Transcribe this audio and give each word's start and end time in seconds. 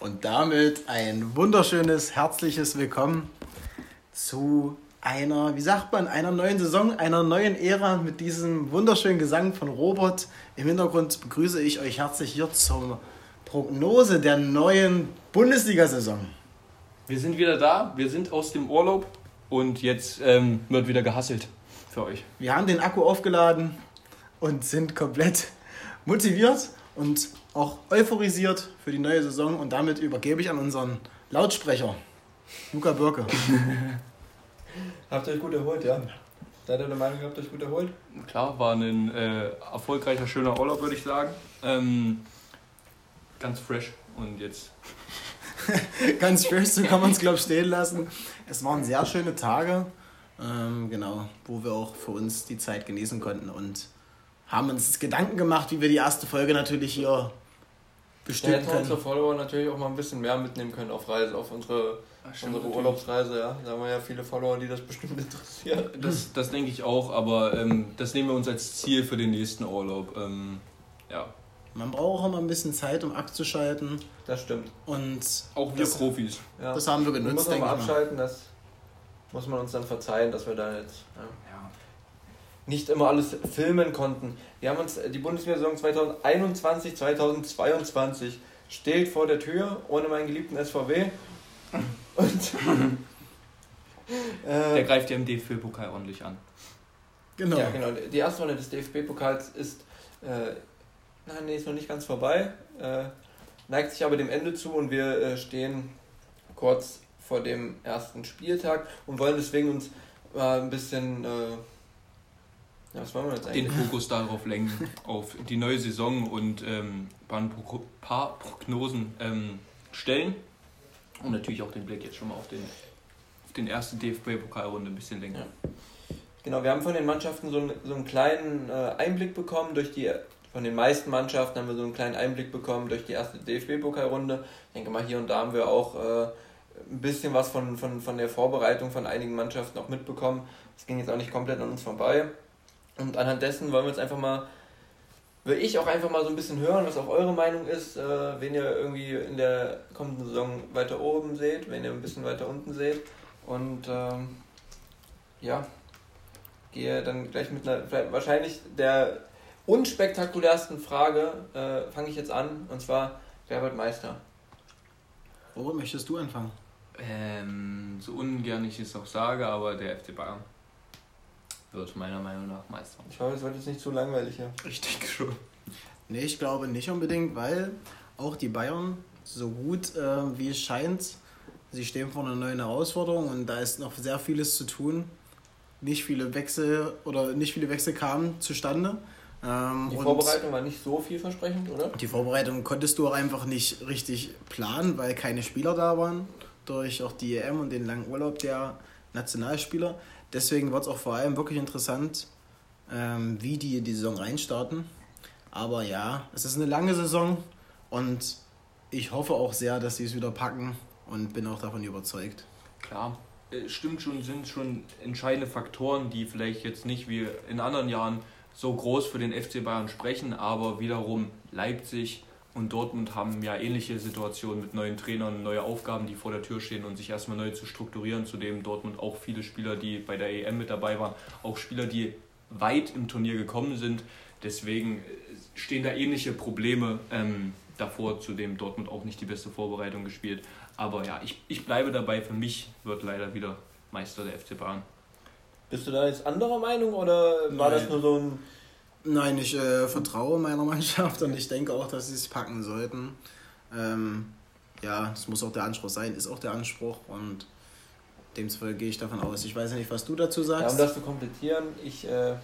Und 0.00 0.24
damit 0.24 0.88
ein 0.88 1.36
wunderschönes, 1.36 2.16
herzliches 2.16 2.78
Willkommen 2.78 3.28
zu 4.14 4.78
einer, 5.02 5.54
wie 5.54 5.60
sagt 5.60 5.92
man, 5.92 6.08
einer 6.08 6.30
neuen 6.30 6.58
Saison, 6.58 6.98
einer 6.98 7.22
neuen 7.22 7.54
Ära 7.54 7.98
mit 7.98 8.18
diesem 8.20 8.72
wunderschönen 8.72 9.18
Gesang 9.18 9.52
von 9.52 9.68
Robert. 9.68 10.28
Im 10.56 10.68
Hintergrund 10.68 11.20
begrüße 11.20 11.60
ich 11.60 11.80
euch 11.80 11.98
herzlich 11.98 12.32
hier 12.32 12.50
zur 12.50 12.98
Prognose 13.44 14.20
der 14.20 14.38
neuen 14.38 15.10
Bundesliga-Saison. 15.32 16.18
Wir 17.08 17.20
sind 17.20 17.36
wieder 17.36 17.58
da, 17.58 17.92
wir 17.94 18.08
sind 18.08 18.32
aus 18.32 18.52
dem 18.52 18.70
Urlaub 18.70 19.06
und 19.48 19.82
jetzt 19.82 20.20
ähm, 20.22 20.60
wird 20.68 20.88
wieder 20.88 21.02
gehasselt 21.02 21.48
für 21.90 22.04
euch. 22.04 22.24
Wir 22.38 22.54
haben 22.54 22.66
den 22.66 22.80
Akku 22.80 23.02
aufgeladen 23.02 23.76
und 24.40 24.64
sind 24.64 24.94
komplett 24.94 25.48
motiviert 26.04 26.70
und 26.94 27.28
auch 27.54 27.78
euphorisiert 27.90 28.68
für 28.84 28.92
die 28.92 28.98
neue 28.98 29.22
Saison. 29.22 29.58
Und 29.58 29.72
damit 29.72 29.98
übergebe 29.98 30.40
ich 30.40 30.50
an 30.50 30.58
unseren 30.58 30.98
Lautsprecher, 31.30 31.94
Luca 32.72 32.92
Birke. 32.92 33.26
habt 35.10 35.26
ihr 35.26 35.34
euch 35.34 35.40
gut 35.40 35.54
erholt, 35.54 35.84
ja? 35.84 36.00
Seid 36.66 36.80
ihr 36.80 36.88
der 36.88 36.96
Meinung, 36.96 37.20
habt 37.22 37.36
ihr 37.38 37.44
euch 37.44 37.50
gut 37.50 37.62
erholt? 37.62 37.90
Klar, 38.26 38.58
war 38.58 38.74
ein 38.74 39.14
äh, 39.14 39.50
erfolgreicher, 39.72 40.26
schöner 40.26 40.58
Urlaub, 40.58 40.80
würde 40.82 40.96
ich 40.96 41.02
sagen. 41.02 41.30
Ähm, 41.62 42.20
ganz 43.38 43.60
fresh 43.60 43.92
und 44.16 44.40
jetzt. 44.40 44.72
ganz 46.20 46.46
fresh, 46.46 46.68
so 46.68 46.82
kann 46.82 47.00
man 47.00 47.12
es, 47.12 47.18
glaube 47.18 47.36
ich, 47.36 47.42
stehen 47.42 47.68
lassen. 47.68 48.08
Es 48.48 48.64
waren 48.64 48.84
sehr 48.84 49.04
schöne 49.04 49.34
Tage, 49.34 49.86
ähm, 50.40 50.88
genau, 50.88 51.28
wo 51.44 51.62
wir 51.64 51.72
auch 51.72 51.94
für 51.94 52.12
uns 52.12 52.44
die 52.44 52.58
Zeit 52.58 52.86
genießen 52.86 53.20
konnten 53.20 53.50
und 53.50 53.86
haben 54.46 54.70
uns 54.70 54.98
Gedanken 54.98 55.36
gemacht, 55.36 55.72
wie 55.72 55.80
wir 55.80 55.88
die 55.88 55.96
erste 55.96 56.26
Folge 56.26 56.54
natürlich 56.54 56.94
hier 56.94 57.32
bestimmen 58.24 58.54
ja, 58.54 58.60
können. 58.60 58.78
unsere 58.78 58.98
Follower 58.98 59.34
natürlich 59.34 59.68
auch 59.68 59.78
mal 59.78 59.86
ein 59.86 59.96
bisschen 59.96 60.20
mehr 60.20 60.36
mitnehmen 60.36 60.72
können 60.72 60.90
auf 60.90 61.08
Reise, 61.08 61.36
auf 61.36 61.50
unsere, 61.50 61.98
Ach, 62.22 62.28
unsere 62.30 62.52
natürlich. 62.52 62.76
Urlaubsreise. 62.76 63.38
Ja. 63.38 63.56
Da 63.64 63.70
haben 63.70 63.80
wir 63.80 63.90
ja 63.90 64.00
viele 64.00 64.22
Follower, 64.22 64.58
die 64.58 64.68
das 64.68 64.80
bestimmt 64.80 65.18
interessieren. 65.20 65.90
Das, 66.00 66.32
das 66.32 66.50
denke 66.50 66.70
ich 66.70 66.82
auch, 66.82 67.10
aber 67.10 67.54
ähm, 67.54 67.86
das 67.96 68.14
nehmen 68.14 68.28
wir 68.28 68.36
uns 68.36 68.48
als 68.48 68.76
Ziel 68.76 69.04
für 69.04 69.16
den 69.16 69.30
nächsten 69.30 69.64
Urlaub. 69.64 70.16
Ähm, 70.16 70.60
ja. 71.10 71.26
Man 71.76 71.90
braucht 71.90 72.24
auch 72.24 72.30
mal 72.30 72.38
ein 72.38 72.46
bisschen 72.46 72.72
Zeit, 72.72 73.04
um 73.04 73.14
abzuschalten. 73.14 74.00
Das 74.26 74.42
stimmt. 74.42 74.70
Und 74.86 75.20
auch 75.54 75.74
wir 75.74 75.84
das, 75.84 75.98
Profis. 75.98 76.38
Ja. 76.60 76.72
Das 76.72 76.88
haben 76.88 77.04
wir 77.04 77.12
genutzt. 77.12 77.34
Man 77.34 77.34
muss 77.34 77.48
auch 77.48 77.58
mal 77.58 77.74
abschalten, 77.74 78.16
das 78.16 78.40
muss 79.32 79.46
man 79.46 79.60
uns 79.60 79.72
dann 79.72 79.84
verzeihen, 79.84 80.32
dass 80.32 80.46
wir 80.46 80.54
da 80.54 80.78
jetzt. 80.78 81.04
Ja. 81.14 81.22
ja 81.22 81.70
nicht 82.66 82.88
immer 82.88 83.08
alles 83.08 83.36
filmen 83.52 83.92
konnten. 83.92 84.36
Wir 84.60 84.70
haben 84.70 84.78
uns 84.78 84.98
die 85.08 85.18
Bundesliga-Saison 85.18 85.76
2021, 85.76 86.96
2022 86.96 88.40
steht 88.68 89.08
vor 89.08 89.26
der 89.26 89.38
Tür 89.38 89.82
ohne 89.88 90.08
meinen 90.08 90.26
geliebten 90.26 90.56
SVW. 90.62 91.10
Und 92.16 92.54
äh, 94.46 94.74
der 94.74 94.84
greift 94.84 95.10
ja 95.10 95.16
im 95.16 95.24
DFB-Pokal 95.24 95.90
ordentlich 95.90 96.24
an. 96.24 96.36
Genau. 97.36 97.58
Ja, 97.58 97.70
genau. 97.70 97.88
Die 97.90 98.18
erste 98.18 98.42
Runde 98.42 98.56
des 98.56 98.70
DFB-Pokals 98.70 99.50
ist, 99.50 99.82
äh, 100.22 100.54
nein, 101.26 101.46
nee, 101.46 101.56
ist 101.56 101.66
noch 101.66 101.74
nicht 101.74 101.88
ganz 101.88 102.04
vorbei, 102.04 102.52
äh, 102.80 103.04
neigt 103.68 103.92
sich 103.92 104.04
aber 104.04 104.16
dem 104.16 104.28
Ende 104.28 104.54
zu 104.54 104.72
und 104.72 104.90
wir 104.90 105.20
äh, 105.20 105.36
stehen 105.36 105.90
kurz 106.54 107.00
vor 107.20 107.42
dem 107.42 107.76
ersten 107.82 108.24
Spieltag 108.24 108.86
und 109.06 109.18
wollen 109.18 109.36
deswegen 109.36 109.70
uns 109.70 109.90
mal 110.34 110.60
ein 110.60 110.70
bisschen 110.70 111.24
äh, 111.24 111.56
ja, 112.96 113.02
was 113.02 113.14
wollen 113.14 113.26
wir 113.26 113.34
jetzt 113.34 113.46
eigentlich? 113.46 113.64
Den 113.64 113.84
Fokus 113.84 114.08
darauf 114.08 114.46
lenken, 114.46 114.88
auf 115.04 115.36
die 115.48 115.58
neue 115.58 115.78
Saison 115.78 116.30
und 116.30 116.62
ähm, 116.62 117.08
ein 117.28 117.52
paar 118.00 118.38
Prognosen 118.38 119.14
ähm, 119.20 119.58
stellen. 119.92 120.34
Und 121.22 121.32
natürlich 121.32 121.60
auch 121.60 121.70
den 121.70 121.84
Blick 121.84 122.04
jetzt 122.04 122.16
schon 122.16 122.28
mal 122.28 122.34
auf 122.34 122.48
den, 122.48 122.62
auf 123.44 123.52
den 123.52 123.68
ersten 123.68 123.98
DFB-Pokalrunde 123.98 124.90
ein 124.90 124.94
bisschen 124.94 125.20
lenken. 125.20 125.40
Ja. 125.40 125.70
Genau, 126.42 126.62
wir 126.62 126.70
haben 126.70 126.80
von 126.80 126.94
den 126.94 127.04
Mannschaften 127.04 127.50
so 127.50 127.58
einen, 127.58 127.72
so 127.84 127.94
einen 127.94 128.06
kleinen 128.06 128.70
äh, 128.70 128.94
Einblick 128.96 129.34
bekommen 129.34 129.74
durch 129.74 129.92
die 129.92 130.10
von 130.56 130.64
den 130.64 130.74
meisten 130.74 131.10
Mannschaften 131.10 131.58
haben 131.58 131.68
wir 131.68 131.74
so 131.74 131.82
einen 131.82 131.92
kleinen 131.92 132.14
Einblick 132.14 132.50
bekommen 132.50 132.88
durch 132.88 133.04
die 133.04 133.12
erste 133.12 133.36
DFB-Pokalrunde. 133.36 134.42
Ich 134.68 134.72
denke 134.72 134.88
mal, 134.88 135.04
hier 135.04 135.18
und 135.18 135.28
da 135.28 135.40
haben 135.40 135.52
wir 135.52 135.68
auch 135.68 135.94
äh, 135.96 136.22
ein 136.90 136.98
bisschen 137.02 137.34
was 137.34 137.50
von, 137.50 137.76
von, 137.76 138.00
von 138.00 138.16
der 138.16 138.30
Vorbereitung 138.30 138.90
von 138.90 139.06
einigen 139.06 139.34
Mannschaften 139.34 139.78
auch 139.78 139.90
mitbekommen. 139.90 140.48
Das 140.74 140.86
ging 140.86 140.98
jetzt 140.98 141.10
auch 141.10 141.18
nicht 141.18 141.30
komplett 141.30 141.60
an 141.60 141.72
uns 141.72 141.82
vorbei. 141.82 142.24
Und 142.96 143.18
anhand 143.18 143.42
dessen 143.42 143.70
wollen 143.70 143.84
wir 143.84 143.90
jetzt 143.90 144.00
einfach 144.00 144.16
mal, 144.16 144.46
will 145.44 145.58
ich 145.58 145.78
auch 145.78 145.86
einfach 145.86 146.08
mal 146.08 146.22
so 146.22 146.30
ein 146.30 146.36
bisschen 146.36 146.58
hören, 146.60 146.86
was 146.86 146.96
auch 146.96 147.08
eure 147.08 147.34
Meinung 147.34 147.66
ist, 147.66 147.98
äh, 147.98 148.40
wen 148.40 148.54
ihr 148.54 148.78
irgendwie 148.78 149.10
in 149.10 149.36
der 149.36 149.80
kommenden 149.92 150.26
Saison 150.26 150.62
weiter 150.72 150.98
oben 150.98 151.36
seht, 151.36 151.68
wenn 151.68 151.84
ihr 151.84 151.90
ein 151.90 152.00
bisschen 152.00 152.24
weiter 152.24 152.48
unten 152.48 152.72
seht. 152.72 153.02
Und 153.44 153.88
ähm, 153.90 154.28
ja, 155.42 155.66
gehe 156.72 157.02
dann 157.02 157.30
gleich 157.30 157.50
mit 157.50 157.68
einer, 157.68 157.82
wahrscheinlich 158.10 158.60
der 158.78 159.25
unspektakulärsten 159.66 160.78
Frage, 160.78 161.32
äh, 161.54 161.90
fange 161.92 162.08
ich 162.08 162.16
jetzt 162.16 162.30
an, 162.30 162.66
und 162.70 162.80
zwar, 162.80 163.20
wer 163.48 163.62
wird 163.62 163.76
Meister? 163.76 164.16
Wo 165.54 165.72
möchtest 165.72 166.08
du 166.08 166.18
anfangen? 166.18 166.50
Ähm, 166.98 167.98
so 168.00 168.12
ungern 168.12 168.64
ich 168.64 168.80
es 168.80 168.94
auch 168.96 169.06
sage, 169.06 169.46
aber 169.46 169.74
der 169.74 169.98
FC 169.98 170.14
Bayern 170.14 170.38
wird 171.72 171.94
meiner 171.96 172.20
Meinung 172.20 172.48
nach 172.48 172.68
Meister. 172.68 173.04
Ich 173.10 173.20
hoffe, 173.20 173.36
es 173.36 173.42
wird 173.42 173.54
jetzt 173.54 173.66
nicht 173.66 173.80
zu 173.80 173.90
langweilig 173.90 174.36
hier. 174.36 174.50
Ich 174.68 174.80
denke 174.80 175.06
schon. 175.06 175.36
Nee, 176.08 176.20
ich 176.20 176.38
glaube 176.38 176.68
nicht 176.68 176.88
unbedingt, 176.88 177.34
weil 177.34 177.72
auch 178.16 178.36
die 178.36 178.48
Bayern, 178.48 178.96
so 179.24 179.50
gut 179.50 179.94
äh, 179.96 180.38
wie 180.38 180.50
es 180.50 180.58
scheint, 180.58 181.16
sie 181.72 181.84
stehen 181.84 182.10
vor 182.10 182.24
einer 182.24 182.36
neuen 182.36 182.60
Herausforderung 182.60 183.28
und 183.28 183.46
da 183.46 183.58
ist 183.58 183.78
noch 183.78 183.94
sehr 183.94 184.18
vieles 184.18 184.56
zu 184.56 184.64
tun. 184.64 185.04
Nicht 185.80 186.04
viele 186.04 186.32
Wechsel 186.32 186.92
oder 187.04 187.32
nicht 187.34 187.52
viele 187.52 187.68
Wechsel 187.68 187.92
kamen 187.92 188.40
zustande. 188.40 188.98
Ähm, 189.46 189.88
die 189.90 189.96
Vorbereitung 189.96 190.50
war 190.50 190.60
nicht 190.60 190.82
so 190.82 191.00
vielversprechend, 191.00 191.70
oder? 191.70 191.88
Die 191.88 192.08
Vorbereitung 192.08 192.64
konntest 192.64 192.98
du 192.98 193.08
auch 193.08 193.12
einfach 193.12 193.44
nicht 193.46 193.86
richtig 193.86 194.30
planen, 194.48 194.98
weil 194.98 195.14
keine 195.14 195.42
Spieler 195.42 195.74
da 195.74 195.96
waren. 195.96 196.26
Durch 196.64 197.02
auch 197.02 197.12
die 197.12 197.36
EM 197.36 197.60
und 197.60 197.70
den 197.70 197.86
langen 197.86 198.08
Urlaub 198.08 198.40
der 198.40 198.76
Nationalspieler. 199.12 199.94
Deswegen 200.32 200.72
wird 200.72 200.82
es 200.82 200.88
auch 200.88 200.96
vor 200.96 201.14
allem 201.14 201.36
wirklich 201.36 201.58
interessant, 201.58 202.26
ähm, 202.92 203.40
wie 203.40 203.56
die 203.56 203.78
in 203.78 203.84
die 203.84 203.94
Saison 203.94 204.16
reinstarten. 204.16 204.84
Aber 205.52 205.82
ja, 205.82 206.28
es 206.34 206.44
ist 206.44 206.56
eine 206.56 206.66
lange 206.66 206.94
Saison 206.94 207.38
und 207.88 208.36
ich 208.90 209.12
hoffe 209.12 209.34
auch 209.34 209.52
sehr, 209.52 209.78
dass 209.78 209.96
sie 209.96 210.04
es 210.04 210.16
wieder 210.16 210.32
packen 210.32 210.76
und 211.06 211.32
bin 211.32 211.46
auch 211.46 211.60
davon 211.60 211.84
überzeugt. 211.84 212.44
Klar, 212.82 213.16
äh, 213.52 213.68
stimmt 213.68 214.02
schon, 214.02 214.22
sind 214.22 214.48
schon 214.48 214.82
entscheidende 215.04 215.46
Faktoren, 215.46 216.10
die 216.10 216.26
vielleicht 216.26 216.64
jetzt 216.64 216.84
nicht 216.84 217.08
wie 217.08 217.28
in 217.48 217.60
anderen 217.60 217.88
Jahren 217.88 218.20
so 218.56 218.74
groß 218.74 219.06
für 219.06 219.18
den 219.18 219.32
FC 219.32 219.62
Bayern 219.62 219.88
sprechen, 219.88 220.32
aber 220.32 220.80
wiederum 220.80 221.30
Leipzig, 221.52 222.24
und 222.56 222.72
Dortmund 222.72 223.14
haben 223.14 223.42
ja 223.42 223.54
ähnliche 223.54 223.98
Situationen 223.98 224.62
mit 224.62 224.72
neuen 224.72 224.96
Trainern, 224.96 225.42
neue 225.42 225.62
Aufgaben, 225.62 226.06
die 226.06 226.14
vor 226.14 226.32
der 226.32 226.40
Tür 226.40 226.58
stehen 226.58 226.86
und 226.86 226.96
sich 226.96 227.10
erstmal 227.10 227.36
neu 227.36 227.50
zu 227.50 227.66
strukturieren. 227.66 228.24
Zudem 228.24 228.62
Dortmund 228.62 228.98
auch 228.98 229.18
viele 229.18 229.42
Spieler, 229.42 229.76
die 229.76 229.98
bei 229.98 230.16
der 230.16 230.30
EM 230.30 230.56
mit 230.56 230.70
dabei 230.70 230.98
waren, 230.98 231.14
auch 231.42 231.58
Spieler, 231.58 231.84
die 231.84 232.14
weit 232.48 232.96
im 232.96 233.08
Turnier 233.08 233.36
gekommen 233.36 233.76
sind. 233.76 234.02
Deswegen 234.42 234.98
äh, 234.98 235.02
stehen 235.54 235.82
da 235.82 235.92
ähnliche 235.92 236.32
Probleme 236.32 236.98
ähm, 237.10 237.52
davor, 237.76 238.20
zudem 238.20 238.56
Dortmund 238.56 238.88
auch 238.88 239.04
nicht 239.04 239.20
die 239.20 239.26
beste 239.26 239.50
Vorbereitung 239.50 240.04
gespielt. 240.04 240.42
Aber 240.78 241.04
ja, 241.04 241.20
ich, 241.22 241.42
ich 241.48 241.66
bleibe 241.66 241.92
dabei, 241.92 242.22
für 242.22 242.32
mich 242.32 242.70
wird 242.84 243.02
leider 243.02 243.34
wieder 243.34 243.58
Meister 243.92 244.24
der 244.24 244.38
FC 244.38 244.56
Bayern. 244.56 244.82
Bist 245.70 245.86
du 245.86 245.90
da 245.90 246.06
jetzt 246.06 246.26
anderer 246.26 246.58
Meinung 246.58 246.94
oder 246.94 247.34
war 247.50 247.70
Nein. 247.70 247.80
das 247.80 247.88
nur 247.88 248.00
so 248.00 248.18
ein 248.18 248.38
Nein, 249.08 249.38
ich 249.38 249.54
äh, 249.54 249.86
vertraue 249.86 250.38
meiner 250.38 250.64
Mannschaft 250.64 251.22
und 251.22 251.36
ich 251.36 251.46
denke 251.48 251.72
auch, 251.72 251.86
dass 251.86 252.08
sie 252.08 252.14
es 252.14 252.26
packen 252.26 252.62
sollten. 252.62 253.16
Ähm, 253.76 254.32
ja, 254.82 255.12
es 255.12 255.28
muss 255.28 255.42
auch 255.42 255.52
der 255.52 255.62
Anspruch 255.62 255.90
sein, 255.90 256.14
ist 256.14 256.26
auch 256.26 256.38
der 256.38 256.52
Anspruch 256.52 256.98
und 257.08 257.46
demzufolge 258.36 258.74
gehe 258.74 258.88
ich 258.88 258.98
davon 258.98 259.20
aus. 259.20 259.44
Ich 259.44 259.54
weiß 259.54 259.72
nicht, 259.72 259.90
was 259.90 260.04
du 260.04 260.16
dazu 260.16 260.42
sagst. 260.42 260.64
Ja, 260.64 260.70
um 260.70 260.78
das 260.78 260.94
zu 260.94 261.00
komplettieren, 261.00 261.64
ich 261.84 262.06
äh, 262.06 262.34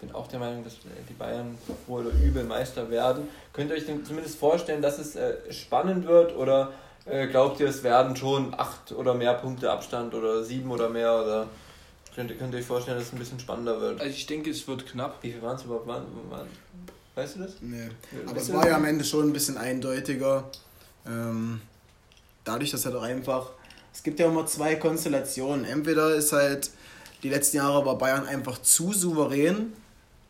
bin 0.00 0.12
auch 0.12 0.26
der 0.26 0.40
Meinung, 0.40 0.64
dass 0.64 0.76
die 1.08 1.14
Bayern 1.14 1.56
wohl 1.86 2.06
oder 2.06 2.16
übel 2.18 2.44
Meister 2.44 2.90
werden. 2.90 3.28
Könnt 3.52 3.70
ihr 3.70 3.76
euch 3.76 3.86
zumindest 3.86 4.38
vorstellen, 4.38 4.82
dass 4.82 4.98
es 4.98 5.16
äh, 5.16 5.34
spannend 5.50 6.06
wird 6.06 6.36
oder 6.36 6.72
äh, 7.06 7.28
glaubt 7.28 7.60
ihr, 7.60 7.68
es 7.68 7.82
werden 7.82 8.16
schon 8.16 8.52
acht 8.54 8.92
oder 8.92 9.14
mehr 9.14 9.34
Punkte 9.34 9.70
Abstand 9.70 10.14
oder 10.14 10.42
sieben 10.42 10.70
oder 10.70 10.88
mehr 10.88 11.22
oder 11.22 11.46
Könnt, 12.16 12.36
könnt 12.38 12.54
ihr 12.54 12.60
euch 12.60 12.66
vorstellen, 12.66 12.98
dass 12.98 13.08
es 13.08 13.12
ein 13.12 13.18
bisschen 13.18 13.38
spannender 13.38 13.78
wird? 13.80 14.00
Also 14.00 14.10
ich 14.10 14.26
denke, 14.26 14.50
es 14.50 14.66
wird 14.66 14.86
knapp. 14.86 15.18
Wie 15.22 15.30
viel 15.30 15.42
waren 15.42 15.56
es 15.56 15.64
überhaupt? 15.64 15.86
Waren, 15.86 16.06
waren, 16.30 16.48
weißt 17.14 17.36
du 17.36 17.40
das? 17.40 17.52
Nee. 17.60 17.90
Aber 18.26 18.40
es 18.40 18.50
war 18.52 18.66
ja 18.66 18.76
am 18.76 18.86
Ende 18.86 19.04
schon 19.04 19.28
ein 19.28 19.32
bisschen 19.34 19.58
eindeutiger. 19.58 20.50
Ähm, 21.06 21.60
dadurch, 22.44 22.70
dass 22.70 22.86
halt 22.86 22.96
auch 22.96 23.02
einfach. 23.02 23.50
Es 23.92 24.02
gibt 24.02 24.18
ja 24.18 24.26
immer 24.26 24.46
zwei 24.46 24.76
Konstellationen. 24.76 25.64
Entweder 25.66 26.14
ist 26.14 26.32
halt 26.32 26.70
Die 27.22 27.28
letzten 27.28 27.56
Jahre 27.56 27.84
war 27.84 27.98
Bayern 27.98 28.26
einfach 28.26 28.60
zu 28.62 28.92
souverän. 28.92 29.72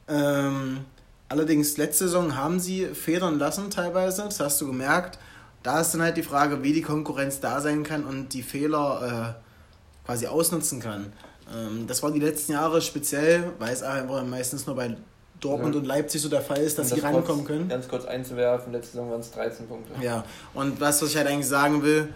Ähm, 0.08 0.84
allerdings, 1.28 1.76
letzte 1.76 2.04
Saison 2.04 2.36
haben 2.36 2.60
sie 2.60 2.86
federn 2.86 3.38
lassen 3.38 3.70
teilweise, 3.70 4.22
das 4.24 4.40
hast 4.40 4.60
du 4.60 4.66
gemerkt. 4.68 5.18
Da 5.62 5.80
ist 5.80 5.92
dann 5.92 6.02
halt 6.02 6.16
die 6.16 6.22
Frage, 6.22 6.62
wie 6.62 6.72
die 6.72 6.82
Konkurrenz 6.82 7.40
da 7.40 7.60
sein 7.60 7.82
kann 7.82 8.04
und 8.04 8.32
die 8.32 8.42
Fehler 8.42 9.36
äh, 9.36 10.06
quasi 10.06 10.26
ausnutzen 10.26 10.80
kann. 10.80 11.12
Ähm, 11.54 11.86
das 11.86 12.02
war 12.02 12.10
die 12.10 12.20
letzten 12.20 12.52
Jahre 12.52 12.80
speziell, 12.80 13.52
weil 13.58 13.72
es 13.72 13.82
einfach 13.82 14.24
meistens 14.24 14.66
nur 14.66 14.76
bei 14.76 14.96
Dortmund 15.40 15.74
ja. 15.74 15.80
und 15.80 15.86
Leipzig 15.86 16.20
so 16.20 16.28
der 16.28 16.40
Fall 16.40 16.58
ist, 16.58 16.78
dass 16.78 16.90
sie 16.90 17.00
rankommen 17.00 17.44
kurz, 17.44 17.46
können. 17.46 17.68
Ganz 17.68 17.88
kurz 17.88 18.04
einzuwerfen, 18.04 18.72
letzte 18.72 18.92
Saison 18.92 19.10
waren 19.10 19.20
es 19.20 19.30
13 19.32 19.66
Punkte. 19.66 19.92
Ja, 20.02 20.24
und 20.54 20.80
was, 20.80 21.02
was 21.02 21.10
ich 21.10 21.16
halt 21.16 21.26
eigentlich 21.26 21.48
sagen 21.48 21.82
will, 21.82 22.08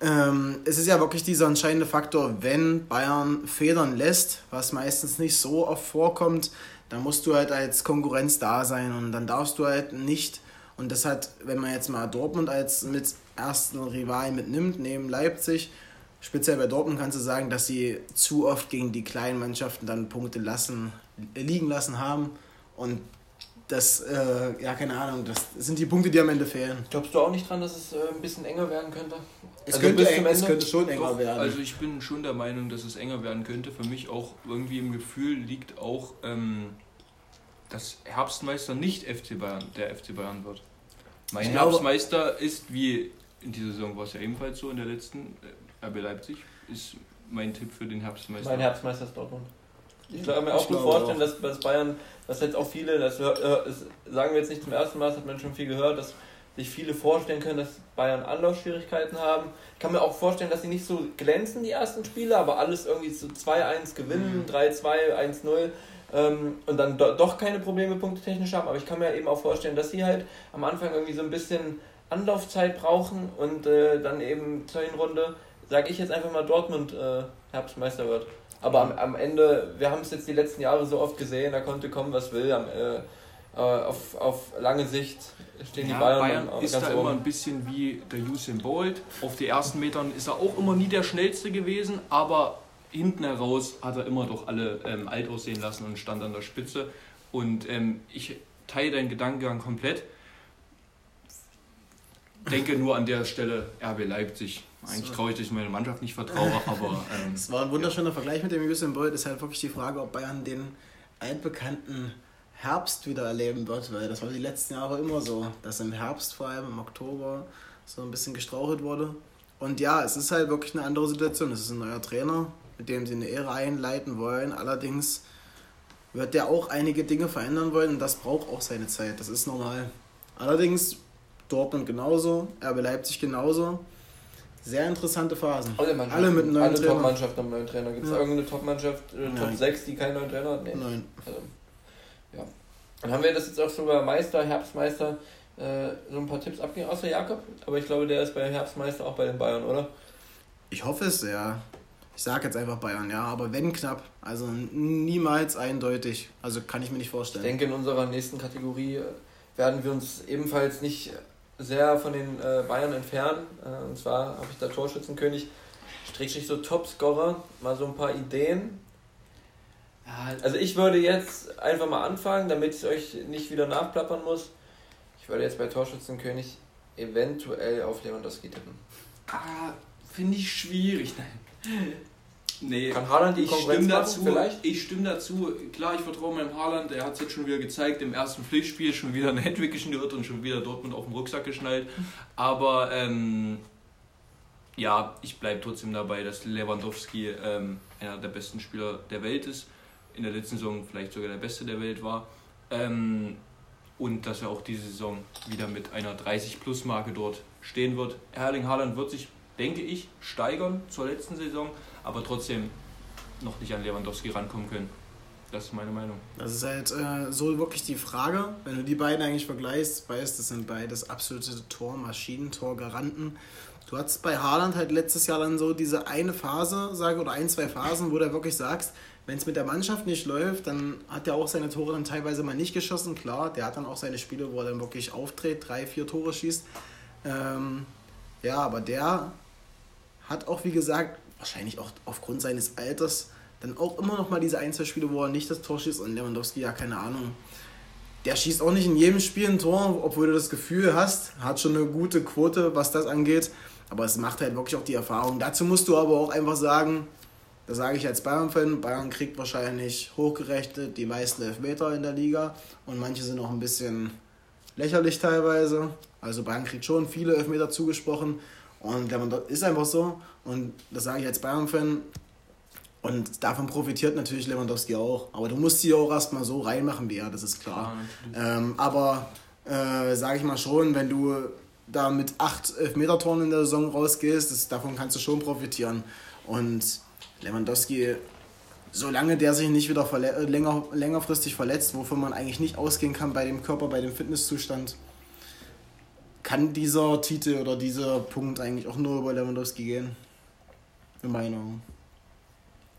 ähm, 0.00 0.60
es 0.64 0.78
ist 0.78 0.86
ja 0.86 0.98
wirklich 0.98 1.24
dieser 1.24 1.46
entscheidende 1.46 1.86
Faktor, 1.86 2.36
wenn 2.40 2.86
Bayern 2.86 3.46
Federn 3.46 3.96
lässt, 3.96 4.42
was 4.50 4.72
meistens 4.72 5.18
nicht 5.18 5.36
so 5.36 5.66
oft 5.66 5.84
vorkommt, 5.84 6.50
dann 6.88 7.02
musst 7.02 7.26
du 7.26 7.34
halt 7.34 7.52
als 7.52 7.84
Konkurrenz 7.84 8.38
da 8.38 8.64
sein 8.64 8.92
und 8.92 9.12
dann 9.12 9.26
darfst 9.26 9.58
du 9.58 9.66
halt 9.66 9.92
nicht, 9.92 10.40
und 10.76 10.90
das 10.90 11.04
hat, 11.04 11.30
wenn 11.44 11.58
man 11.58 11.72
jetzt 11.72 11.88
mal 11.88 12.06
Dortmund 12.06 12.48
als 12.48 12.82
mit 12.82 13.14
ersten 13.36 13.82
Rival 13.82 14.32
mitnimmt, 14.32 14.80
neben 14.80 15.08
Leipzig, 15.08 15.70
speziell 16.20 16.56
bei 16.56 16.66
Dortmund 16.66 16.98
kannst 16.98 17.16
du 17.16 17.22
sagen, 17.22 17.50
dass 17.50 17.66
sie 17.66 17.98
zu 18.14 18.46
oft 18.46 18.70
gegen 18.70 18.92
die 18.92 19.04
kleinen 19.04 19.38
Mannschaften 19.38 19.86
dann 19.86 20.08
Punkte 20.08 20.38
lassen, 20.38 20.92
liegen 21.34 21.68
lassen 21.68 21.98
haben 21.98 22.30
und 22.76 23.00
das, 23.70 24.00
äh, 24.00 24.62
ja, 24.62 24.74
keine 24.74 24.98
Ahnung, 25.00 25.24
das 25.24 25.46
sind 25.58 25.78
die 25.78 25.86
Punkte, 25.86 26.10
die 26.10 26.18
am 26.18 26.28
Ende 26.28 26.44
fehlen. 26.44 26.84
Glaubst 26.90 27.14
du 27.14 27.20
auch 27.20 27.30
nicht 27.30 27.48
dran, 27.48 27.60
dass 27.60 27.76
es 27.76 27.92
äh, 27.92 27.98
ein 28.12 28.20
bisschen 28.20 28.44
enger 28.44 28.68
werden 28.68 28.90
könnte? 28.90 29.16
Es, 29.64 29.74
also 29.74 29.86
könnte, 29.86 30.08
eng, 30.08 30.26
es 30.26 30.44
könnte 30.44 30.66
schon 30.66 30.88
enger 30.88 31.10
Doch, 31.10 31.18
werden. 31.18 31.38
Also 31.38 31.58
ich 31.58 31.76
bin 31.76 32.00
schon 32.00 32.22
der 32.22 32.32
Meinung, 32.32 32.68
dass 32.68 32.84
es 32.84 32.96
enger 32.96 33.22
werden 33.22 33.44
könnte. 33.44 33.70
Für 33.70 33.84
mich 33.84 34.08
auch 34.08 34.34
irgendwie 34.48 34.78
im 34.78 34.90
Gefühl 34.90 35.38
liegt 35.38 35.78
auch, 35.78 36.14
ähm, 36.24 36.70
dass 37.68 37.98
Herbstmeister 38.04 38.74
nicht 38.74 39.04
FC 39.04 39.38
Bayern, 39.38 39.64
der 39.76 39.94
FC 39.94 40.16
Bayern 40.16 40.44
wird. 40.44 40.62
Mein 41.32 41.46
ich 41.46 41.52
Herbstmeister 41.52 42.30
glaube, 42.30 42.44
ist, 42.44 42.72
wie 42.72 43.12
in 43.42 43.52
dieser 43.52 43.72
Saison 43.72 43.96
war 43.96 44.04
es 44.04 44.12
ja 44.12 44.20
ebenfalls 44.20 44.58
so, 44.58 44.70
in 44.70 44.76
der 44.76 44.86
letzten 44.86 45.18
äh, 45.18 45.59
RB 45.82 45.96
Leipzig, 46.00 46.36
ist 46.70 46.96
mein 47.30 47.54
Tipp 47.54 47.72
für 47.72 47.86
den 47.86 48.00
Herbstmeister. 48.00 48.50
Mein 48.50 48.60
Herbstmeister 48.60 49.04
ist 49.04 49.16
Dortmund. 49.16 49.46
Ich 50.12 50.24
kann 50.24 50.44
mir 50.44 50.54
auch 50.54 50.66
gut 50.66 50.78
vorstellen, 50.78 51.16
auch. 51.16 51.20
dass, 51.20 51.40
dass 51.40 51.60
Bayern, 51.60 51.96
dass 52.26 52.40
jetzt 52.40 52.56
auch 52.56 52.66
viele, 52.66 52.98
das, 52.98 53.20
äh, 53.20 53.26
sagen 54.10 54.32
wir 54.32 54.40
jetzt 54.40 54.50
nicht 54.50 54.62
zum 54.62 54.72
ersten 54.72 54.98
Mal, 54.98 55.08
das 55.08 55.18
hat 55.18 55.26
man 55.26 55.38
schon 55.38 55.54
viel 55.54 55.66
gehört, 55.66 55.98
dass 55.98 56.14
sich 56.56 56.68
viele 56.68 56.94
vorstellen 56.94 57.40
können, 57.40 57.58
dass 57.58 57.80
Bayern 57.94 58.22
Anlaufschwierigkeiten 58.22 59.18
haben. 59.18 59.50
Ich 59.74 59.78
kann 59.78 59.92
mir 59.92 60.02
auch 60.02 60.14
vorstellen, 60.14 60.50
dass 60.50 60.62
sie 60.62 60.68
nicht 60.68 60.84
so 60.84 61.06
glänzen, 61.16 61.62
die 61.62 61.70
ersten 61.70 62.04
Spiele, 62.04 62.36
aber 62.36 62.58
alles 62.58 62.86
irgendwie 62.86 63.12
zu 63.12 63.28
so 63.28 63.50
2-1 63.50 63.94
gewinnen, 63.94 64.44
mhm. 64.46 64.52
3-2, 64.52 64.82
1-0 65.16 65.70
ähm, 66.12 66.58
und 66.66 66.76
dann 66.76 66.98
do 66.98 67.12
doch 67.12 67.38
keine 67.38 67.60
Probleme 67.60 67.94
punktetechnisch 67.96 68.52
haben. 68.52 68.68
Aber 68.68 68.76
ich 68.76 68.86
kann 68.86 68.98
mir 68.98 69.14
eben 69.14 69.28
auch 69.28 69.40
vorstellen, 69.40 69.76
dass 69.76 69.90
sie 69.90 70.04
halt 70.04 70.26
am 70.52 70.64
Anfang 70.64 70.92
irgendwie 70.92 71.12
so 71.12 71.22
ein 71.22 71.30
bisschen 71.30 71.80
Anlaufzeit 72.10 72.78
brauchen 72.78 73.30
und 73.38 73.66
äh, 73.66 74.02
dann 74.02 74.20
eben 74.20 74.66
zur 74.66 74.82
Hinrunde, 74.82 75.36
sage 75.70 75.88
ich 75.88 75.98
jetzt 75.98 76.12
einfach 76.12 76.30
mal, 76.30 76.44
Dortmund 76.44 76.92
äh, 76.92 77.22
Herbstmeister 77.52 78.06
wird. 78.06 78.26
Aber 78.60 78.82
am, 78.82 78.92
am 78.92 79.14
Ende, 79.14 79.74
wir 79.78 79.90
haben 79.90 80.02
es 80.02 80.10
jetzt 80.10 80.28
die 80.28 80.32
letzten 80.32 80.60
Jahre 80.60 80.84
so 80.84 81.00
oft 81.00 81.16
gesehen, 81.16 81.52
da 81.52 81.60
konnte 81.60 81.88
kommen, 81.88 82.12
was 82.12 82.32
will. 82.32 82.52
Am, 82.52 82.66
äh, 82.68 82.96
äh 82.96 83.00
auf, 83.56 84.14
auf 84.16 84.52
lange 84.60 84.86
Sicht 84.86 85.18
stehen 85.70 85.88
ja, 85.88 85.94
die 85.94 86.00
Bayern, 86.00 86.20
Bayern 86.20 86.62
ist 86.62 86.74
da 86.74 86.78
oben. 86.88 87.00
immer 87.00 87.10
ein 87.10 87.22
bisschen 87.22 87.66
wie 87.66 88.02
der 88.12 88.20
Usain 88.20 88.58
Bolt. 88.58 89.00
Auf 89.22 89.36
die 89.36 89.46
ersten 89.46 89.80
Metern 89.80 90.12
ist 90.14 90.26
er 90.26 90.34
auch 90.34 90.58
immer 90.58 90.76
nie 90.76 90.88
der 90.88 91.02
schnellste 91.02 91.50
gewesen, 91.50 92.00
aber 92.10 92.58
hinten 92.90 93.24
heraus 93.24 93.76
hat 93.80 93.96
er 93.96 94.06
immer 94.06 94.26
doch 94.26 94.48
alle 94.48 94.80
ähm, 94.84 95.08
alt 95.08 95.28
aussehen 95.30 95.60
lassen 95.60 95.84
und 95.86 95.98
stand 95.98 96.22
an 96.22 96.32
der 96.32 96.42
Spitze. 96.42 96.90
Und 97.32 97.68
ähm, 97.68 98.00
ich 98.12 98.36
teile 98.66 98.90
deinen 98.90 99.08
Gedankengang 99.08 99.60
komplett. 99.60 100.02
Denke 102.50 102.76
nur 102.76 102.96
an 102.96 103.06
der 103.06 103.24
Stelle 103.24 103.70
RB 103.82 104.06
Leipzig. 104.06 104.64
Eigentlich 104.86 105.10
traurig, 105.10 105.36
dass 105.36 105.46
ich 105.46 105.52
meiner 105.52 105.68
Mannschaft 105.68 106.02
nicht 106.02 106.14
vertraue, 106.14 106.52
aber. 106.66 107.04
Ähm, 107.24 107.34
es 107.34 107.50
war 107.50 107.64
ein 107.64 107.70
wunderschöner 107.70 108.08
ja. 108.08 108.14
Vergleich 108.14 108.42
mit 108.42 108.52
dem 108.52 108.62
Usain 108.62 108.92
Bolt. 108.92 109.14
Es 109.14 109.22
ist 109.22 109.26
halt 109.26 109.40
wirklich 109.40 109.60
die 109.60 109.68
Frage, 109.68 110.00
ob 110.00 110.12
Bayern 110.12 110.42
den 110.44 110.68
altbekannten 111.18 112.12
Herbst 112.54 113.06
wieder 113.06 113.26
erleben 113.26 113.66
wird, 113.68 113.92
weil 113.92 114.08
das 114.08 114.22
war 114.22 114.30
die 114.30 114.38
letzten 114.38 114.74
Jahre 114.74 114.98
immer 114.98 115.20
so, 115.20 115.46
dass 115.62 115.80
im 115.80 115.92
Herbst, 115.92 116.34
vor 116.34 116.48
allem 116.48 116.66
im 116.66 116.78
Oktober, 116.78 117.46
so 117.86 118.02
ein 118.02 118.10
bisschen 118.10 118.34
gestrauchelt 118.34 118.82
wurde. 118.82 119.14
Und 119.58 119.80
ja, 119.80 120.02
es 120.02 120.16
ist 120.16 120.30
halt 120.30 120.48
wirklich 120.48 120.74
eine 120.74 120.84
andere 120.84 121.08
Situation. 121.08 121.52
Es 121.52 121.60
ist 121.60 121.70
ein 121.70 121.78
neuer 121.78 122.00
Trainer, 122.00 122.46
mit 122.78 122.88
dem 122.88 123.06
sie 123.06 123.14
eine 123.14 123.28
Ära 123.28 123.54
einleiten 123.54 124.18
wollen. 124.18 124.52
Allerdings 124.52 125.22
wird 126.12 126.34
der 126.34 126.48
auch 126.48 126.68
einige 126.68 127.04
Dinge 127.04 127.28
verändern 127.28 127.72
wollen 127.72 127.90
und 127.90 127.98
das 127.98 128.16
braucht 128.16 128.48
auch 128.48 128.60
seine 128.60 128.86
Zeit. 128.86 129.20
Das 129.20 129.28
ist 129.28 129.46
normal. 129.46 129.90
Allerdings 130.38 130.96
Dortmund 131.48 131.86
genauso, 131.86 132.48
RB 132.64 132.80
Leipzig 132.80 133.20
genauso. 133.20 133.80
Sehr 134.62 134.86
interessante 134.86 135.34
Phasen. 135.34 135.74
Alle, 135.78 135.98
Alle 136.10 136.30
mit 136.30 136.44
einem 136.44 136.52
neuen 136.52 136.64
alle 136.64 136.74
Trainer. 136.74 136.88
Top-Mannschaften 136.88 137.38
haben 137.38 137.50
neuen 137.50 137.66
Trainer. 137.66 137.92
Gibt 137.92 138.04
es 138.04 138.10
ja. 138.10 138.18
irgendeine 138.18 138.46
Top-Mannschaft, 138.46 139.14
äh, 139.14 139.38
Top 139.38 139.56
6, 139.56 139.84
die 139.86 139.96
keinen 139.96 140.14
neuen 140.14 140.28
Trainer 140.28 140.50
hat? 140.50 140.64
Nee. 140.64 140.74
Nein. 140.74 141.04
Also, 141.24 141.38
ja. 142.32 142.44
Dann 143.00 143.12
haben 143.12 143.22
wir 143.22 143.32
das 143.32 143.46
jetzt 143.46 143.60
auch 143.60 143.70
schon 143.70 143.86
bei 143.86 144.02
Meister, 144.02 144.44
Herbstmeister, 144.44 145.16
äh, 145.56 145.88
so 146.10 146.18
ein 146.18 146.26
paar 146.26 146.40
Tipps 146.40 146.60
abgegeben, 146.60 146.90
außer 146.90 147.08
Jakob. 147.08 147.40
Aber 147.66 147.78
ich 147.78 147.86
glaube, 147.86 148.06
der 148.06 148.22
ist 148.22 148.34
bei 148.34 148.50
Herbstmeister 148.50 149.06
auch 149.06 149.16
bei 149.16 149.26
den 149.26 149.38
Bayern, 149.38 149.64
oder? 149.64 149.88
Ich 150.68 150.84
hoffe 150.84 151.06
es, 151.06 151.22
ja. 151.22 151.60
Ich 152.14 152.22
sage 152.22 152.44
jetzt 152.44 152.56
einfach 152.56 152.76
Bayern, 152.76 153.08
ja, 153.08 153.24
aber 153.24 153.50
wenn 153.50 153.72
knapp. 153.72 154.02
Also 154.20 154.46
niemals 154.46 155.56
eindeutig. 155.56 156.28
Also 156.42 156.60
kann 156.60 156.82
ich 156.82 156.90
mir 156.90 156.98
nicht 156.98 157.08
vorstellen. 157.08 157.44
Ich 157.44 157.50
denke, 157.50 157.64
in 157.64 157.72
unserer 157.72 158.04
nächsten 158.04 158.36
Kategorie 158.36 158.96
äh, 158.96 159.02
werden 159.56 159.82
wir 159.82 159.90
uns 159.90 160.24
ebenfalls 160.28 160.82
nicht 160.82 161.12
sehr 161.60 161.98
von 161.98 162.12
den 162.12 162.40
äh, 162.40 162.64
Bayern 162.66 162.92
entfernen. 162.92 163.46
Äh, 163.64 163.84
und 163.84 163.96
zwar 163.96 164.36
habe 164.36 164.46
ich 164.50 164.58
da 164.58 164.68
Torschützenkönig, 164.68 165.48
Strickstrich 166.08 166.46
so 166.46 166.56
Topscorer, 166.56 167.42
mal 167.60 167.76
so 167.76 167.86
ein 167.86 167.94
paar 167.94 168.14
Ideen. 168.14 168.80
Also 170.42 170.56
ich 170.56 170.74
würde 170.74 170.98
jetzt 170.98 171.56
einfach 171.60 171.88
mal 171.88 172.04
anfangen, 172.04 172.48
damit 172.48 172.74
ich 172.74 172.84
euch 172.84 173.14
nicht 173.28 173.50
wieder 173.50 173.68
nachplappern 173.68 174.24
muss. 174.24 174.50
Ich 175.22 175.28
würde 175.28 175.44
jetzt 175.44 175.56
bei 175.56 175.68
Torschützenkönig 175.68 176.58
eventuell 176.96 177.82
auf 177.82 178.02
Lewandowski 178.02 178.50
tippen. 178.50 178.76
Ah, 179.28 179.72
finde 180.12 180.36
ich 180.36 180.52
schwierig. 180.52 181.14
Nein. 181.16 181.92
Nee, 182.62 182.90
Kann 182.90 183.08
Haaland 183.08 183.36
die 183.36 183.46
Konkurrenz 183.46 183.80
ich 183.80 183.84
stimme 183.84 183.88
dazu, 183.88 184.24
vielleicht? 184.24 184.66
Ich 184.66 184.82
stimme 184.82 185.02
dazu. 185.02 185.52
Klar, 185.72 185.94
ich 185.94 186.00
vertraue 186.00 186.34
meinem 186.34 186.56
Haaland. 186.56 186.92
Er 186.92 187.04
hat 187.04 187.14
es 187.14 187.20
jetzt 187.20 187.32
schon 187.32 187.46
wieder 187.46 187.58
gezeigt. 187.58 188.02
Im 188.02 188.12
ersten 188.12 188.44
Pflichtspiel 188.44 188.92
schon 188.92 189.14
wieder 189.14 189.30
eine 189.30 189.40
Hattrick 189.40 189.72
geschnürt 189.72 190.12
und 190.12 190.24
schon 190.24 190.42
wieder 190.42 190.60
Dortmund 190.60 190.94
auf 190.94 191.06
den 191.06 191.14
Rucksack 191.14 191.44
geschnallt. 191.44 191.88
Aber 192.36 192.90
ähm, 192.92 193.58
ja, 194.76 195.14
ich 195.22 195.38
bleibe 195.38 195.60
trotzdem 195.60 195.92
dabei, 195.92 196.22
dass 196.22 196.44
Lewandowski 196.44 197.28
ähm, 197.28 197.78
einer 198.00 198.18
der 198.18 198.28
besten 198.28 198.60
Spieler 198.60 199.00
der 199.10 199.22
Welt 199.22 199.46
ist. 199.46 199.68
In 200.14 200.22
der 200.22 200.32
letzten 200.32 200.56
Saison 200.56 200.84
vielleicht 200.84 201.12
sogar 201.12 201.30
der 201.30 201.38
beste 201.38 201.64
der 201.64 201.80
Welt 201.80 202.02
war. 202.02 202.26
Ähm, 202.70 203.36
und 203.98 204.26
dass 204.26 204.42
er 204.42 204.48
auch 204.48 204.62
diese 204.62 204.82
Saison 204.82 205.18
wieder 205.48 205.68
mit 205.68 205.92
einer 205.92 206.16
30-Plus-Marke 206.16 207.12
dort 207.12 207.42
stehen 207.60 207.96
wird. 207.96 208.16
Erling 208.32 208.66
Haaland 208.66 208.96
wird 208.96 209.10
sich, 209.10 209.28
denke 209.60 209.82
ich, 209.82 210.08
steigern 210.20 210.82
zur 210.88 211.06
letzten 211.06 211.36
Saison 211.36 211.70
aber 212.02 212.24
trotzdem 212.24 212.70
noch 213.42 213.60
nicht 213.60 213.72
an 213.74 213.84
Lewandowski 213.84 214.30
rankommen 214.30 214.68
können. 214.68 214.90
Das 215.52 215.64
ist 215.64 215.74
meine 215.74 215.90
Meinung. 215.90 216.16
Das 216.38 216.54
ist 216.54 216.62
halt 216.62 216.92
äh, 216.92 217.32
so 217.32 217.58
wirklich 217.58 217.84
die 217.84 217.96
Frage, 217.96 218.50
wenn 218.64 218.76
du 218.76 218.84
die 218.84 218.94
beiden 218.94 219.20
eigentlich 219.20 219.46
vergleichst, 219.46 220.08
weißt, 220.08 220.38
das 220.38 220.48
sind 220.48 220.66
beides 220.66 221.10
absolute 221.10 221.50
Tormaschinen, 221.68 222.52
Torgaranten. 222.52 223.36
Du 223.88 223.98
hattest 223.98 224.22
bei 224.22 224.38
Haaland 224.38 224.76
halt 224.76 224.92
letztes 224.92 225.26
Jahr 225.26 225.40
dann 225.40 225.58
so 225.58 225.74
diese 225.74 226.06
eine 226.06 226.32
Phase, 226.32 226.94
sage 226.94 227.20
oder 227.20 227.32
ein, 227.32 227.48
zwei 227.48 227.68
Phasen, 227.68 228.12
wo 228.12 228.18
du 228.18 228.32
wirklich 228.32 228.56
sagst, 228.56 228.92
wenn 229.26 229.36
es 229.36 229.46
mit 229.46 229.56
der 229.56 229.64
Mannschaft 229.64 230.06
nicht 230.06 230.26
läuft, 230.26 230.68
dann 230.68 231.00
hat 231.08 231.26
er 231.26 231.34
auch 231.34 231.48
seine 231.48 231.68
Tore 231.68 231.92
dann 231.92 232.04
teilweise 232.04 232.44
mal 232.44 232.54
nicht 232.54 232.72
geschossen. 232.72 233.16
Klar, 233.16 233.52
der 233.52 233.66
hat 233.66 233.76
dann 233.76 233.86
auch 233.86 233.96
seine 233.96 234.18
Spiele, 234.18 234.52
wo 234.52 234.60
er 234.60 234.70
dann 234.70 234.80
wirklich 234.80 235.12
auftritt, 235.12 235.68
drei, 235.68 235.86
vier 235.86 236.06
Tore 236.06 236.32
schießt. 236.32 236.64
Ähm, 237.24 237.86
ja, 238.42 238.58
aber 238.58 238.80
der 238.80 239.32
hat 240.30 240.46
auch, 240.48 240.64
wie 240.64 240.70
gesagt, 240.70 241.18
wahrscheinlich 241.38 241.78
auch 241.78 241.90
aufgrund 242.06 242.40
seines 242.40 242.78
Alters, 242.78 243.30
dann 243.60 243.76
auch 243.76 243.98
immer 243.98 244.16
noch 244.16 244.30
mal 244.30 244.40
diese 244.40 244.58
ein, 244.58 244.72
zwei 244.72 244.84
Spiele, 244.84 245.10
wo 245.10 245.24
er 245.24 245.28
nicht 245.28 245.50
das 245.50 245.60
Tor 245.60 245.78
schießt 245.78 246.00
und 246.00 246.14
Lewandowski, 246.14 246.60
ja, 246.60 246.72
keine 246.72 246.96
Ahnung. 246.96 247.32
Der 248.24 248.36
schießt 248.36 248.62
auch 248.62 248.70
nicht 248.70 248.86
in 248.86 248.96
jedem 248.96 249.20
Spiel 249.20 249.48
ein 249.48 249.58
Tor, 249.58 250.02
obwohl 250.02 250.28
du 250.28 250.32
das 250.32 250.48
Gefühl 250.48 250.94
hast, 250.94 251.36
hat 251.40 251.58
schon 251.58 251.76
eine 251.76 251.86
gute 251.86 252.22
Quote, 252.22 252.74
was 252.74 252.92
das 252.92 253.06
angeht. 253.06 253.50
Aber 253.90 254.04
es 254.04 254.16
macht 254.16 254.40
halt 254.40 254.54
wirklich 254.54 254.76
auch 254.76 254.84
die 254.84 254.94
Erfahrung. 254.94 255.38
Dazu 255.38 255.64
musst 255.64 255.88
du 255.88 255.96
aber 255.96 256.16
auch 256.16 256.30
einfach 256.30 256.56
sagen, 256.56 257.08
das 257.66 257.78
sage 257.78 257.96
ich 257.96 258.06
als 258.06 258.20
Bayern-Fan, 258.22 258.80
Bayern 258.80 259.10
kriegt 259.10 259.36
wahrscheinlich 259.36 260.12
hochgerechnet 260.16 260.96
die 260.96 261.06
meisten 261.06 261.42
Elfmeter 261.42 261.94
in 261.94 262.02
der 262.02 262.12
Liga 262.12 262.54
und 262.86 262.98
manche 262.98 263.22
sind 263.22 263.38
auch 263.40 263.50
ein 263.50 263.60
bisschen 263.60 264.10
lächerlich 264.76 265.18
teilweise. 265.18 265.90
Also 266.20 266.42
Bayern 266.42 266.64
kriegt 266.64 266.84
schon 266.84 267.08
viele 267.08 267.34
Elfmeter 267.34 267.70
zugesprochen 267.70 268.40
und 268.80 269.12
ist 269.48 269.62
einfach 269.62 269.84
so. 269.84 270.20
Und 270.44 270.72
das 270.90 271.04
sage 271.04 271.20
ich 271.20 271.26
als 271.26 271.38
Bayern-Fan. 271.38 271.98
Und 273.02 273.42
davon 273.42 273.66
profitiert 273.66 274.16
natürlich 274.16 274.46
Lewandowski 274.46 274.94
auch. 274.94 275.28
Aber 275.32 275.48
du 275.48 275.56
musst 275.56 275.80
sie 275.80 275.94
auch 275.94 276.10
erstmal 276.10 276.44
so 276.44 276.60
reinmachen 276.60 277.08
wie 277.08 277.18
er, 277.18 277.30
das 277.30 277.42
ist 277.42 277.60
klar. 277.60 277.96
Ja, 278.34 278.58
ähm, 278.58 278.74
aber 278.76 279.30
äh, 279.64 280.14
sage 280.16 280.38
ich 280.38 280.44
mal 280.44 280.58
schon, 280.58 280.94
wenn 280.94 281.08
du 281.08 281.34
da 281.86 282.10
mit 282.10 282.34
acht 282.38 282.76
Elfmeter-Toren 282.76 283.42
in 283.42 283.50
der 283.50 283.60
Saison 283.60 283.90
rausgehst, 283.90 284.50
das, 284.50 284.68
davon 284.68 284.96
kannst 284.96 285.16
du 285.16 285.20
schon 285.20 285.40
profitieren. 285.40 286.04
Und 286.46 287.00
Lewandowski, 287.40 288.16
solange 288.92 289.36
der 289.36 289.54
sich 289.54 289.68
nicht 289.68 289.88
wieder 289.88 290.04
verle 290.04 290.32
länger, 290.44 290.84
längerfristig 290.92 291.54
verletzt, 291.54 291.94
wovon 291.94 292.20
man 292.20 292.32
eigentlich 292.32 292.60
nicht 292.60 292.76
ausgehen 292.76 293.12
kann 293.12 293.32
bei 293.32 293.44
dem 293.44 293.62
Körper, 293.62 293.88
bei 293.88 294.00
dem 294.00 294.12
Fitnesszustand, 294.12 294.96
kann 296.50 296.72
dieser 296.72 297.20
Titel 297.20 297.58
oder 297.60 297.76
dieser 297.76 298.18
Punkt 298.18 298.58
eigentlich 298.58 298.88
auch 298.88 298.96
nur 298.96 299.20
über 299.20 299.32
Lewandowski 299.32 299.84
gehen. 299.84 300.16
In 301.22 301.30
meiner 301.30 301.50
Meinung. 301.50 301.82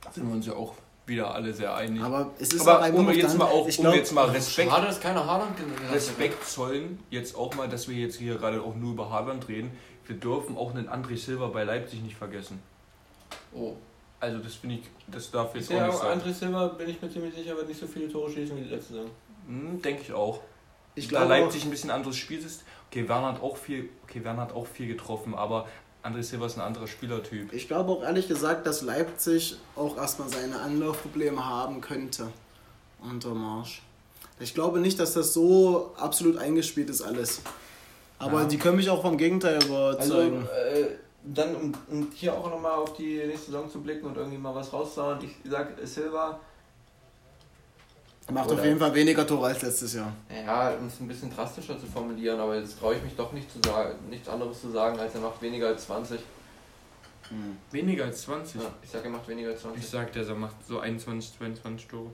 Da 0.02 0.10
sind 0.10 0.26
wir 0.26 0.36
uns 0.36 0.46
ja 0.48 0.54
auch 0.54 0.76
wieder 1.06 1.36
alle 1.36 1.54
sehr 1.54 1.76
einig. 1.76 2.02
Aber 2.02 2.32
es 2.40 2.54
ist 2.54 2.62
Aber 2.62 2.80
auch 2.80 2.84
einfach 2.84 3.00
um 3.00 3.12
jetzt 3.12 3.38
mal 3.38 3.46
auch, 3.46 3.68
ich 3.68 3.78
um 3.80 3.84
glaub, 3.84 3.96
jetzt 3.96 4.14
mal 4.14 4.30
Respekt, 4.30 4.72
Schade, 4.72 4.88
dass 4.88 5.02
keiner 5.02 5.26
Haaland 5.26 5.58
Respekt 5.92 6.48
zollen, 6.48 7.00
jetzt 7.10 7.36
auch 7.36 7.54
mal, 7.56 7.68
dass 7.68 7.90
wir 7.90 7.98
jetzt 7.98 8.16
hier 8.16 8.38
gerade 8.38 8.62
auch 8.62 8.76
nur 8.76 8.94
über 8.94 9.10
Haaland 9.10 9.50
reden. 9.50 9.72
Wir 10.08 10.16
dürfen 10.16 10.56
auch 10.56 10.74
einen 10.74 10.88
André 10.88 11.18
Silva 11.18 11.48
bei 11.48 11.66
Leipzig 11.66 12.02
nicht 12.02 12.16
vergessen. 12.16 12.60
Oh. 13.54 13.74
Also 14.22 14.38
das 14.38 14.54
finde 14.54 14.76
ich, 14.76 14.82
das 15.08 15.30
darf 15.30 15.54
jetzt 15.56 15.70
Ja, 15.70 15.90
auch 15.90 15.92
nicht 15.92 16.00
sein. 16.00 16.22
André 16.22 16.32
Silva 16.34 16.68
bin 16.68 16.90
ich 16.90 17.02
mir 17.02 17.10
ziemlich 17.10 17.34
sicher, 17.36 17.58
wird 17.58 17.68
nicht 17.68 17.82
so 17.82 17.88
viele 17.88 18.10
Tore 18.10 18.32
schießen 18.32 18.56
wie 18.56 18.62
die 18.62 18.70
letzte 18.70 18.94
Saison. 18.94 19.12
Hm, 19.48 19.82
Denke 19.82 20.04
ich 20.04 20.14
auch. 20.14 20.40
Ich 20.96 21.08
da 21.08 21.26
glaube 21.26 21.30
Leipzig 21.42 21.64
ein 21.64 21.70
bisschen 21.72 21.92
anderes 21.92 22.18
Spiel 22.18 22.40
ist. 22.44 22.64
Okay, 22.90 23.08
Werner 23.08 23.34
hat 23.34 23.42
auch 23.42 23.56
viel, 23.58 23.90
okay, 24.04 24.24
Werner 24.24 24.42
hat 24.44 24.54
auch 24.54 24.68
viel 24.68 24.88
getroffen, 24.88 25.34
aber 25.36 25.68
André 26.04 26.24
Silva 26.24 26.48
ist 26.48 26.58
ein 26.58 26.62
anderer 26.62 26.88
Spielertyp. 26.88 27.54
Ich 27.54 27.68
glaube 27.68 27.92
auch 27.92 28.04
ehrlich 28.04 28.28
gesagt, 28.28 28.66
dass 28.66 28.82
Leipzig 28.82 29.56
auch 29.76 29.96
erstmal 29.98 30.28
seine 30.30 30.60
Anlaufprobleme 30.60 31.46
haben 31.48 31.80
könnte 31.80 32.28
unter 33.02 33.34
Marsch. 33.34 33.82
Ich 34.40 34.54
glaube 34.54 34.80
nicht, 34.80 35.00
dass 35.00 35.14
das 35.14 35.34
so 35.34 35.94
absolut 35.98 36.38
eingespielt 36.38 36.90
ist 36.90 37.02
alles. 37.02 37.42
Aber 38.18 38.42
Ja. 38.42 38.48
die 38.48 38.58
können 38.58 38.78
mich 38.78 38.90
auch 38.90 39.02
vom 39.02 39.18
Gegenteil 39.18 39.56
Also, 39.56 39.68
überzeugen. 39.68 40.48
äh, 40.74 40.86
dann, 41.24 41.56
um, 41.56 41.72
um 41.90 42.08
hier 42.14 42.34
auch 42.34 42.50
nochmal 42.50 42.74
auf 42.74 42.94
die 42.96 43.18
nächste 43.28 43.52
Saison 43.52 43.70
zu 43.70 43.80
blicken 43.82 44.08
und 44.08 44.18
irgendwie 44.18 44.38
mal 44.40 44.54
was 44.56 44.74
rauszuhauen, 44.74 45.20
ich 45.24 45.32
sag 45.50 45.78
Silva, 45.84 46.40
Macht 48.34 48.50
oder- 48.50 48.60
auf 48.60 48.66
jeden 48.66 48.80
Fall 48.80 48.94
weniger 48.94 49.26
Tore 49.28 49.48
als 49.48 49.62
letztes 49.62 49.94
Jahr. 49.94 50.14
ja, 50.46 50.72
um 50.72 50.88
es 50.88 51.00
ein 51.00 51.08
bisschen 51.08 51.34
drastischer 51.36 51.80
zu 51.80 51.86
formulieren, 51.86 52.40
aber 52.40 52.56
jetzt 52.58 52.80
traue 52.80 52.96
ich 52.96 53.04
mich 53.04 53.16
doch 53.16 53.32
nicht 53.34 53.52
zu 53.52 53.60
sagen, 53.68 53.96
nichts 54.10 54.28
anderes 54.30 54.62
zu 54.62 54.72
sagen, 54.72 55.00
als 55.00 55.14
er 55.16 55.22
macht 55.22 55.42
weniger 55.42 55.68
als 55.68 55.86
20. 55.86 56.20
Weniger 57.72 58.06
als 58.06 58.24
20. 58.24 58.62
Ja, 58.62 58.68
ich 58.84 58.90
sag, 58.90 59.06
er 59.06 59.10
macht 59.10 59.28
weniger 59.28 59.50
als 59.52 59.62
20. 59.62 59.82
Ich 59.84 59.90
sag, 59.90 60.12
der 60.12 60.26
macht 60.36 60.56
so 60.68 60.80
21, 60.80 61.38
22 61.38 61.88
Tore. 61.88 62.10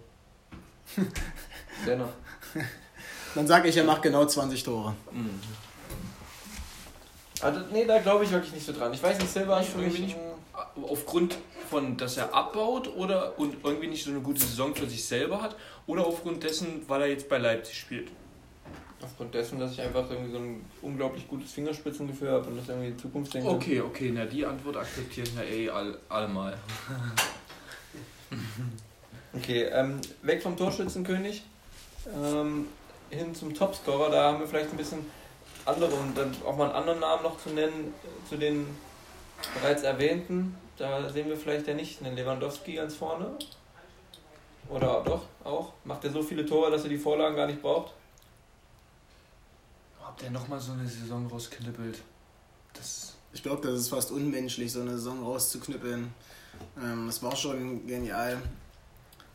Dennoch. 1.88 2.10
Dann 3.34 3.48
sage 3.48 3.68
ich, 3.70 3.78
er 3.78 3.84
macht 3.84 4.04
genau 4.04 4.26
20 4.26 4.64
Tore. 4.64 4.96
Mhm. 5.12 5.40
Also, 7.42 7.62
nee, 7.72 7.86
da 7.86 8.00
glaube 8.00 8.24
ich 8.26 8.32
wirklich 8.32 8.54
nicht 8.54 8.66
so 8.66 8.74
dran. 8.74 8.94
Ich 8.94 9.02
weiß 9.02 9.20
nicht, 9.20 9.32
Silva 9.32 9.60
ist 9.60 9.70
für 9.70 9.78
mich 9.80 9.88
irgendwie 10.00 10.14
nicht. 10.14 10.18
Aufgrund 10.90 11.38
von, 11.70 11.98
dass 11.98 12.18
er 12.18 12.34
abbaut 12.34 12.88
oder 12.96 13.38
und 13.38 13.64
irgendwie 13.64 13.88
nicht 13.88 14.04
so 14.04 14.10
eine 14.12 14.22
gute 14.22 14.42
Saison 14.42 14.74
für 14.74 14.88
sich 14.88 15.04
selber 15.06 15.42
hat 15.42 15.56
oder 15.88 16.06
aufgrund 16.06 16.44
dessen, 16.44 16.84
weil 16.88 17.02
er 17.02 17.08
jetzt 17.08 17.28
bei 17.28 17.38
Leipzig 17.38 17.80
spielt. 17.80 18.10
Aufgrund 19.02 19.34
dessen, 19.34 19.60
dass 19.60 19.74
ich 19.74 19.82
einfach 19.82 20.10
irgendwie 20.10 20.32
so 20.32 20.38
ein 20.40 20.66
unglaublich 20.82 21.28
gutes 21.28 21.52
Fingerspitzengefühl 21.52 22.32
habe 22.32 22.48
und 22.48 22.58
das 22.58 22.68
irgendwie 22.68 22.90
in 22.90 23.00
Zukunft 23.00 23.34
denke. 23.34 23.50
Okay, 23.50 23.82
okay, 23.82 24.12
na 24.14 24.26
die 24.26 24.46
Antwort 24.46 24.78
akzeptieren 24.78 25.30
wir 25.36 25.44
eh 25.44 25.70
all, 25.70 25.98
allemal. 26.10 26.58
Okay, 29.34 29.66
ähm, 29.66 30.02
weg 30.24 30.42
vom 30.42 30.58
Torschützenkönig 30.58 31.44
ähm, 32.08 32.68
hin 33.10 33.36
zum 33.36 33.54
Topscorer. 33.54 34.10
Da 34.10 34.24
haben 34.24 34.40
wir 34.40 34.48
vielleicht 34.48 34.72
ein 34.72 34.78
bisschen 34.78 35.06
andere 35.66 35.94
und 35.94 36.18
dann 36.18 36.36
auch 36.46 36.58
mal 36.58 36.66
einen 36.66 36.76
anderen 36.76 37.00
Namen 37.02 37.24
noch 37.24 37.38
zu 37.40 37.50
nennen, 37.50 37.94
zu 38.28 38.38
den 38.38 38.66
bereits 39.54 39.84
erwähnten. 39.84 40.56
Da 40.78 41.10
sehen 41.10 41.28
wir 41.28 41.38
vielleicht 41.38 41.68
ja 41.68 41.74
nicht 41.74 42.04
einen 42.04 42.16
Lewandowski 42.16 42.76
ganz 42.76 42.96
vorne. 42.96 43.38
Oder 44.70 45.04
doch 45.04 45.24
auch? 45.44 45.74
Macht 45.86 46.04
er 46.04 46.12
so 46.12 46.22
viele 46.22 46.46
Tore, 46.46 46.72
dass 46.72 46.84
er 46.84 46.90
die 46.90 46.98
Vorlagen 46.98 47.36
gar 47.36 47.48
nicht 47.48 47.62
braucht? 47.62 47.94
Ob 50.06 50.18
der 50.18 50.32
nochmal 50.32 50.60
so 50.60 50.74
eine 50.74 50.88
Saison 50.88 51.28
rausknibbelt? 51.28 52.00
Das. 52.74 53.14
Ich 53.34 53.44
glaube, 53.44 53.68
das 53.68 53.80
ist 53.80 53.90
fast 53.90 54.12
unmenschlich, 54.12 54.72
so 54.72 54.82
eine 54.82 54.92
Saison 54.92 55.24
rauszuknüppeln. 55.24 56.14
Ähm, 56.82 57.08
das 57.08 57.22
war 57.22 57.36
schon 57.36 57.86
genial. 57.86 58.42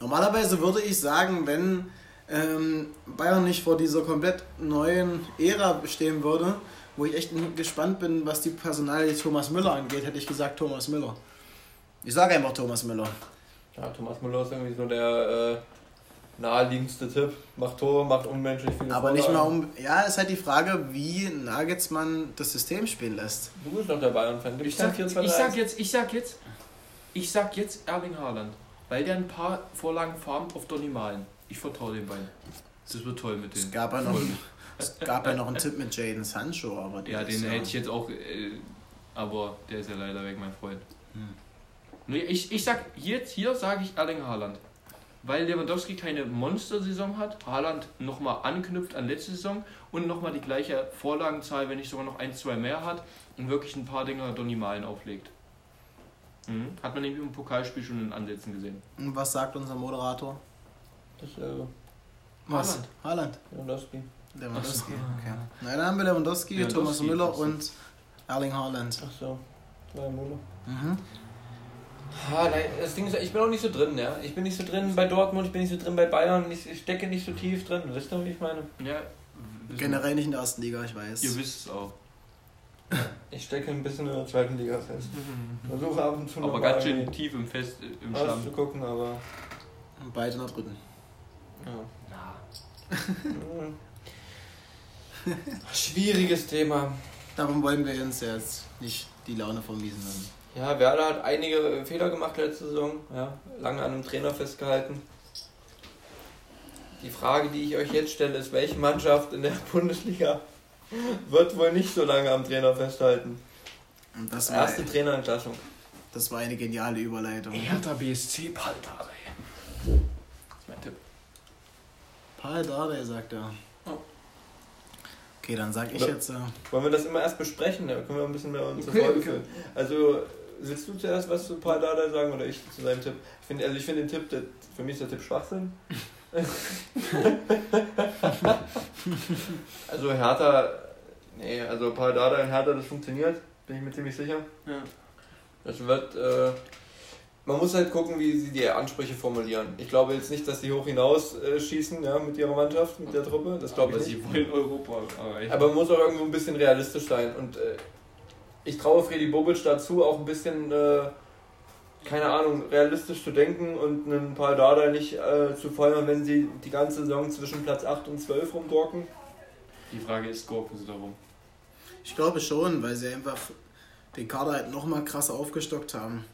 Normalerweise 0.01 0.61
würde 0.61 0.81
ich 0.81 0.99
sagen, 0.99 1.47
wenn 1.47 1.91
ähm, 2.29 2.89
Bayern 3.07 3.45
nicht 3.45 3.63
vor 3.63 3.77
dieser 3.77 4.03
komplett 4.03 4.43
neuen 4.59 5.25
Ära 5.39 5.81
stehen 5.87 6.23
würde, 6.23 6.57
wo 6.97 7.05
ich 7.05 7.15
echt 7.15 7.31
gespannt 7.57 8.01
bin, 8.01 8.27
was 8.27 8.41
die 8.41 8.51
Personalie 8.51 9.17
Thomas 9.17 9.51
Müller 9.51 9.75
angeht, 9.75 10.05
hätte 10.05 10.19
ich 10.19 10.27
gesagt 10.27 10.59
Thomas 10.59 10.89
Müller. 10.89 11.15
Ich 12.05 12.15
sage 12.15 12.35
einfach 12.35 12.53
Thomas 12.53 12.83
Müller. 12.85 13.09
Ja, 13.77 13.89
Thomas 13.89 14.21
Müller 14.21 14.43
ist 14.43 14.53
irgendwie 14.53 14.75
so 14.75 14.87
der 14.87 15.57
äh, 15.59 16.41
naheliegendste 16.41 17.11
Tipp. 17.11 17.33
Macht 17.57 17.79
Tore, 17.79 18.05
macht 18.05 18.27
unmenschlich 18.27 18.75
viele 18.79 18.95
Aber 18.95 19.13
nicht 19.13 19.25
Vorlagen. 19.25 19.61
mal 19.61 19.65
um. 19.67 19.71
Ja, 19.83 20.03
ist 20.03 20.19
halt 20.19 20.29
die 20.31 20.37
Frage, 20.37 20.87
wie 20.93 21.29
Nagelsmann 21.31 22.33
das 22.37 22.53
System 22.53 22.87
spielen 22.87 23.17
lässt. 23.17 23.51
Du 23.65 23.71
bist 23.71 23.89
doch 23.89 23.99
der 24.01 24.11
Bayern-Fan. 24.11 24.61
Ich 24.65 24.77
sag, 24.77 24.95
4 24.95 25.07
ich 25.07 25.13
sag 25.31 25.57
jetzt, 25.57 25.79
ich 25.81 25.91
sag 25.91 26.13
jetzt, 26.13 26.39
ich 27.15 27.31
sag 27.31 27.57
jetzt 27.57 27.89
Erling 27.89 28.17
Haaland, 28.19 28.53
weil 28.89 29.05
der 29.05 29.17
ein 29.17 29.29
paar 29.29 29.61
Vorlagen 29.75 30.17
farmt 30.17 30.55
auf 30.55 30.67
Donny 30.67 30.89
Malen. 30.89 31.27
Ich 31.49 31.59
vertraue 31.59 31.95
den 31.95 32.07
beiden. 32.07 32.29
Das 32.91 33.05
wird 33.05 33.19
toll 33.19 33.37
mit 33.37 33.55
Es 33.55 33.61
denen. 33.63 33.73
gab 33.73 33.93
ja 33.93 34.01
noch, 34.03 34.19
es 34.79 34.99
gab 34.99 35.27
ja 35.27 35.35
noch 35.35 35.47
einen 35.47 35.57
Tipp 35.57 35.79
mit 35.79 35.95
Jaden 35.97 36.25
Sancho, 36.25 36.79
aber 36.79 37.01
der 37.03 37.15
Ja, 37.15 37.21
ist 37.21 37.43
den 37.43 37.51
hätte 37.51 37.63
ich 37.65 37.73
jetzt 37.75 37.89
auch, 37.89 38.09
äh, 38.11 38.51
aber 39.15 39.57
der 39.71 39.79
ist 39.81 39.89
ja 39.91 39.97
leider 39.97 40.23
weg, 40.25 40.37
mein 40.39 40.53
Freund. 40.61 40.81
Hm. 41.15 41.29
Nee, 42.13 42.19
ich, 42.19 42.53
ich 42.53 42.63
sag, 42.63 42.85
jetzt 42.97 43.33
hier 43.33 43.55
sage 43.55 43.85
ich 43.85 43.97
Erling 43.97 44.23
Haaland. 44.27 44.59
Weil 45.23 45.47
Lewandowski 45.47 45.97
keine 45.97 46.27
Monstersaison 46.27 47.17
hat, 47.17 47.47
Haaland 47.47 47.87
nochmal 47.99 48.41
anknüpft 48.43 48.95
an 48.95 49.07
letzte 49.07 49.31
Saison 49.31 49.65
und 49.93 50.07
nochmal 50.07 50.33
die 50.33 50.41
gleiche 50.41 50.89
Vorlagenzahl, 51.01 51.69
wenn 51.69 51.79
nicht 51.79 51.89
sogar 51.89 52.05
noch 52.05 52.19
ein, 52.19 52.35
zwei 52.35 52.57
mehr 52.57 52.85
hat 52.85 53.03
und 53.39 53.49
wirklich 53.49 53.77
ein 53.77 53.87
paar 53.87 54.05
Dinger 54.05 54.33
Donny 54.33 54.57
Malen 54.57 54.85
auflegt. 54.85 55.31
Mhm. 56.49 56.77
Hat 56.83 56.93
man 56.93 57.03
nämlich 57.03 57.23
im 57.23 57.33
Pokalspiel 57.33 57.83
schon 57.83 58.01
in 58.01 58.13
Ansätzen 58.13 58.53
gesehen. 58.53 58.83
Und 58.99 59.17
was 59.17 59.33
sagt 59.33 59.57
unser 59.57 59.77
Moderator? 59.77 60.39
Dasselbe. 61.19 61.67
Was? 62.49 62.81
Haaland. 63.05 63.39
Haaland. 63.39 63.39
Lewandowski. 63.53 64.03
Lewandowski. 64.35 64.93
So. 64.93 64.99
Okay. 65.19 65.35
Na, 65.63 65.77
dann 65.77 65.87
haben 65.87 65.97
wir 65.97 66.05
Lewandowski, 66.05 66.55
Lewandowski, 66.57 66.79
Thomas 66.79 67.01
Müller 67.01 67.39
und 67.39 67.71
Erling 68.29 68.53
Haaland. 68.53 69.03
Ach 69.07 69.13
so. 69.19 69.39
Zwei 69.95 70.09
Müller. 70.09 70.39
Mhm. 70.67 70.99
Ah, 72.35 72.49
nein, 72.51 72.65
das 72.81 72.95
Ding 72.95 73.07
ist, 73.07 73.17
ich 73.17 73.33
bin 73.33 73.43
auch 73.43 73.49
nicht 73.49 73.63
so 73.63 73.71
drin, 73.71 73.97
ja. 73.99 74.17
Ich 74.23 74.35
bin 74.35 74.45
nicht 74.45 74.57
so 74.57 74.65
drin 74.65 74.95
bei 74.95 75.07
Dortmund, 75.07 75.47
ich 75.47 75.53
bin 75.53 75.63
nicht 75.63 75.71
so 75.71 75.77
drin 75.77 75.97
bei 75.97 76.07
Bayern, 76.07 76.51
ich 76.51 76.69
ich 76.71 76.81
stecke 76.81 77.07
nicht 77.07 77.27
so 77.27 77.33
tief 77.33 77.67
drin. 77.67 77.83
Wisst 77.87 78.13
ihr, 78.13 78.25
wie 78.25 78.31
ich 78.31 78.41
meine? 78.41 78.63
Ja, 78.85 79.03
Generell 79.77 80.15
nicht 80.15 80.27
in 80.27 80.33
der 80.33 80.41
ersten 80.41 80.63
Liga, 80.63 80.85
ich 80.85 80.95
weiß. 80.95 81.23
Ihr 81.25 81.37
wisst 81.37 81.67
es 81.67 81.71
auch. 81.71 81.93
Ich 83.31 83.45
stecke 83.45 83.71
ein 83.71 83.83
bisschen 83.83 84.07
in 84.07 84.13
der 84.15 84.27
zweiten 84.27 84.59
Liga 84.59 84.79
fest. 84.79 85.09
Versuche 85.67 86.03
ab 86.03 86.15
und 86.19 86.29
zu 86.31 86.41
noch 86.41 86.49
Aber 86.49 86.59
mal 86.59 86.73
ganz 86.73 86.85
schön 86.85 87.11
tief 87.11 87.33
im 87.33 87.47
Fest, 87.47 87.77
äh, 87.83 88.05
im 88.05 88.15
Schlamm. 88.15 88.43
zu 88.45 88.51
gucken, 88.51 88.83
aber. 88.83 89.19
Beide 90.13 90.35
in 90.35 90.39
der 90.41 90.49
dritten. 90.49 90.77
Ja. 91.65 91.73
Na. 92.11 92.35
Schwieriges 95.73 96.47
Thema. 96.47 96.93
Darum 97.35 97.63
wollen 97.63 97.87
wir 97.87 98.03
uns 98.03 98.21
jetzt 98.21 98.65
nicht 98.81 99.09
die 99.27 99.37
Laune 99.37 99.63
vermiesen 99.63 100.05
lassen. 100.05 100.29
Ja, 100.55 100.79
Werder 100.79 101.07
hat 101.07 101.25
einige 101.25 101.83
Fehler 101.87 102.11
gemacht 102.11 102.37
letzte 102.37 102.67
Saison. 102.67 103.01
Ja, 103.15 103.39
lange 103.61 103.83
an 103.83 103.93
einem 103.93 104.05
Trainer 104.05 104.33
festgehalten. 104.35 105.01
Die 107.03 107.11
Frage, 107.11 107.49
die 107.49 107.65
ich 107.65 107.77
euch 107.77 107.93
jetzt 107.93 108.13
stelle, 108.13 108.37
ist, 108.39 108.53
welche 108.53 108.77
Mannschaft 108.77 109.33
in 109.33 109.43
der 109.43 109.53
Bundesliga 109.73 110.41
wird 111.31 111.57
wohl 111.57 111.73
nicht 111.73 111.93
so 111.95 112.05
lange 112.05 112.31
am 112.31 112.45
Trainer 112.45 112.77
festhalten? 112.77 113.41
Und 114.15 114.31
das 114.33 114.51
war, 114.51 114.59
Erste 114.59 114.85
Trainerentlassung. 114.85 115.55
das 116.13 116.31
war 116.31 116.41
eine 116.41 116.55
geniale 116.57 117.01
Überleitung. 117.01 117.53
Hertha 117.55 117.95
BSC 117.95 118.51
Paltare. 118.51 119.09
Das 119.87 119.95
ist 119.95 120.69
mein 120.69 120.81
Tipp. 120.83 120.93
Paul 122.37 122.63
Dardai, 122.63 123.03
sagt 123.03 123.33
er. 123.33 123.51
Oh. 123.87 123.97
Okay, 125.43 125.57
dann 125.57 125.73
sag 125.73 125.93
ich 125.95 126.07
jetzt. 126.07 126.29
Äh, 126.29 126.35
Wollen 126.71 126.85
wir 126.85 126.91
das 126.91 127.07
immer 127.07 127.23
erst 127.23 127.39
besprechen? 127.39 127.89
Da 127.89 127.95
können 128.03 128.19
wir 128.19 128.25
ein 128.27 128.33
bisschen 128.33 128.53
mehr 128.53 128.67
uns 128.67 128.85
zur 128.85 128.95
Folge. 128.95 129.41
Also, 129.75 130.21
willst 130.69 130.89
du 130.89 130.95
zuerst 130.95 131.29
was 131.29 131.47
zu 131.47 131.57
Paul 131.57 131.81
Dardai 131.81 132.09
sagen 132.11 132.33
oder 132.33 132.47
ich 132.47 132.61
zu 132.71 132.83
seinem 132.83 133.01
Tipp? 133.01 133.15
Ich 133.41 133.47
finde 133.47 133.65
also 133.65 133.77
ich 133.77 133.85
finde 133.85 134.03
den 134.03 134.09
Tipp, 134.09 134.29
der, 134.29 134.43
für 134.75 134.83
mich 134.83 134.95
ist 134.95 135.03
der 135.03 135.09
Tipp 135.11 135.23
Schwachsinn. 135.23 135.73
also 139.89 140.13
Hertha, 140.13 140.71
nee, 141.37 141.61
also 141.61 141.93
Paul 141.93 142.15
Dardai 142.15 142.45
und 142.45 142.49
Hertha, 142.49 142.73
das 142.73 142.87
funktioniert, 142.87 143.39
bin 143.67 143.77
ich 143.77 143.83
mir 143.83 143.91
ziemlich 143.91 144.17
sicher. 144.17 144.37
Ja. 144.67 144.83
Das 145.65 145.79
wird, 145.87 146.15
äh, 146.17 146.51
man 147.45 147.59
muss 147.59 147.75
halt 147.75 147.91
gucken, 147.91 148.19
wie 148.19 148.39
sie 148.39 148.51
die 148.51 148.69
Ansprüche 148.69 149.15
formulieren. 149.15 149.75
Ich 149.77 149.89
glaube 149.89 150.15
jetzt 150.15 150.31
nicht, 150.31 150.47
dass 150.47 150.61
sie 150.61 150.73
hoch 150.73 150.87
hinaus 150.87 151.39
äh, 151.39 151.59
schießen 151.59 152.03
ja, 152.03 152.19
mit 152.19 152.37
ihrer 152.37 152.55
Mannschaft, 152.55 153.01
mit 153.01 153.13
der 153.13 153.25
Truppe. 153.25 153.59
Das 153.61 153.75
glaube 153.75 153.93
ich 153.93 153.97
Aber 153.97 154.07
nicht. 154.07 154.17
sie 154.17 154.35
wollen 154.35 154.53
Europa 154.53 155.03
erreichen. 155.19 155.53
Aber 155.53 155.67
man 155.67 155.75
muss 155.75 155.91
auch 155.91 155.99
irgendwo 155.99 156.25
ein 156.25 156.31
bisschen 156.31 156.57
realistisch 156.57 157.07
sein. 157.07 157.35
Und 157.37 157.57
äh, 157.57 157.77
ich 158.65 158.79
traue 158.79 159.03
Freddy 159.03 159.27
Bobic 159.27 159.63
dazu, 159.65 160.05
auch 160.05 160.19
ein 160.19 160.25
bisschen, 160.25 160.71
äh, 160.71 161.03
keine 162.05 162.27
Ahnung, 162.27 162.65
realistisch 162.71 163.23
zu 163.23 163.31
denken 163.31 163.77
und 163.77 164.07
einen 164.07 164.35
Paul 164.35 164.57
Dardai 164.57 164.91
nicht 164.91 165.15
äh, 165.15 165.55
zu 165.55 165.71
feuern, 165.71 166.07
wenn 166.07 166.25
sie 166.25 166.49
die 166.65 166.71
ganze 166.71 167.03
Saison 167.03 167.31
zwischen 167.31 167.63
Platz 167.65 167.85
8 167.85 168.09
und 168.09 168.21
12 168.21 168.55
rumdorken. 168.55 169.07
Die 169.93 170.01
Frage 170.01 170.29
ist, 170.29 170.47
gurken 170.47 170.77
sie 170.77 170.87
darum? 170.87 171.15
Ich 172.05 172.17
glaube 172.17 172.41
schon, 172.41 172.83
weil 172.83 172.97
sie 172.97 173.15
einfach 173.15 173.39
den 174.17 174.29
Kader 174.29 174.53
halt 174.53 174.71
nochmal 174.71 175.05
krass 175.05 175.31
aufgestockt 175.31 175.95
haben. 175.95 176.25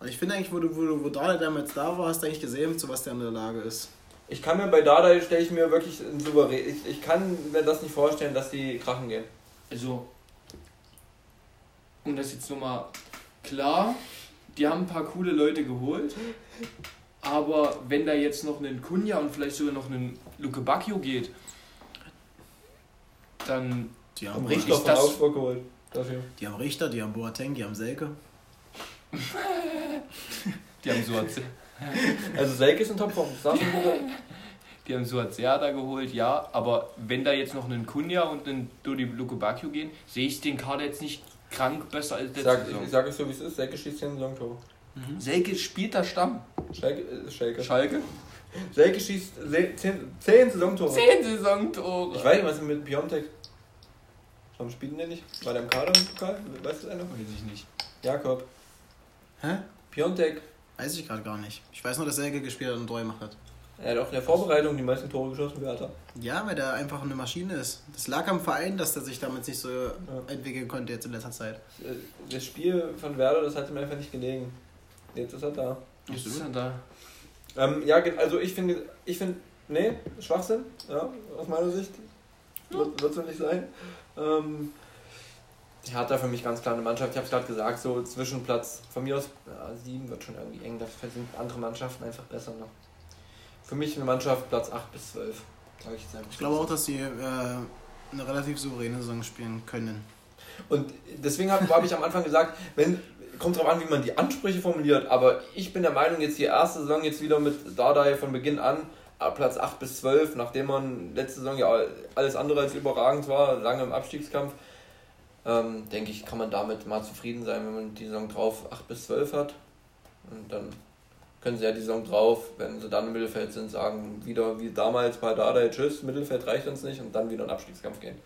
Und 0.00 0.08
ich 0.08 0.18
finde 0.18 0.34
eigentlich, 0.34 0.52
wo, 0.52 0.58
du, 0.58 0.74
wo, 0.76 0.82
du, 0.82 1.04
wo 1.04 1.08
Dardai 1.08 1.38
damals 1.38 1.72
da 1.74 1.96
war, 1.96 2.08
hast 2.08 2.22
du 2.22 2.26
eigentlich 2.26 2.40
gesehen, 2.40 2.78
zu 2.78 2.88
was 2.88 3.02
der 3.02 3.12
in 3.14 3.20
der 3.20 3.30
Lage 3.30 3.60
ist. 3.60 3.88
Ich 4.28 4.42
kann 4.42 4.56
mir 4.56 4.68
bei 4.68 4.80
Dardai, 4.80 5.20
stelle 5.20 5.42
ich 5.42 5.50
mir 5.50 5.70
wirklich 5.70 6.00
souverän. 6.18 6.68
Ich, 6.68 6.90
ich 6.90 7.02
kann 7.02 7.36
mir 7.52 7.62
das 7.62 7.82
nicht 7.82 7.94
vorstellen, 7.94 8.34
dass 8.34 8.50
die 8.50 8.78
krachen 8.78 9.08
gehen. 9.08 9.24
Also, 9.70 10.06
um 12.04 12.16
das 12.16 12.32
jetzt 12.32 12.50
nochmal 12.50 12.84
klar, 13.42 13.94
die 14.58 14.66
haben 14.66 14.80
ein 14.82 14.86
paar 14.86 15.04
coole 15.04 15.32
Leute 15.32 15.64
geholt, 15.64 16.14
aber 17.22 17.78
wenn 17.88 18.06
da 18.06 18.12
jetzt 18.14 18.44
noch 18.44 18.60
ein 18.62 18.82
Kunja 18.82 19.18
und 19.18 19.30
vielleicht 19.34 19.56
sogar 19.56 19.72
noch 19.74 19.88
ein 19.90 20.18
Luke 20.38 20.60
Bacchio 20.60 20.98
geht, 20.98 21.30
dann 23.46 23.90
Die 24.18 24.28
haben, 24.28 24.46
Richter 24.46 24.72
ist 24.74 24.76
von 24.78 24.86
das- 24.86 25.00
Augsburg 25.00 25.34
geholt. 25.34 25.60
Dafür. 25.92 26.22
die 26.40 26.46
haben 26.48 26.56
Richter, 26.56 26.88
die 26.88 27.00
haben 27.02 27.12
Boateng, 27.12 27.54
die 27.54 27.62
haben 27.62 27.74
Selke. 27.74 28.10
die 30.84 30.90
haben 30.90 31.04
Suaz, 31.04 31.36
Also 32.36 32.54
Selke 32.54 32.82
ist 32.82 32.90
in 32.90 32.96
Topform. 32.96 33.28
Die 34.88 34.94
haben 34.94 35.04
Suazea 35.04 35.56
da 35.58 35.70
geholt, 35.70 36.12
ja, 36.12 36.48
aber 36.52 36.90
wenn 36.96 37.24
da 37.24 37.32
jetzt 37.32 37.54
noch 37.54 37.70
ein 37.70 37.86
Kunja 37.86 38.22
und 38.24 38.46
ein 38.48 38.70
Dodi 38.82 39.04
Luke 39.04 39.36
Bacchio 39.36 39.70
gehen, 39.70 39.90
sehe 40.06 40.26
ich 40.26 40.40
den 40.40 40.56
Kader 40.56 40.84
jetzt 40.84 41.00
nicht 41.00 41.22
krank 41.54 41.88
besser 41.90 42.16
als 42.16 42.30
Ich 42.30 42.36
letzte 42.36 42.42
sag, 42.44 42.66
Saison. 42.66 42.84
ich 42.84 42.90
sag 42.90 43.06
es 43.06 43.16
so, 43.16 43.26
wie 43.28 43.32
es 43.32 43.40
ist. 43.40 43.56
Selke 43.56 43.76
schießt 43.78 43.98
10 43.98 44.10
Saisontore. 44.12 44.56
Selke 45.18 45.54
spielt 45.56 45.94
da 45.94 46.04
Stamm. 46.04 46.40
Schalke, 46.72 47.00
äh, 47.02 47.30
Schalke. 47.30 47.62
Schalke? 47.64 48.00
Selke 48.72 49.00
schießt 49.00 49.32
10, 49.76 49.76
10 50.20 50.50
Saisontore. 50.50 50.92
Zehn 50.92 51.22
Saisontore. 51.24 52.16
Ich 52.16 52.24
weiß 52.24 52.36
nicht, 52.36 52.46
was 52.46 52.56
ist 52.56 52.62
mit 52.62 52.84
Piontek? 52.84 53.24
Warum 54.56 54.70
spielt 54.70 54.98
der 54.98 55.08
nicht? 55.08 55.24
War 55.44 55.52
der 55.52 55.62
im 55.62 55.70
Kader 55.70 55.92
im 55.98 56.06
Pokal? 56.06 56.38
Weißt 56.62 56.84
du 56.84 56.88
einer? 56.88 57.02
Weiß 57.02 57.18
ich 57.36 57.42
nicht. 57.50 57.66
Jakob. 58.02 58.44
Hä? 59.40 59.56
Piontek. 59.90 60.40
Weiß 60.76 60.96
ich 60.96 61.06
gerade 61.08 61.22
gar 61.22 61.38
nicht. 61.38 61.60
Ich 61.72 61.82
weiß 61.84 61.96
nur, 61.98 62.06
dass 62.06 62.16
Selke 62.16 62.40
gespielt 62.40 62.70
hat 62.70 62.76
und 62.78 62.86
Tor 62.86 63.00
gemacht 63.00 63.20
hat. 63.20 63.36
Er 63.82 63.90
hat 63.92 63.98
auch 63.98 64.06
in 64.06 64.12
der 64.12 64.22
Vorbereitung 64.22 64.76
die 64.76 64.82
meisten 64.82 65.10
Tore 65.10 65.30
geschossen, 65.30 65.66
hat 65.66 65.80
er? 65.80 65.90
Ja, 66.20 66.46
weil 66.46 66.54
der 66.54 66.74
einfach 66.74 67.02
eine 67.02 67.14
Maschine 67.14 67.54
ist. 67.54 67.82
Das 67.92 68.06
lag 68.06 68.26
am 68.28 68.40
Verein, 68.40 68.76
dass 68.76 68.92
der 68.94 69.02
sich 69.02 69.18
damit 69.18 69.46
nicht 69.46 69.58
so 69.58 69.68
entwickeln 70.28 70.68
konnte 70.68 70.92
jetzt 70.92 71.06
in 71.06 71.12
letzter 71.12 71.32
Zeit. 71.32 71.56
Äh, 71.82 71.94
Das 72.30 72.44
Spiel 72.44 72.94
von 72.96 73.18
Werder, 73.18 73.42
das 73.42 73.56
hat 73.56 73.68
ihm 73.68 73.76
einfach 73.76 73.96
nicht 73.96 74.12
gelegen. 74.12 74.52
Jetzt 75.14 75.34
ist 75.34 75.42
er 75.42 75.50
da. 75.50 75.76
Was 76.06 76.26
ist 76.26 76.40
denn 76.40 76.52
da? 76.52 76.72
Ähm, 77.56 77.82
ja, 77.86 77.96
also 78.18 78.38
ich 78.38 78.54
finde, 78.54 78.82
ich 79.04 79.18
finde, 79.18 79.36
nee, 79.68 79.92
Schwachsinn, 80.20 80.64
ja, 80.88 81.08
aus 81.36 81.48
meiner 81.48 81.70
Sicht. 81.70 81.90
Wird, 82.70 83.00
wird 83.02 83.14
so 83.14 83.22
nicht 83.22 83.38
sein. 83.38 83.68
Ähm, 84.16 84.72
die 85.86 85.94
hat 85.94 86.10
da 86.10 86.16
für 86.16 86.26
mich 86.26 86.42
ganz 86.42 86.62
klar 86.62 86.74
eine 86.74 86.82
Mannschaft, 86.82 87.10
ich 87.10 87.16
habe 87.16 87.24
es 87.24 87.30
gerade 87.30 87.46
gesagt, 87.46 87.78
so 87.78 88.02
zwischen 88.02 88.42
Platz, 88.42 88.80
von 88.90 89.04
mir 89.04 89.18
aus, 89.18 89.28
ja, 89.46 89.70
sieben 89.84 90.08
wird 90.08 90.24
schon 90.24 90.34
irgendwie 90.34 90.64
eng, 90.64 90.78
dafür 90.78 91.10
sind 91.10 91.28
andere 91.38 91.58
Mannschaften 91.58 92.04
einfach 92.04 92.24
besser 92.24 92.52
noch. 92.52 92.68
Für 93.64 93.74
mich 93.74 93.96
eine 93.96 94.04
Mannschaft 94.04 94.48
Platz 94.50 94.70
8 94.70 94.92
bis 94.92 95.12
12, 95.12 95.42
sage 95.82 95.96
ich 95.96 96.02
jetzt 96.02 96.14
einfach. 96.14 96.30
Ich 96.30 96.38
glaube 96.38 96.56
auch, 96.56 96.66
dass 96.66 96.84
sie 96.84 96.98
äh, 96.98 97.08
eine 98.12 98.28
relativ 98.28 98.58
souveräne 98.58 98.98
Saison 98.98 99.22
spielen 99.22 99.62
können. 99.66 100.04
Und 100.68 100.92
deswegen 101.16 101.50
habe 101.50 101.68
hab 101.68 101.84
ich 101.84 101.94
am 101.94 102.04
Anfang 102.04 102.22
gesagt, 102.22 102.56
wenn 102.76 103.00
kommt 103.38 103.58
drauf 103.58 103.66
an, 103.66 103.80
wie 103.80 103.90
man 103.90 104.02
die 104.02 104.16
Ansprüche 104.16 104.60
formuliert, 104.60 105.06
aber 105.08 105.40
ich 105.54 105.72
bin 105.72 105.82
der 105.82 105.90
Meinung, 105.92 106.20
jetzt 106.20 106.38
die 106.38 106.44
erste 106.44 106.80
Saison 106.80 107.02
jetzt 107.02 107.20
wieder 107.20 107.40
mit 107.40 107.76
Dardai 107.76 108.14
von 108.14 108.32
Beginn 108.32 108.58
an, 108.58 108.78
ab 109.18 109.36
Platz 109.36 109.56
8 109.56 109.78
bis 109.78 110.00
12, 110.00 110.36
nachdem 110.36 110.66
man 110.66 111.14
letzte 111.14 111.40
Saison 111.40 111.56
ja 111.56 111.68
alles 112.14 112.36
andere 112.36 112.60
als 112.60 112.74
überragend 112.74 113.28
war, 113.28 113.56
lange 113.56 113.82
im 113.82 113.92
Abstiegskampf, 113.92 114.52
ähm, 115.46 115.88
denke 115.90 116.10
ich, 116.10 116.24
kann 116.24 116.38
man 116.38 116.50
damit 116.50 116.86
mal 116.86 117.02
zufrieden 117.02 117.44
sein, 117.44 117.66
wenn 117.66 117.74
man 117.74 117.94
die 117.94 118.06
Saison 118.06 118.28
drauf 118.28 118.72
8 118.72 118.88
bis 118.88 119.06
12 119.06 119.32
hat. 119.32 119.54
Und 120.30 120.50
dann 120.50 120.70
können 121.44 121.56
sie 121.58 121.64
ja 121.64 121.70
die 121.72 121.80
Saison 121.80 122.02
drauf, 122.04 122.50
wenn 122.58 122.80
sie 122.80 122.88
dann 122.88 123.06
im 123.06 123.12
Mittelfeld 123.12 123.52
sind, 123.52 123.70
sagen, 123.70 124.20
wieder 124.24 124.58
wie 124.58 124.70
damals 124.70 125.18
bei 125.18 125.32
Dardai, 125.34 125.68
tschüss, 125.68 126.02
Mittelfeld 126.02 126.44
reicht 126.46 126.66
uns 126.66 126.82
nicht 126.82 127.00
und 127.00 127.14
dann 127.14 127.30
wieder 127.30 127.42
in 127.44 127.48
den 127.48 127.54
Abstiegskampf 127.54 128.00
gehen. 128.00 128.16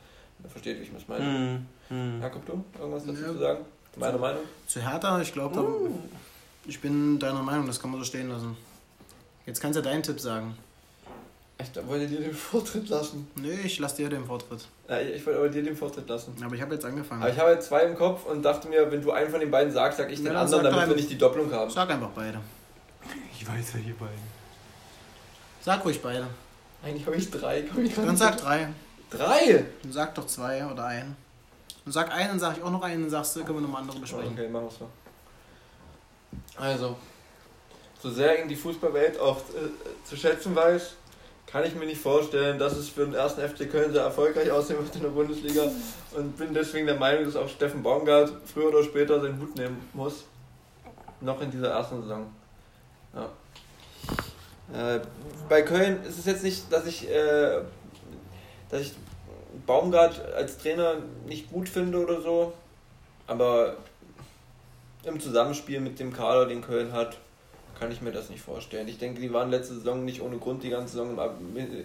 Versteht, 0.48 0.78
wie 0.78 0.85
ich 0.85 0.90
das 0.94 1.07
meine. 1.09 1.61
Jakob, 2.22 2.46
du? 2.46 2.64
Irgendwas 2.78 3.04
dazu 3.04 3.20
Ja. 3.20 3.26
zu 3.33 3.38
sagen? 3.38 3.59
Meine 3.96 4.18
Meinung? 4.18 4.42
Zu 4.68 4.81
Hertha, 4.81 5.20
ich 5.20 5.33
glaube, 5.33 5.57
da- 5.57 6.68
ich 6.68 6.81
bin 6.81 7.18
deiner 7.18 7.42
Meinung, 7.42 7.66
das 7.66 7.81
kann 7.81 7.90
man 7.90 7.98
so 7.98 8.04
stehen 8.07 8.28
lassen. 8.31 8.57
Jetzt 9.46 9.61
kannst 9.61 9.76
du 9.78 9.83
deinen 9.83 10.02
Tipp 10.02 10.20
sagen. 10.20 10.57
Ich 11.61 11.88
wollte 11.88 12.07
dir 12.07 12.20
den 12.20 12.33
Vortritt 12.35 12.88
lassen. 12.88 13.26
Nee, 13.35 13.59
ich 13.64 13.81
lasse 13.81 13.96
dir 13.96 14.09
den 14.09 14.24
Vortritt. 14.24 14.61
Ja, 14.88 15.00
ich 15.00 15.26
wollte 15.26 15.40
aber 15.40 15.48
dir 15.48 15.64
den 15.64 15.74
Vortritt 15.76 16.09
lassen. 16.09 16.37
Aber 16.44 16.54
ich 16.54 16.62
habe 16.62 16.74
jetzt 16.74 16.85
angefangen. 16.85 17.20
Aber 17.22 17.33
ich 17.33 17.38
habe 17.40 17.50
jetzt 17.50 17.66
zwei 17.66 17.83
im 17.83 17.96
Kopf 17.96 18.26
und 18.26 18.42
dachte 18.44 18.68
mir, 18.68 18.88
wenn 18.92 19.02
du 19.02 19.11
einen 19.11 19.28
von 19.28 19.40
den 19.40 19.50
beiden 19.50 19.72
sagst, 19.72 19.98
sag 19.98 20.09
ich 20.12 20.20
Ja, 20.20 20.26
den 20.31 20.37
anderen, 20.37 20.62
damit 20.62 20.88
wir 20.88 20.94
nicht 20.94 21.11
die 21.11 21.18
Doppelung 21.18 21.50
haben. 21.52 21.68
Sag 21.68 21.90
einfach 21.90 22.11
beide. 22.14 22.38
Ich 23.49 23.59
weiß 23.59 23.75
ja 23.75 23.81
hier 23.81 23.95
beiden. 23.95 24.39
Sag 25.61 25.85
ruhig 25.85 26.03
beide. 26.03 26.27
Eigentlich 26.83 27.07
habe 27.07 27.17
ich 27.17 27.31
drei. 27.31 27.63
Komm 27.63 27.85
ich 27.85 27.95
Dann 27.95 28.17
sag 28.17 28.37
drei. 28.37 28.69
Drei? 29.11 29.65
Dann 29.83 29.93
sag 29.93 30.15
doch 30.15 30.27
zwei 30.27 30.67
oder 30.67 30.85
einen. 30.85 31.17
Und 31.85 31.93
sag 31.93 32.13
einen, 32.13 32.29
dann 32.29 32.39
sag 32.39 32.59
ich 32.59 32.63
auch 32.63 32.71
noch 32.71 32.83
einen, 32.83 33.03
dann 33.03 33.11
sagst 33.11 33.35
du, 33.35 33.45
können 33.45 33.59
wir 33.59 33.63
nochmal 33.63 33.83
andere 33.83 33.99
besprechen. 33.99 34.33
Okay, 34.33 34.49
machen 34.49 34.67
wir 34.67 34.71
so. 34.71 34.89
Also, 36.57 36.97
so 38.03 38.11
sehr 38.11 38.43
ihn 38.43 38.49
die 38.49 38.57
Fußballwelt 38.57 39.19
auch 39.19 39.39
äh, 39.39 40.05
zu 40.05 40.17
schätzen 40.17 40.55
weiß, 40.55 40.95
kann 41.47 41.65
ich 41.65 41.75
mir 41.75 41.87
nicht 41.87 42.01
vorstellen, 42.01 42.59
dass 42.59 42.77
es 42.77 42.91
für 42.91 43.07
den 43.07 43.15
ersten 43.15 43.41
FC 43.41 43.71
Köln 43.71 43.91
sehr 43.93 44.03
erfolgreich 44.03 44.51
aussehen 44.51 44.79
wird 44.79 44.95
in 44.95 45.03
der 45.03 45.09
Bundesliga 45.09 45.63
und 46.15 46.37
bin 46.37 46.53
deswegen 46.53 46.87
der 46.87 46.97
Meinung, 46.97 47.25
dass 47.25 47.37
auch 47.37 47.49
Steffen 47.49 47.83
Baumgart 47.83 48.31
früher 48.45 48.69
oder 48.69 48.85
später 48.85 49.21
seinen 49.21 49.41
Hut 49.41 49.57
nehmen 49.57 49.89
muss. 49.95 50.25
Noch 51.23 51.41
in 51.41 51.51
dieser 51.51 51.71
ersten 51.71 52.03
Saison. 52.03 52.27
Ja. 53.14 54.97
Äh, 54.97 55.01
bei 55.49 55.62
Köln 55.62 56.03
ist 56.05 56.18
es 56.18 56.27
jetzt 56.27 56.42
nicht, 56.42 56.71
dass 56.73 56.87
ich, 56.87 57.09
äh, 57.09 57.61
dass 58.68 58.83
ich 58.83 58.92
Baumgart 59.66 60.21
als 60.35 60.59
Trainer 60.59 60.97
nicht 61.27 61.51
gut 61.51 61.68
finde 61.68 62.03
oder 62.03 62.21
so, 62.21 62.53
aber 63.27 63.77
im 65.05 65.21
Zusammenspiel 65.21 65.81
mit 65.81 65.99
dem 65.99 66.12
Kader, 66.12 66.47
den 66.47 66.62
Köln 66.62 66.92
hat, 66.92 67.16
kann 67.79 67.92
ich 67.92 68.01
mir 68.01 68.11
das 68.11 68.29
nicht 68.29 68.42
vorstellen. 68.42 68.88
Ich 68.88 68.99
denke, 68.99 69.21
die 69.21 69.33
waren 69.33 69.51
letzte 69.51 69.75
Saison 69.75 70.05
nicht 70.05 70.21
ohne 70.21 70.38
Grund 70.38 70.62
die 70.64 70.71
ganze 70.71 70.94
Saison 70.94 71.16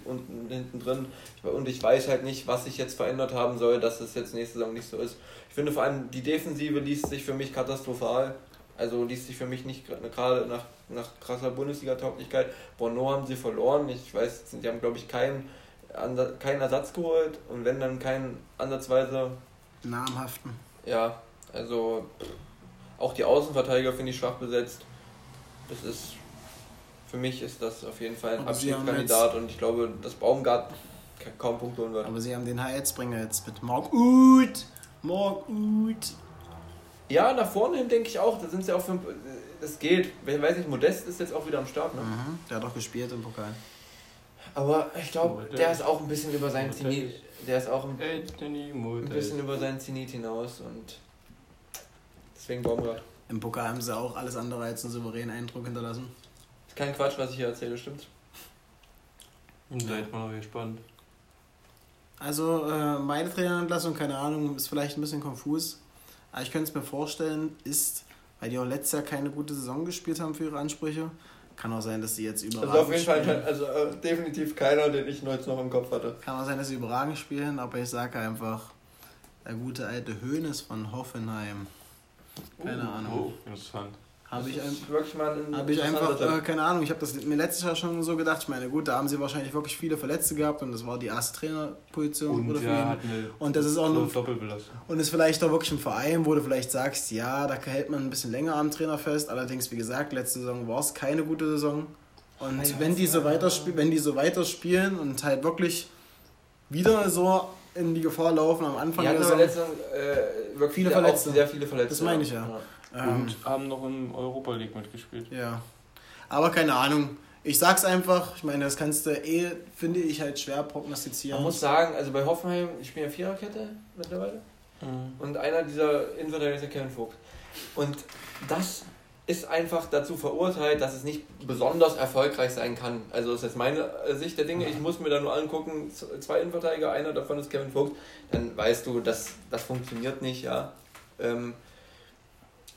unten 0.06 0.48
hinten 0.50 0.80
drin. 0.80 1.06
Und 1.44 1.68
ich 1.68 1.82
weiß 1.82 2.08
halt 2.08 2.24
nicht, 2.24 2.48
was 2.48 2.66
sich 2.66 2.78
jetzt 2.78 2.96
verändert 2.96 3.34
haben 3.34 3.60
soll, 3.60 3.80
dass 3.80 4.00
das 4.00 4.16
jetzt 4.16 4.34
nächste 4.34 4.58
Saison 4.58 4.74
nicht 4.74 4.90
so 4.90 4.98
ist. 4.98 5.18
Ich 5.50 5.56
finde 5.56 5.72
vor 5.72 5.84
allem, 5.84 6.10
die 6.10 6.22
Defensive 6.22 6.80
liest 6.80 7.10
sich 7.10 7.24
für 7.24 7.34
mich 7.34 7.54
katastrophal. 7.54 8.34
Also 8.78 9.04
liest 9.04 9.28
sich 9.28 9.36
für 9.38 9.46
mich 9.46 9.66
nicht 9.66 9.86
gerade 9.88 10.46
nach, 10.48 10.64
nach 10.90 11.08
krasser 11.20 11.52
Bundesliga-Tauglichkeit. 11.52 12.48
Bono 12.78 13.12
haben 13.12 13.26
sie 13.28 13.36
verloren. 13.36 13.88
Ich 13.90 14.14
weiß, 14.14 14.44
die 14.62 14.68
haben, 14.68 14.80
glaube 14.80 14.98
ich, 14.98 15.08
keinen, 15.08 15.48
keinen 16.40 16.62
Ersatz 16.62 16.92
geholt. 16.94 17.38
Und 17.50 17.66
wenn 17.66 17.80
dann 17.80 18.00
keinen 18.00 18.38
ansatzweise 18.58 19.32
Namhaften. 19.84 20.52
ja, 20.86 21.22
also 21.54 22.06
auch 22.98 23.14
die 23.14 23.24
Außenverteidiger 23.24 23.94
finde 23.94 24.12
ich 24.12 24.18
schwach 24.18 24.36
besetzt. 24.36 24.82
Das 25.70 25.84
ist 25.84 26.14
für 27.10 27.18
mich 27.18 27.44
ist 27.44 27.62
das 27.62 27.86
auf 27.86 28.02
jeden 28.02 28.18
Fall 28.18 28.38
ein 28.40 28.56
sie 28.56 28.74
Abschiedskandidat 28.74 29.36
und 29.36 29.50
ich 29.52 29.58
glaube, 29.60 29.92
dass 30.02 30.14
Baumgart 30.16 30.72
ka- 31.20 31.30
kaum 31.38 31.60
Punkte 31.60 31.84
holen 31.84 31.94
wird. 31.94 32.08
Aber 32.08 32.20
sie 32.20 32.36
haben 32.36 32.44
den 32.46 32.62
HR-Springer 32.64 33.20
jetzt 33.22 33.46
mit 33.46 33.62
Uth. 33.62 34.66
Mark 35.04 35.48
Uth. 35.48 36.16
Ja, 37.14 37.32
nach 37.32 37.50
vorne 37.50 37.78
hin 37.78 37.88
denke 37.88 38.10
ich 38.10 38.18
auch, 38.18 38.42
da 38.42 38.50
sind 38.50 38.66
sie 38.66 38.74
auch 38.74 38.84
für 38.84 38.98
das 39.62 39.78
geht. 39.78 40.12
Ich 40.26 40.42
weiß 40.42 40.58
nicht, 40.58 40.68
Modest 40.68 41.08
ist 41.08 41.20
jetzt 41.20 41.32
auch 41.32 41.46
wieder 41.46 41.60
am 41.60 41.68
Start, 41.68 41.94
ne? 41.94 42.02
Mhm, 42.02 42.40
der 42.50 42.58
hat 42.58 42.66
auch 42.66 42.74
gespielt 42.74 43.12
im 43.12 43.22
Pokal. 43.22 43.54
Aber 44.56 44.90
ich 45.00 45.12
glaube, 45.12 45.48
der 45.56 45.72
ist 45.72 45.84
auch 45.84 46.02
ein 46.02 46.08
bisschen 46.08 46.34
über 46.34 46.50
seinen 46.50 46.68
Modest. 46.68 46.82
Zenit, 46.82 47.22
der 47.48 47.58
ist 47.60 47.70
auch 47.70 47.86
ein, 47.86 48.00
ein 48.02 49.10
bisschen 49.10 49.40
über 49.40 49.60
seinen 49.60 49.80
Zenit 49.80 50.10
hinaus 50.10 50.62
und 50.62 50.98
deswegen 52.36 52.64
Baumgart. 52.64 53.04
Im 53.30 53.40
Pokal 53.40 53.70
haben 53.70 53.82
sie 53.82 53.96
auch 53.96 54.16
alles 54.16 54.36
andere 54.36 54.64
als 54.64 54.84
einen 54.84 54.94
souveränen 54.94 55.36
Eindruck 55.36 55.66
hinterlassen. 55.66 56.08
Ist 56.68 56.76
kein 56.76 56.96
Quatsch, 56.96 57.18
was 57.18 57.30
ich 57.30 57.38
hier 57.38 57.48
erzähle, 57.48 57.78
stimmt? 57.78 58.08
Seid 59.70 60.12
mal 60.12 60.36
gespannt. 60.36 60.80
Also 62.20 62.70
äh, 62.70 63.00
meine 63.00 63.32
Trainerentlassung, 63.32 63.94
keine 63.94 64.18
Ahnung, 64.18 64.56
ist 64.56 64.68
vielleicht 64.68 64.98
ein 64.98 65.02
bisschen 65.02 65.22
konfus. 65.22 65.80
Aber 66.34 66.42
ich 66.42 66.52
könnte 66.52 66.68
es 66.70 66.76
mir 66.76 66.82
vorstellen, 66.82 67.56
ist, 67.64 68.04
weil 68.42 68.50
die 68.50 68.60
auch 68.60 68.66
letztes 68.66 68.92
Jahr 68.92 69.04
keine 69.04 69.30
gute 69.30 69.54
Saison 69.54 69.86
gespielt 69.86 70.20
haben 70.20 70.36
für 70.36 70.46
ihre 70.46 70.60
Ansprüche. 70.60 71.10
Kann 71.56 71.72
auch 71.72 71.82
sein, 71.82 72.02
dass 72.02 72.16
sie 72.16 72.26
jetzt 72.26 72.44
überragend 72.44 72.72
Also 72.74 72.84
auf 72.88 72.92
jeden 72.92 73.06
Fall, 73.06 73.24
spielen. 73.24 73.44
also 73.44 73.66
äh, 73.66 73.96
definitiv 73.98 74.56
keiner, 74.56 74.90
den 74.90 75.08
ich 75.08 75.22
jetzt 75.22 75.48
noch 75.48 75.60
im 75.60 75.70
Kopf 75.70 75.92
hatte. 75.92 76.16
Kann 76.20 76.42
auch 76.42 76.46
sein, 76.46 76.58
dass 76.58 76.68
sie 76.68 76.76
überragend 76.76 77.18
spielen, 77.18 77.60
aber 77.60 77.78
ich 77.78 77.90
sage 77.90 78.18
einfach, 78.18 78.72
der 79.46 79.54
gute 79.54 79.86
alte 79.86 80.20
Hönes 80.20 80.62
von 80.62 80.92
Hoffenheim. 80.92 81.68
Keine 82.62 82.82
Ahnung. 82.82 83.12
Oh, 83.14 83.34
interessant. 83.50 83.96
Habe 84.34 84.50
ich, 84.50 84.60
ein, 84.60 85.54
hab 85.54 85.70
ich 85.70 85.82
einfach, 85.82 86.20
äh, 86.20 86.42
keine 86.42 86.64
Ahnung, 86.64 86.84
ich 86.84 86.90
habe 86.90 87.00
das 87.00 87.14
mir 87.14 87.36
letztes 87.36 87.64
Jahr 87.64 87.76
schon 87.76 88.02
so 88.04 88.18
gedacht. 88.18 88.40
Ich 88.42 88.48
meine, 88.48 88.70
gut, 88.70 88.88
da 88.88 88.98
haben 88.98 89.08
sie 89.08 89.20
wahrscheinlich 89.20 89.54
wirklich 89.54 89.78
viele 89.78 89.98
Verletzte 89.98 90.36
gehabt 90.36 90.62
und 90.62 90.72
das 90.72 90.86
war 90.86 90.98
die 90.98 91.08
erste 91.08 91.40
Trainerposition. 91.40 92.32
Und 92.32 92.58
eine 92.58 93.30
Und 93.40 93.56
das 93.56 93.66
ist 93.66 93.78
auch 93.78 93.90
nur. 93.94 94.10
Und 94.88 95.00
ist 95.00 95.10
vielleicht 95.10 95.44
auch 95.44 95.52
wirklich 95.52 95.72
ein 95.72 95.80
Verein, 95.80 96.26
wo 96.26 96.34
du 96.36 96.42
vielleicht 96.42 96.72
sagst, 96.72 97.12
ja, 97.12 97.48
da 97.48 97.56
hält 97.56 97.90
man 97.90 98.02
ein 98.02 98.10
bisschen 98.10 98.32
länger 98.32 98.56
am 98.56 98.72
Trainer 98.72 98.98
fest. 98.98 99.30
Allerdings, 99.30 99.72
wie 99.72 99.78
gesagt, 99.78 100.14
letzte 100.14 100.40
Saison 100.40 100.68
war 100.68 100.80
es 100.80 100.94
keine 100.94 101.24
gute 101.24 101.48
Saison. 101.48 101.88
Und 102.40 102.68
Ja, 102.68 102.76
wenn 102.80 102.96
die 102.96 103.08
so 103.08 103.20
ja. 103.20 103.26
weiterspielen, 103.26 103.78
wenn 103.78 103.92
die 103.92 104.00
so 104.00 104.16
weiterspielen 104.16 105.00
und 105.00 105.24
halt 105.24 105.44
wirklich 105.44 105.90
wieder 106.70 107.10
so 107.10 107.50
in 107.76 107.96
die 107.96 108.02
Gefahr 108.02 108.32
laufen 108.34 108.66
am 108.66 108.78
Anfang 108.78 109.06
der 109.06 109.18
Saison, 109.18 109.38
letztens 109.38 109.66
äh, 109.94 110.70
Viele 110.70 110.92
Verletzte. 110.92 111.32
sehr 111.32 111.48
viele 111.48 111.68
Verletzte. 111.68 111.90
Das 111.96 112.02
meine 112.02 112.24
ich 112.24 112.32
ja. 112.32 112.48
Ähm, 112.94 113.22
Und 113.22 113.36
haben 113.46 113.68
noch 113.68 113.86
in 113.86 114.14
Europa 114.14 114.56
League 114.56 114.76
mitgespielt. 114.76 115.28
ja. 115.32 115.62
Aber 116.30 116.50
keine 116.50 116.74
Ahnung. 116.74 117.18
Ich 117.44 117.60
sag's 117.60 117.84
einfach, 117.86 118.36
ich 118.38 118.44
meine, 118.44 118.64
das 118.64 118.78
kannst 118.78 119.06
du 119.06 119.12
eh, 119.12 119.52
finde 119.76 120.00
ich, 120.00 120.22
halt 120.22 120.40
schwer 120.40 120.64
prognostizieren. 120.64 121.38
Man 121.38 121.44
muss 121.44 121.60
sagen, 121.60 121.94
also 121.94 122.12
bei 122.12 122.26
Hoffenheim, 122.26 122.70
ich 122.82 122.88
spiele 122.88 123.08
ja 123.08 123.12
Viererkette 123.12 123.70
mittlerweile. 123.96 124.42
Und 125.20 125.38
einer 125.38 125.64
dieser 125.64 126.18
Innenverteidiger 126.18 126.56
ist 126.56 126.62
der 126.62 126.70
Kevin 126.70 126.90
Vogt. 126.90 127.16
Und 127.76 127.98
das 128.48 128.84
ist 129.28 129.46
einfach 129.46 129.86
dazu 129.90 130.18
verurteilt, 130.18 130.82
dass 130.82 130.94
es 130.94 131.04
nicht 131.04 131.22
besonders 131.46 131.96
erfolgreich 131.96 132.52
sein 132.52 132.76
kann. 132.76 133.02
Also 133.12 133.32
das 133.32 133.42
ist 133.42 133.50
jetzt 133.50 133.58
meine 133.58 133.90
Sicht 134.14 134.38
der 134.38 134.46
Dinge. 134.46 134.68
Ich 134.68 134.80
muss 134.80 135.00
mir 135.00 135.10
da 135.10 135.20
nur 135.22 135.34
angucken, 135.34 135.92
zwei 136.20 136.40
Innenverteidiger, 136.40 136.92
einer 136.92 137.14
davon 137.14 137.38
ist 137.40 137.50
Kevin 137.50 137.72
Vogt. 137.72 137.96
Dann 138.32 138.56
weißt 138.58 138.86
du, 138.88 139.00
das, 139.00 139.30
das 139.52 139.64
funktioniert 139.64 140.22
nicht, 140.22 140.44
ja. 140.44 140.74
Ähm, 141.20 141.54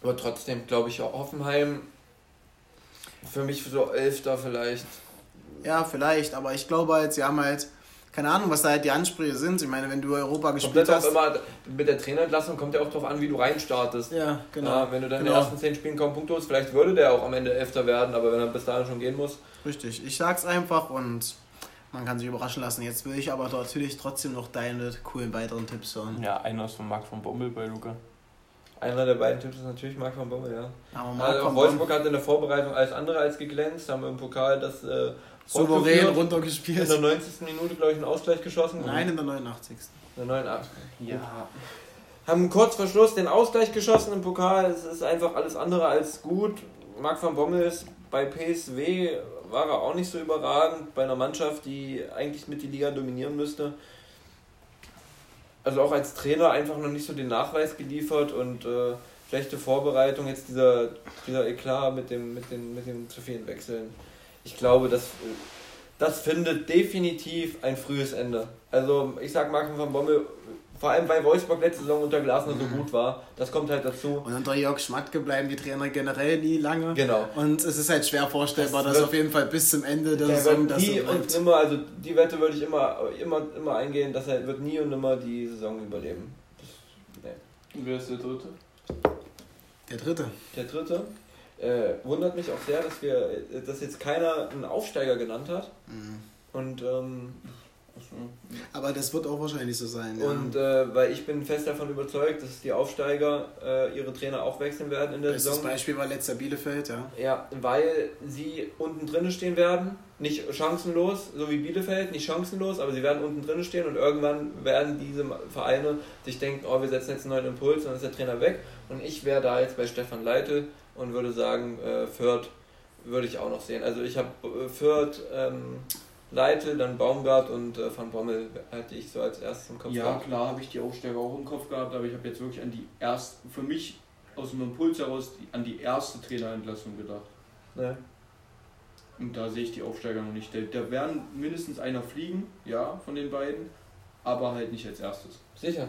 aber 0.02 0.16
trotzdem 0.16 0.66
glaube 0.66 0.88
ich, 0.88 1.00
Hoffenheim 1.00 1.82
für 3.30 3.42
mich 3.44 3.64
so 3.64 3.90
Elfter 3.92 4.38
vielleicht. 4.38 4.86
Ja, 5.64 5.84
vielleicht, 5.84 6.34
aber 6.34 6.54
ich 6.54 6.68
glaube 6.68 6.92
halt, 6.94 7.12
sie 7.12 7.24
haben 7.24 7.40
halt, 7.40 7.66
keine 8.12 8.30
Ahnung, 8.30 8.50
was 8.50 8.62
da 8.62 8.70
halt 8.70 8.84
die 8.84 8.90
Ansprüche 8.90 9.34
sind. 9.34 9.60
Ich 9.62 9.68
meine, 9.68 9.90
wenn 9.90 10.00
du 10.00 10.14
Europa 10.14 10.50
Kommt 10.50 10.62
gespielt 10.62 10.88
auch 10.90 10.94
hast. 10.94 11.06
immer, 11.08 11.34
mit 11.66 11.88
der 11.88 11.98
Trainerentlassung 11.98 12.56
kommt 12.56 12.74
ja 12.74 12.80
auch 12.80 12.86
darauf 12.86 13.04
an, 13.04 13.20
wie 13.20 13.28
du 13.28 13.36
reinstartest. 13.36 14.12
Ja, 14.12 14.40
genau. 14.52 14.70
Ja, 14.70 14.92
wenn 14.92 15.02
du 15.02 15.08
dann 15.08 15.20
in 15.20 15.26
Genau. 15.26 15.38
den 15.38 15.42
ersten 15.44 15.58
zehn 15.58 15.74
Spielen 15.74 15.96
kaum 15.96 16.14
Punkte 16.14 16.34
holst, 16.34 16.46
vielleicht 16.46 16.72
würde 16.72 16.94
der 16.94 17.12
auch 17.12 17.22
am 17.24 17.34
Ende 17.34 17.52
Elfter 17.52 17.84
werden, 17.86 18.14
aber 18.14 18.32
wenn 18.32 18.40
er 18.40 18.46
bis 18.46 18.64
dahin 18.64 18.86
schon 18.86 19.00
gehen 19.00 19.16
muss. 19.16 19.38
Richtig, 19.64 20.04
ich 20.06 20.16
sag's 20.16 20.44
einfach 20.44 20.88
und 20.90 21.34
man 21.92 22.04
kann 22.04 22.18
sich 22.18 22.28
überraschen 22.28 22.62
lassen. 22.62 22.82
Jetzt 22.82 23.04
will 23.06 23.18
ich 23.18 23.32
aber 23.32 23.48
natürlich 23.48 23.96
trotzdem 23.96 24.34
noch 24.34 24.48
deine 24.48 24.92
coolen 25.02 25.32
weiteren 25.34 25.66
Tipps 25.66 25.96
hören. 25.96 26.22
Ja, 26.22 26.40
einer 26.42 26.66
ist 26.66 26.74
von 26.74 26.86
Marc 26.88 27.06
von 27.06 27.20
Bommel 27.22 27.50
bei 27.50 27.66
Luca. 27.66 27.96
Einer 28.80 29.06
der 29.06 29.14
beiden 29.14 29.40
Tipps 29.40 29.56
ist 29.56 29.64
natürlich 29.64 29.96
Marc 29.96 30.16
van 30.16 30.28
Bommel, 30.28 30.52
ja. 30.52 30.70
Aber 30.98 31.12
Marc 31.12 31.36
Also 31.36 31.54
Wolfsburg 31.54 31.90
hat 31.90 32.04
in 32.04 32.12
der 32.12 32.20
Vorbereitung 32.20 32.74
alles 32.74 32.92
andere 32.92 33.18
als 33.18 33.38
geglänzt, 33.38 33.88
haben 33.88 34.04
im 34.04 34.16
Pokal 34.16 34.60
das 34.60 34.84
äh, 34.84 35.12
souverän 35.46 35.82
fortgeführt. 35.82 36.10
in 36.10 36.16
runtergespielt. 36.16 36.90
der 36.90 37.00
90. 37.00 37.40
Minute, 37.40 37.74
glaube 37.74 37.92
ich, 37.92 37.96
einen 37.96 38.04
Ausgleich 38.04 38.42
geschossen. 38.42 38.82
Nein, 38.84 39.08
in 39.08 39.16
der 39.16 39.24
89. 39.24 39.76
In 40.16 40.28
der 40.28 40.42
89. 40.42 40.70
Ja. 41.00 41.48
Haben 42.26 42.50
kurz 42.50 42.76
vor 42.76 42.86
Schluss 42.86 43.14
den 43.14 43.28
Ausgleich 43.28 43.72
geschossen 43.72 44.12
im 44.12 44.20
Pokal. 44.20 44.66
Es 44.70 44.84
ist 44.84 45.02
einfach 45.02 45.34
alles 45.34 45.56
andere 45.56 45.86
als 45.86 46.20
gut. 46.20 46.56
Marc 47.00 47.22
van 47.22 47.34
Bommel 47.34 47.62
ist 47.62 47.86
bei 48.10 48.24
PSW 48.26 49.10
war 49.50 49.66
er 49.68 49.80
auch 49.80 49.94
nicht 49.94 50.10
so 50.10 50.18
überragend 50.18 50.94
bei 50.94 51.04
einer 51.04 51.16
Mannschaft, 51.16 51.64
die 51.64 52.02
eigentlich 52.16 52.48
mit 52.48 52.62
die 52.62 52.66
Liga 52.66 52.90
dominieren 52.90 53.36
müsste. 53.36 53.74
Also 55.66 55.82
auch 55.82 55.90
als 55.90 56.14
Trainer 56.14 56.52
einfach 56.52 56.78
noch 56.78 56.90
nicht 56.90 57.04
so 57.04 57.12
den 57.12 57.26
Nachweis 57.26 57.76
geliefert 57.76 58.30
und 58.30 58.64
äh, 58.64 58.94
schlechte 59.28 59.58
Vorbereitung, 59.58 60.28
jetzt 60.28 60.46
dieser, 60.46 60.90
dieser 61.26 61.44
Eklat 61.44 61.92
mit 61.92 62.08
dem, 62.08 62.34
mit, 62.34 62.48
den, 62.52 62.72
mit 62.76 62.86
den 62.86 63.10
zu 63.10 63.20
vielen 63.20 63.48
Wechseln. 63.48 63.92
Ich 64.44 64.56
glaube, 64.56 64.88
das, 64.88 65.08
das 65.98 66.20
findet 66.20 66.68
definitiv 66.68 67.56
ein 67.62 67.76
frühes 67.76 68.12
Ende. 68.12 68.46
Also 68.70 69.14
ich 69.20 69.32
sag 69.32 69.50
Marc 69.50 69.76
van 69.76 69.92
Bommel, 69.92 70.24
vor 70.78 70.90
allem 70.90 71.08
weil 71.08 71.24
Wolfsburg 71.24 71.60
letzte 71.60 71.82
Saison 71.82 72.02
unter 72.02 72.20
Glasner 72.20 72.52
so 72.52 72.66
gut 72.66 72.92
war, 72.92 73.22
das 73.36 73.50
kommt 73.50 73.70
halt 73.70 73.84
dazu. 73.84 74.22
Und 74.24 74.34
unter 74.34 74.54
Jörg 74.54 74.78
Schmatke 74.78 75.20
bleiben 75.20 75.48
die 75.48 75.56
Trainer 75.56 75.88
generell 75.88 76.38
nie 76.38 76.58
lange. 76.58 76.94
Genau. 76.94 77.28
Und 77.34 77.64
es 77.64 77.78
ist 77.78 77.88
halt 77.88 78.06
schwer 78.06 78.26
vorstellbar, 78.26 78.84
Das 78.84 78.94
dass 78.94 79.04
auf 79.04 79.14
jeden 79.14 79.30
Fall 79.30 79.46
bis 79.46 79.70
zum 79.70 79.84
Ende 79.84 80.16
der 80.16 80.26
Der 80.26 80.36
Saison 80.36 80.68
das 80.68 80.78
nie 80.78 81.00
so 81.00 81.10
und 81.10 81.34
immer, 81.34 81.56
also 81.56 81.78
die 82.04 82.16
Wette 82.16 82.38
würde 82.38 82.56
ich 82.56 82.62
immer, 82.62 82.98
immer, 83.20 83.42
immer 83.56 83.76
eingehen, 83.76 84.12
dass 84.12 84.28
er 84.28 84.46
wird 84.46 84.60
nie 84.60 84.78
und 84.80 84.90
nimmer 84.90 85.16
die 85.16 85.46
Saison 85.46 85.78
überleben. 85.82 86.34
Das, 86.58 86.68
nee. 87.24 87.82
Wer 87.84 87.96
ist 87.96 88.10
der 88.10 88.18
dritte? 88.18 88.48
Der 89.90 89.96
dritte. 89.96 90.24
Der 90.56 90.64
dritte 90.64 91.04
äh, 91.58 91.94
wundert 92.04 92.36
mich 92.36 92.50
auch 92.50 92.60
sehr, 92.66 92.82
dass 92.82 93.00
wir, 93.00 93.44
dass 93.64 93.80
jetzt 93.80 94.00
keiner 94.00 94.48
einen 94.50 94.64
Aufsteiger 94.64 95.16
genannt 95.16 95.48
hat. 95.48 95.70
Mhm. 95.86 96.18
Und, 96.52 96.82
ähm, 96.82 97.34
Aber 98.72 98.92
das 98.92 99.12
wird 99.12 99.26
auch 99.26 99.40
wahrscheinlich 99.40 99.76
so 99.76 99.86
sein. 99.86 100.18
Ja. 100.18 100.26
und 100.26 100.56
äh, 100.56 100.94
weil 100.94 101.12
ich 101.12 101.26
bin 101.26 101.44
fest 101.44 101.66
davon 101.66 101.90
überzeugt, 101.90 102.42
dass 102.42 102.60
die 102.60 102.72
Aufsteiger 102.72 103.46
äh, 103.64 103.96
ihre 103.96 104.12
Trainer 104.12 104.42
auch 104.42 104.58
wechseln 104.60 104.90
werden 104.90 105.14
in 105.14 105.22
der 105.22 105.32
Bestes 105.32 105.54
Saison. 105.54 105.70
Beispiel 105.70 105.96
war 105.96 106.06
letzter 106.06 106.34
Bielefeld, 106.34 106.88
ja. 106.88 107.10
Ja, 107.18 107.48
weil 107.60 108.10
sie 108.26 108.70
unten 108.78 109.06
drinnen 109.06 109.30
stehen 109.30 109.56
werden, 109.56 109.96
nicht 110.18 110.42
chancenlos, 110.54 111.28
so 111.36 111.50
wie 111.50 111.58
Bielefeld, 111.58 112.12
nicht 112.12 112.24
chancenlos, 112.24 112.80
aber 112.80 112.92
sie 112.92 113.02
werden 113.02 113.22
unten 113.22 113.46
drinnen 113.46 113.64
stehen 113.64 113.86
und 113.86 113.96
irgendwann 113.96 114.64
werden 114.64 114.98
diese 114.98 115.24
Vereine 115.52 115.98
sich 116.24 116.38
denken, 116.38 116.64
oh, 116.66 116.80
wir 116.80 116.88
setzen 116.88 117.10
jetzt 117.10 117.26
einen 117.26 117.34
neuen 117.34 117.46
Impuls, 117.46 117.84
dann 117.84 117.94
ist 117.94 118.02
der 118.02 118.12
Trainer 118.12 118.40
weg. 118.40 118.60
Und 118.88 119.02
ich 119.02 119.24
wäre 119.24 119.42
da 119.42 119.60
jetzt 119.60 119.76
bei 119.76 119.86
Stefan 119.86 120.24
Leitl 120.24 120.64
und 120.94 121.12
würde 121.12 121.32
sagen, 121.32 121.78
äh, 121.80 122.06
Fürth 122.06 122.48
würde 123.04 123.26
ich 123.26 123.38
auch 123.38 123.50
noch 123.50 123.60
sehen. 123.60 123.82
Also 123.82 124.02
ich 124.02 124.16
habe 124.16 124.28
äh, 124.42 124.68
Fürth, 124.68 125.20
ähm, 125.32 125.78
Leitl, 126.36 126.76
dann 126.76 126.98
Baumgart 126.98 127.48
und 127.48 127.78
äh, 127.78 127.96
Van 127.96 128.10
Bommel 128.10 128.50
hatte 128.70 128.94
ich 128.94 129.10
so 129.10 129.22
als 129.22 129.38
erstes 129.38 129.70
im 129.70 129.78
Kopf. 129.78 129.92
Ja, 129.92 130.04
gehabt. 130.04 130.26
klar 130.26 130.48
habe 130.48 130.60
ich 130.60 130.68
die 130.68 130.78
Aufsteiger 130.78 131.18
auch 131.18 131.38
im 131.38 131.46
Kopf 131.46 131.68
gehabt, 131.70 131.94
aber 131.94 132.04
ich 132.04 132.12
habe 132.12 132.28
jetzt 132.28 132.40
wirklich 132.40 132.62
an 132.62 132.70
die 132.70 132.86
erste, 133.00 133.48
für 133.48 133.62
mich 133.62 133.98
aus 134.36 134.50
dem 134.50 134.60
Impuls 134.60 134.98
heraus, 134.98 135.32
die, 135.40 135.48
an 135.52 135.64
die 135.64 135.80
erste 135.80 136.20
Trainerentlassung 136.20 136.94
gedacht. 136.98 137.24
Ne? 137.74 137.96
Und 139.18 139.34
da 139.34 139.48
sehe 139.48 139.62
ich 139.64 139.72
die 139.72 139.82
Aufsteiger 139.82 140.20
noch 140.20 140.32
nicht. 140.32 140.54
Da, 140.54 140.58
da 140.60 140.90
werden 140.90 141.22
mindestens 141.34 141.78
einer 141.78 142.02
fliegen, 142.02 142.46
ja, 142.66 143.00
von 143.02 143.14
den 143.14 143.30
beiden, 143.30 143.70
aber 144.22 144.52
halt 144.52 144.70
nicht 144.70 144.86
als 144.86 145.00
erstes. 145.00 145.38
Sicher. 145.54 145.88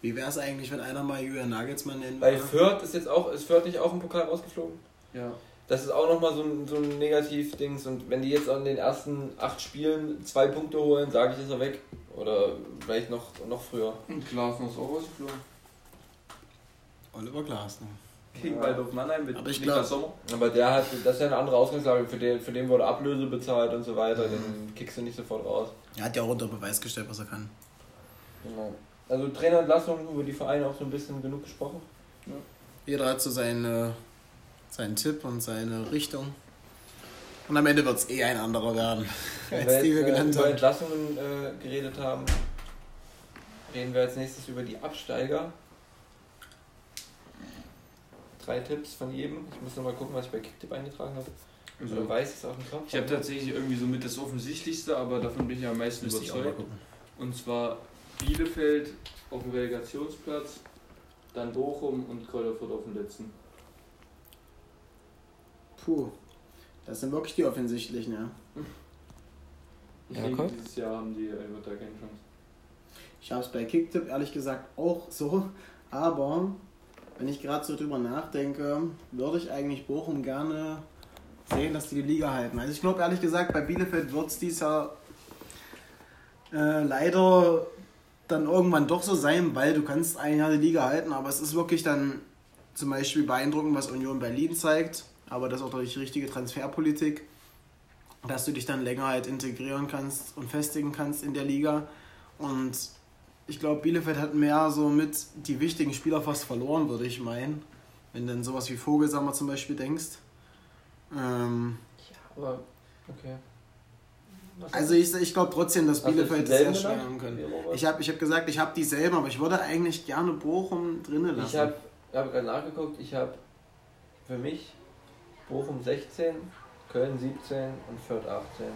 Wie 0.00 0.16
wäre 0.16 0.30
es 0.30 0.38
eigentlich, 0.38 0.70
wenn 0.70 0.80
einer 0.80 1.02
mal 1.02 1.22
Julian 1.22 1.50
Nagelsmann 1.50 2.00
nennen 2.00 2.18
Bei 2.18 2.32
würde? 2.32 2.46
Fürth 2.46 2.82
ist 2.82 2.94
jetzt 2.94 3.08
auch, 3.08 3.30
ist 3.30 3.44
Fürth 3.44 3.66
nicht 3.66 3.78
auch 3.78 3.92
im 3.92 3.98
Pokal 3.98 4.22
rausgeflogen? 4.22 4.78
Ja. 5.12 5.32
Das 5.68 5.82
ist 5.82 5.90
auch 5.90 6.08
nochmal 6.08 6.34
so 6.34 6.42
ein, 6.42 6.66
so 6.66 6.76
ein 6.76 6.98
Negativ-Dings. 6.98 7.86
Und 7.86 8.08
wenn 8.08 8.22
die 8.22 8.30
jetzt 8.30 8.48
an 8.48 8.64
den 8.64 8.78
ersten 8.78 9.30
acht 9.38 9.60
Spielen 9.60 10.24
zwei 10.24 10.46
Punkte 10.48 10.78
holen, 10.78 11.10
sage 11.10 11.34
ich, 11.36 11.44
ist 11.44 11.50
er 11.50 11.60
weg. 11.60 11.80
Oder 12.16 12.52
vielleicht 12.84 13.10
noch, 13.10 13.26
noch 13.48 13.60
früher. 13.60 13.92
Und 14.08 14.26
Glasner 14.28 14.66
ist 14.68 14.78
auch 14.78 14.88
rausgeflogen. 14.96 15.34
Oliver 17.12 17.42
Glasner. 17.42 17.86
Gegen 18.40 18.56
Ja. 18.56 18.62
Waldorf 18.62 18.92
Mannheim 18.92 19.26
mit 19.26 19.36
Aber 19.36 19.48
ich 19.50 19.60
Niklas 19.60 19.88
glaub- 19.88 20.02
Sommer. 20.02 20.12
Aber 20.32 20.48
der 20.48 20.72
hat, 20.72 20.84
das 21.04 21.14
ist 21.14 21.20
ja 21.20 21.26
eine 21.26 21.36
andere 21.36 21.56
Ausgangslage. 21.56 22.06
Für 22.06 22.16
den, 22.18 22.40
für 22.40 22.52
den 22.52 22.68
wurde 22.68 22.86
Ablöse 22.86 23.26
bezahlt 23.26 23.72
und 23.74 23.82
so 23.82 23.96
weiter. 23.96 24.22
Den 24.28 24.72
kickst 24.74 24.96
du 24.96 25.02
nicht 25.02 25.16
sofort 25.16 25.44
raus. 25.44 25.68
Er 25.96 26.04
hat 26.04 26.16
ja 26.16 26.22
auch 26.22 26.28
unter 26.28 26.46
Beweis 26.46 26.80
gestellt, 26.80 27.06
was 27.10 27.18
er 27.18 27.24
kann. 27.26 27.50
Genau. 28.44 28.72
Also 29.08 29.28
Trainerentlassung, 29.28 30.08
über 30.12 30.22
die 30.22 30.32
Vereine 30.32 30.66
auch 30.66 30.74
so 30.78 30.84
ein 30.84 30.90
bisschen 30.90 31.20
genug 31.20 31.42
gesprochen. 31.42 31.80
Jeder 32.86 33.06
hat 33.06 33.20
so 33.20 33.30
seine, 33.30 33.94
seinen 34.70 34.96
Tipp 34.96 35.24
und 35.24 35.40
seine 35.40 35.90
Richtung. 35.90 36.34
Und 37.48 37.56
am 37.56 37.66
Ende 37.66 37.84
wird 37.84 37.96
es 37.96 38.10
eh 38.10 38.22
ein 38.22 38.36
anderer 38.36 38.74
werden, 38.76 39.08
Wenn 39.48 39.66
als 39.68 39.82
die 39.82 39.94
wir 39.94 40.00
jetzt, 40.00 40.08
äh, 40.08 40.10
genannt 40.10 40.34
über 40.34 40.44
haben. 40.44 40.50
Entlassungen 40.50 41.18
äh, 41.18 41.62
geredet 41.62 41.98
haben, 41.98 42.24
reden 43.74 43.94
wir 43.94 44.02
als 44.02 44.16
nächstes 44.16 44.48
über 44.48 44.62
die 44.62 44.76
Absteiger. 44.76 45.52
Drei 48.44 48.60
Tipps 48.60 48.94
von 48.94 49.14
jedem. 49.14 49.46
Ich 49.54 49.62
muss 49.62 49.76
nochmal 49.76 49.94
gucken, 49.94 50.14
was 50.14 50.26
ich 50.26 50.32
bei 50.32 50.40
Kicktipp 50.40 50.72
eingetragen 50.72 51.14
habe. 51.14 51.26
Also, 51.80 51.96
Oder 51.96 52.08
weiß 52.08 52.30
ich 52.30 52.36
es 52.36 52.44
auf 52.44 52.56
dem 52.56 52.70
Kopf? 52.70 52.82
ich 52.88 52.96
habe 52.96 53.06
tatsächlich 53.06 53.54
irgendwie 53.54 53.76
so 53.76 53.86
mit 53.86 54.04
das 54.04 54.18
Offensichtlichste, 54.18 54.96
aber 54.96 55.20
davon 55.20 55.46
bin 55.46 55.58
ich 55.58 55.66
am 55.66 55.78
meisten 55.78 56.06
überzeugt. 56.06 56.60
Und 57.18 57.36
zwar 57.36 57.78
Bielefeld 58.18 58.90
auf 59.30 59.42
dem 59.42 59.52
Relegationsplatz, 59.52 60.60
dann 61.34 61.52
Bochum 61.52 62.04
und 62.06 62.28
Kräuter 62.28 62.54
Fürth 62.54 62.72
auf 62.72 62.84
dem 62.84 63.00
letzten. 63.00 63.30
Puh, 65.84 66.08
das 66.86 67.00
sind 67.00 67.12
wirklich 67.12 67.34
die 67.34 67.44
offensichtlichen, 67.44 68.12
ja. 68.14 68.30
Ich 70.10 70.16
Ja, 70.16 70.22
denke, 70.22 70.48
dieses 70.58 70.76
Jahr 70.76 70.96
haben 70.96 71.14
die 71.14 71.28
da 71.28 71.70
keine 71.70 71.90
Chance. 71.90 72.14
Ich 73.20 73.32
habe 73.32 73.42
es 73.42 73.48
bei 73.48 73.64
Kicktipp 73.64 74.08
ehrlich 74.08 74.32
gesagt 74.32 74.66
auch 74.78 75.10
so, 75.10 75.48
aber 75.90 76.50
wenn 77.18 77.28
ich 77.28 77.42
gerade 77.42 77.64
so 77.64 77.76
drüber 77.76 77.98
nachdenke, 77.98 78.82
würde 79.12 79.38
ich 79.38 79.50
eigentlich 79.50 79.86
Bochum 79.86 80.22
gerne 80.22 80.78
sehen, 81.50 81.74
dass 81.74 81.88
die 81.88 81.96
die 81.96 82.02
Liga 82.02 82.32
halten. 82.32 82.58
Also 82.58 82.72
ich 82.72 82.80
glaube 82.80 83.00
ehrlich 83.00 83.20
gesagt, 83.20 83.52
bei 83.52 83.60
Bielefeld 83.60 84.12
wird 84.12 84.28
es 84.28 84.38
dieses 84.38 84.60
Jahr 84.60 84.96
äh, 86.52 86.84
leider 86.84 87.66
dann 88.28 88.46
irgendwann 88.46 88.86
doch 88.86 89.02
so 89.02 89.14
sein, 89.14 89.54
weil 89.54 89.74
du 89.74 89.82
kannst 89.82 90.16
ein 90.18 90.38
Jahr 90.38 90.50
die 90.50 90.58
Liga 90.58 90.84
halten, 90.84 91.12
aber 91.12 91.28
es 91.28 91.40
ist 91.40 91.54
wirklich 91.54 91.82
dann 91.82 92.20
zum 92.74 92.90
Beispiel 92.90 93.24
beeindruckend, 93.24 93.74
was 93.74 93.90
Union 93.90 94.18
Berlin 94.18 94.54
zeigt, 94.54 95.04
aber 95.30 95.48
das 95.48 95.62
auch 95.62 95.70
durch 95.70 95.94
die 95.94 96.00
richtige 96.00 96.28
Transferpolitik, 96.28 97.22
dass 98.26 98.44
du 98.44 98.52
dich 98.52 98.66
dann 98.66 98.82
länger 98.82 99.06
halt 99.06 99.26
integrieren 99.26 99.88
kannst 99.88 100.36
und 100.36 100.50
festigen 100.50 100.92
kannst 100.92 101.22
in 101.22 101.34
der 101.34 101.44
Liga 101.44 101.86
und 102.38 102.76
ich 103.48 103.58
glaube, 103.58 103.80
Bielefeld 103.80 104.18
hat 104.18 104.34
mehr 104.34 104.70
so 104.70 104.88
mit 104.90 105.16
die 105.34 105.58
wichtigen 105.58 105.94
Spieler 105.94 106.20
fast 106.20 106.44
verloren, 106.44 106.88
würde 106.88 107.06
ich 107.06 107.18
meinen. 107.18 107.62
Wenn 108.12 108.26
du 108.26 108.34
dann 108.34 108.44
sowas 108.44 108.70
wie 108.70 108.76
Vogelsammer 108.76 109.32
zum 109.32 109.46
Beispiel 109.46 109.74
denkst. 109.74 110.18
Ähm, 111.16 111.78
ja, 112.10 112.16
aber 112.36 112.60
okay. 113.08 113.36
Also 114.72 114.94
ich, 114.94 115.14
ich 115.14 115.32
glaube 115.32 115.52
trotzdem, 115.52 115.86
dass 115.86 116.02
Bielefeld 116.02 116.48
das 116.48 116.58
sehr 116.58 116.74
schwer 116.74 117.02
haben 117.02 117.16
können. 117.16 117.38
Ich 117.72 117.86
habe 117.86 118.02
ich 118.02 118.08
hab 118.10 118.18
gesagt, 118.18 118.48
ich 118.50 118.58
habe 118.58 118.72
dieselben, 118.74 119.16
aber 119.16 119.28
ich 119.28 119.38
würde 119.38 119.60
eigentlich 119.60 120.04
gerne 120.04 120.32
Bochum 120.32 121.02
drinnen 121.02 121.36
lassen. 121.36 121.48
Ich 121.48 121.56
habe 121.56 121.74
hab 122.12 122.32
gerade 122.32 122.46
nachgeguckt, 122.46 123.00
ich 123.00 123.14
habe 123.14 123.34
für 124.26 124.36
mich 124.36 124.74
Bochum 125.48 125.82
16, 125.82 126.34
Köln 126.90 127.18
17 127.18 127.72
und 127.88 128.00
Fürth 128.00 128.26
18. 128.26 128.66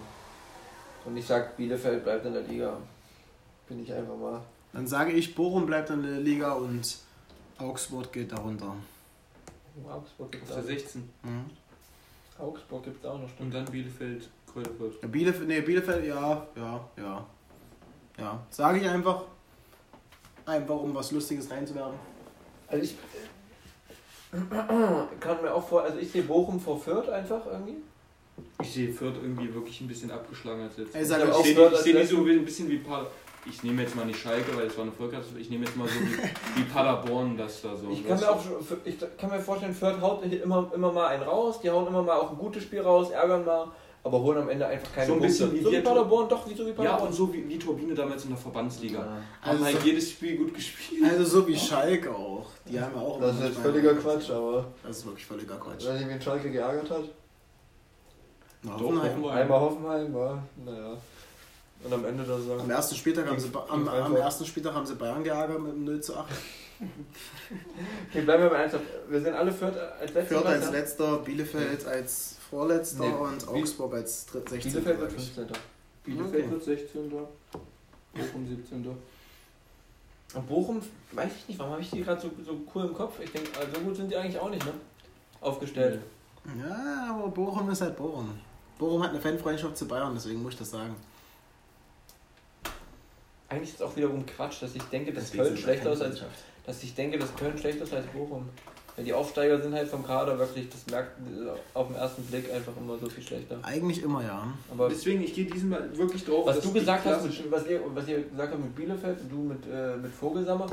Und 1.05 1.17
ich 1.17 1.27
sag, 1.27 1.57
Bielefeld 1.57 2.05
bleibt 2.05 2.25
in 2.25 2.33
der 2.33 2.43
Liga. 2.43 2.77
Bin 3.69 3.83
ich 3.83 3.93
einfach 3.93 4.17
mal. 4.17 4.41
Dann 4.73 4.87
sage 4.87 5.13
ich, 5.13 5.35
Bochum 5.35 5.67
bleibt 5.67 5.91
in 5.91 6.03
der 6.03 6.21
Liga 6.21 6.53
und 6.53 6.97
Augsburg 7.59 8.13
geht 8.13 8.33
darunter. 8.33 8.75
Augsburg 9.89 10.33
gibt 10.33 10.49
es 10.49 10.67
16. 10.67 11.09
Mhm. 11.23 11.51
Augsburg 12.39 12.85
gibt 12.85 13.05
es 13.05 13.11
auch 13.11 13.19
noch. 13.19 13.29
Stimmt. 13.29 13.41
Und 13.41 13.55
dann 13.55 13.65
Bielefeld, 13.73 14.29
Kräuterfurt. 14.51 15.03
Ja, 15.03 15.09
Bielefeld, 15.09 15.49
nee, 15.49 15.61
Bielefeld, 15.61 16.07
ja, 16.07 16.47
ja, 16.57 16.89
ja. 16.97 17.27
Ja, 18.19 18.47
sage 18.51 18.81
ich 18.81 18.89
einfach. 18.89 19.25
Einfach, 20.45 20.77
um 20.77 20.95
was 20.95 21.13
Lustiges 21.13 21.51
reinzuwerfen. 21.51 21.99
Also 22.67 22.85
ich 22.85 22.97
kann 25.21 25.43
mir 25.43 25.55
auch 25.55 25.69
vor, 25.69 25.83
also 25.83 25.99
ich 25.99 26.11
sehe 26.11 26.23
Bochum 26.23 26.59
vor 26.59 26.79
Fürth 26.81 27.09
einfach 27.09 27.43
irgendwie. 27.47 27.77
Ich 28.63 28.73
sehe 28.73 28.93
Fürth 28.93 29.17
irgendwie 29.23 29.53
wirklich 29.53 29.81
ein 29.83 29.89
bisschen 29.89 30.11
abgeschlagen 30.11 30.63
als 30.63 30.77
jetzt. 30.79 30.95
Ich, 30.95 31.03
ich, 31.03 31.11
ich 31.11 31.55
sehe 31.55 31.71
die, 31.71 31.77
seh 31.77 31.93
die 31.93 32.07
so 32.07 32.19
ein 32.19 32.45
bisschen 32.45 32.71
wie 32.71 32.79
Pader. 32.79 33.09
Ich 33.45 33.63
nehme 33.65 33.83
jetzt 33.83 33.97
mal 33.97 34.07
nicht 34.07 34.21
Schalke, 34.21 34.57
weil 34.57 34.69
es 34.69 34.77
war 34.77 34.85
eine 34.85 34.93
Vollkatastrophe. 34.93 35.41
Ich 35.41 35.51
nehme 35.51 35.65
jetzt 35.65 35.77
mal 35.77 35.87
so 35.89 35.95
wie, 35.95 36.17
wie 36.61 36.65
Paderborn, 36.73 37.37
das 37.37 37.61
da 37.61 37.77
so. 37.77 37.91
Ich 37.91 38.07
kann, 38.07 38.19
mir 38.19 38.31
auch, 38.31 38.41
ich 38.85 38.97
kann 39.19 39.31
mir 39.31 39.41
vorstellen, 39.41 39.75
Fürth 39.75 40.01
haut 40.01 40.25
immer, 40.25 40.71
immer 40.75 40.93
mal 40.93 41.09
einen 41.09 41.25
raus, 41.25 41.61
die 41.61 41.69
hauen 41.69 41.87
immer 41.89 42.03
mal 42.03 42.17
auch 42.17 42.31
ein 42.31 42.39
gutes 42.39 42.63
Spiel 42.63 42.81
raus, 42.81 43.11
ärgern 43.11 43.45
mal 43.45 43.73
aber 44.05 44.21
holen 44.21 44.39
am 44.39 44.49
Ende 44.49 44.67
einfach 44.67 44.93
keine 44.93 45.07
so 45.07 45.15
ein 45.15 45.21
bisschen 45.21 45.51
Punkte. 45.51 45.61
Wie 45.61 45.65
so 45.65 45.79
wie 45.79 45.83
Paderborn, 45.83 46.29
doch, 46.29 46.49
wie 46.49 46.55
so 46.55 46.67
wie 46.67 46.73
Paderborn. 46.73 47.01
Ja, 47.01 47.07
und 47.07 47.13
so 47.13 47.33
wie, 47.33 47.49
wie 47.49 47.59
Turbine 47.59 47.95
damals 47.95 48.25
in 48.25 48.31
der 48.31 48.39
Verbandsliga. 48.39 48.99
Ja. 48.99 49.05
Haben 49.07 49.23
also 49.43 49.65
halt 49.65 49.85
jedes 49.85 50.11
Spiel 50.11 50.37
gut 50.37 50.55
gespielt. 50.55 51.05
Also 51.05 51.25
so 51.25 51.47
wie 51.47 51.57
Schalke 51.57 52.11
auch. 52.11 52.47
Die 52.69 52.81
haben 52.81 52.97
auch. 52.97 53.21
Das 53.21 53.37
ist 53.37 53.45
jetzt 53.45 53.59
völliger 53.59 53.95
Quatsch, 53.95 54.31
aber. 54.31 54.67
Das 54.83 54.99
ist 54.99 55.07
wirklich 55.07 55.25
völliger 55.25 55.57
Quatsch. 55.57 55.87
Wenn 55.87 56.03
ich 56.03 56.09
wen 56.09 56.21
Schalke 56.21 56.51
geärgert 56.51 56.91
hat? 56.91 57.05
Na, 58.63 58.73
Hoffenheim. 58.73 58.97
Hoffenheim. 58.97 59.39
Einmal 59.39 59.61
Hoffenheim 59.61 60.15
war, 60.15 60.43
naja. 60.65 60.97
Und 61.85 61.93
am 61.93 62.05
Ende 62.05 62.25
da 62.25 62.39
sagen. 62.41 62.61
Am 62.61 62.71
ersten 62.71 62.95
Spieltag 62.95 63.27
haben 63.27 63.39
sie, 63.39 63.51
am, 63.69 63.89
am 63.89 64.17
ersten 64.17 64.47
Spieltag 64.47 64.75
haben 64.75 64.87
sie 64.87 64.95
Bayern 64.95 65.23
geärgert 65.23 65.61
mit 65.61 65.73
dem 65.73 65.85
0 65.85 66.01
zu 66.01 66.17
8. 66.17 66.29
okay, 68.11 68.21
bleiben 68.23 68.43
wir 68.45 68.51
bei 68.51 68.57
ernsthaft. 68.57 68.85
Wir 69.09 69.21
sind 69.21 69.35
alle 69.35 69.53
Fürth 69.53 69.77
als 69.77 70.13
letzter. 70.13 70.35
Fürth 70.35 70.47
als 70.47 70.71
letzter, 70.71 71.17
Bielefeld 71.19 71.87
als 71.87 72.37
Vorletzter 72.53 73.09
nee. 73.09 73.15
und 73.15 73.49
Augsburg 73.49 73.95
als 73.95 74.27
16. 74.31 74.61
Bielefeld 74.61 75.01
wird 75.01 75.13
15. 75.13 75.47
Bielefeld 76.05 76.45
okay. 76.45 76.51
wird 76.51 76.63
16. 76.63 77.11
Bochum 77.11 78.47
17. 78.47 78.87
Und 80.35 80.49
Bochum, 80.49 80.83
weiß 81.13 81.31
ich 81.35 81.49
nicht, 81.49 81.59
warum 81.59 81.73
habe 81.73 81.83
ich 81.83 81.91
die 81.91 82.03
gerade 82.03 82.21
so, 82.21 82.31
so 82.45 82.61
cool 82.75 82.85
im 82.85 82.93
Kopf? 82.93 83.21
Ich 83.21 83.33
denke, 83.33 83.49
so 83.75 83.81
gut 83.81 83.97
sind 83.97 84.11
die 84.11 84.17
eigentlich 84.17 84.39
auch 84.39 84.51
nicht, 84.51 84.63
ne? 84.67 84.73
Aufgestellt. 85.41 86.03
Ja, 86.61 87.17
aber 87.17 87.29
Bochum 87.29 87.71
ist 87.71 87.81
halt 87.81 87.97
Bochum. 87.97 88.39
Bochum 88.79 89.03
hat 89.03 89.11
eine 89.13 89.21
Fanfreundschaft 89.21 89.79
zu 89.79 89.89
Bayern, 89.89 90.13
deswegen 90.15 90.43
muss 90.43 90.53
ich 90.53 90.59
das 90.59 90.73
sagen. 90.73 90.95
Eigentlich 93.49 93.71
ist 93.71 93.77
es 93.77 93.83
auch 93.83 93.97
wiederum 93.97 94.27
Quatsch, 94.27 94.63
dass 94.63 94.75
ich 94.75 94.83
denke, 94.85 95.15
dass 95.15 95.33
Köln 95.33 95.57
schlechter 95.57 95.93
ist 95.93 96.03
als. 96.03 96.21
Dass 96.67 96.83
ich 96.83 96.95
denke, 96.95 97.19
dass 97.19 97.35
Köln 97.35 97.57
schlechter 97.57 97.85
ist 97.85 97.95
als 97.95 98.07
Bochum. 98.09 98.47
Ja, 98.97 99.03
die 99.03 99.13
Aufsteiger 99.15 99.61
sind 99.61 99.75
halt 99.75 99.89
vom 99.89 100.07
Kader 100.07 100.39
wirklich, 100.39 100.69
das 100.69 100.87
merkt 100.91 101.13
auf 101.73 101.87
den 101.87 101.97
ersten 101.97 102.23
Blick 102.25 102.53
einfach 102.53 102.73
immer 102.79 102.99
so 102.99 103.09
viel 103.09 103.25
schlechter. 103.25 103.59
Eigentlich 103.63 104.03
immer, 104.03 104.23
ja. 104.23 104.47
Aber 104.71 104.91
Deswegen, 104.91 105.23
ich 105.23 105.35
gehe 105.35 105.47
diesmal 105.47 105.97
wirklich 105.97 106.25
drauf. 106.25 106.47
Was 106.47 106.61
du 106.61 106.73
gesagt 106.73 107.07
hast, 107.07 107.25
mit, 107.25 107.51
was, 107.51 107.67
ihr, 107.67 107.81
was 107.95 108.07
ihr 108.07 108.23
gesagt 108.23 108.53
habt 108.53 108.63
mit 108.63 108.77
Bielefeld 108.77 109.21
und 109.23 109.33
du 109.33 109.37
mit, 109.37 109.65
äh, 109.67 109.97
mit 109.97 110.13
Vogelsammer, 110.13 110.67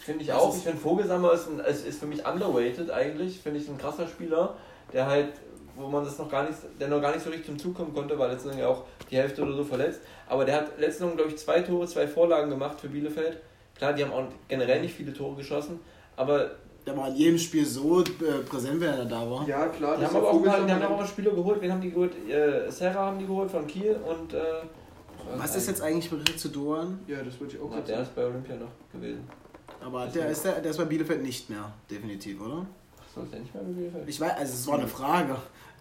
finde 0.00 0.20
ich 0.20 0.28
das 0.28 0.36
auch. 0.36 0.56
Ich 0.56 0.62
finde 0.62 0.78
Vogelsammer 0.78 1.32
ist, 1.32 1.48
ein, 1.48 1.58
ist, 1.58 1.86
ist 1.86 1.98
für 1.98 2.06
mich 2.06 2.24
underweighted 2.24 2.90
eigentlich. 2.90 3.40
Finde 3.40 3.58
ich 3.58 3.68
ein 3.68 3.78
krasser 3.78 4.06
Spieler, 4.06 4.54
der 4.92 5.06
halt, 5.06 5.32
wo 5.74 5.88
man 5.88 6.04
das 6.04 6.16
noch 6.18 6.30
gar 6.30 6.44
nicht, 6.44 6.58
der 6.78 6.86
noch 6.86 7.00
gar 7.00 7.12
nicht 7.12 7.24
so 7.24 7.30
richtig 7.30 7.46
zum 7.46 7.58
Zug 7.58 7.74
kommen 7.74 7.92
konnte, 7.92 8.16
weil 8.16 8.30
letztens 8.30 8.56
ja 8.56 8.68
auch 8.68 8.84
die 9.10 9.16
Hälfte 9.16 9.42
oder 9.42 9.54
so 9.54 9.64
verletzt. 9.64 10.00
Aber 10.28 10.44
der 10.44 10.54
hat 10.56 10.78
letztens, 10.78 11.16
glaube 11.16 11.30
ich, 11.30 11.38
zwei 11.38 11.62
Tore, 11.62 11.88
zwei 11.88 12.06
Vorlagen 12.06 12.48
gemacht 12.48 12.80
für 12.80 12.88
Bielefeld. 12.88 13.38
Klar, 13.74 13.92
die 13.92 14.04
haben 14.04 14.12
auch 14.12 14.24
generell 14.46 14.80
nicht 14.80 14.94
viele 14.94 15.12
Tore 15.12 15.34
geschossen, 15.34 15.80
aber 16.16 16.52
der 16.86 16.96
war 16.96 17.08
in 17.08 17.16
jedem 17.16 17.38
Spiel 17.38 17.64
so 17.64 18.00
äh, 18.00 18.04
präsent, 18.48 18.80
wenn 18.80 18.92
er 18.92 19.04
da 19.04 19.30
war. 19.30 19.46
Ja, 19.48 19.66
klar. 19.68 19.96
Die 19.96 20.04
haben 20.04 20.16
aber 20.16 20.30
auch, 20.30 20.44
mal, 20.44 20.66
die 20.66 20.72
haben 20.72 20.82
auch 20.82 20.98
mal 20.98 21.06
Spieler 21.06 21.30
geholt. 21.30 21.60
Wen 21.60 21.72
haben 21.72 21.80
die 21.80 21.90
geholt? 21.90 22.12
Äh, 22.28 22.70
Serra 22.70 23.06
haben 23.06 23.18
die 23.18 23.26
geholt 23.26 23.50
von 23.50 23.66
Kiel 23.66 23.96
und. 24.06 24.34
Äh, 24.34 24.42
was 25.36 25.56
ist 25.56 25.68
jetzt 25.68 25.80
eigentlich 25.80 26.12
mit 26.12 26.38
zu 26.38 26.48
Doan? 26.48 26.98
Ja, 27.06 27.22
das 27.22 27.40
würde 27.40 27.54
ich 27.54 27.60
auch 27.60 27.70
sagen. 27.70 27.84
Der 27.86 28.02
ist 28.02 28.14
bei 28.14 28.26
Olympia 28.26 28.56
noch 28.56 28.68
gewesen. 28.92 29.24
Aber 29.80 30.06
der 30.06 30.28
ist, 30.28 30.44
der, 30.44 30.60
der 30.60 30.70
ist 30.70 30.76
bei 30.76 30.84
Bielefeld 30.84 31.22
nicht 31.22 31.48
mehr, 31.48 31.72
definitiv, 31.90 32.40
oder? 32.40 32.66
Ach 32.98 33.14
so, 33.14 33.22
ist 33.22 33.32
der 33.32 33.40
nicht 33.40 33.54
mehr 33.54 33.62
bei 33.62 33.72
Bielefeld? 33.72 34.08
Ich 34.08 34.20
weiß, 34.20 34.32
also 34.36 34.52
es 34.52 34.66
war 34.66 34.78
eine 34.78 34.88
Frage. 34.88 35.36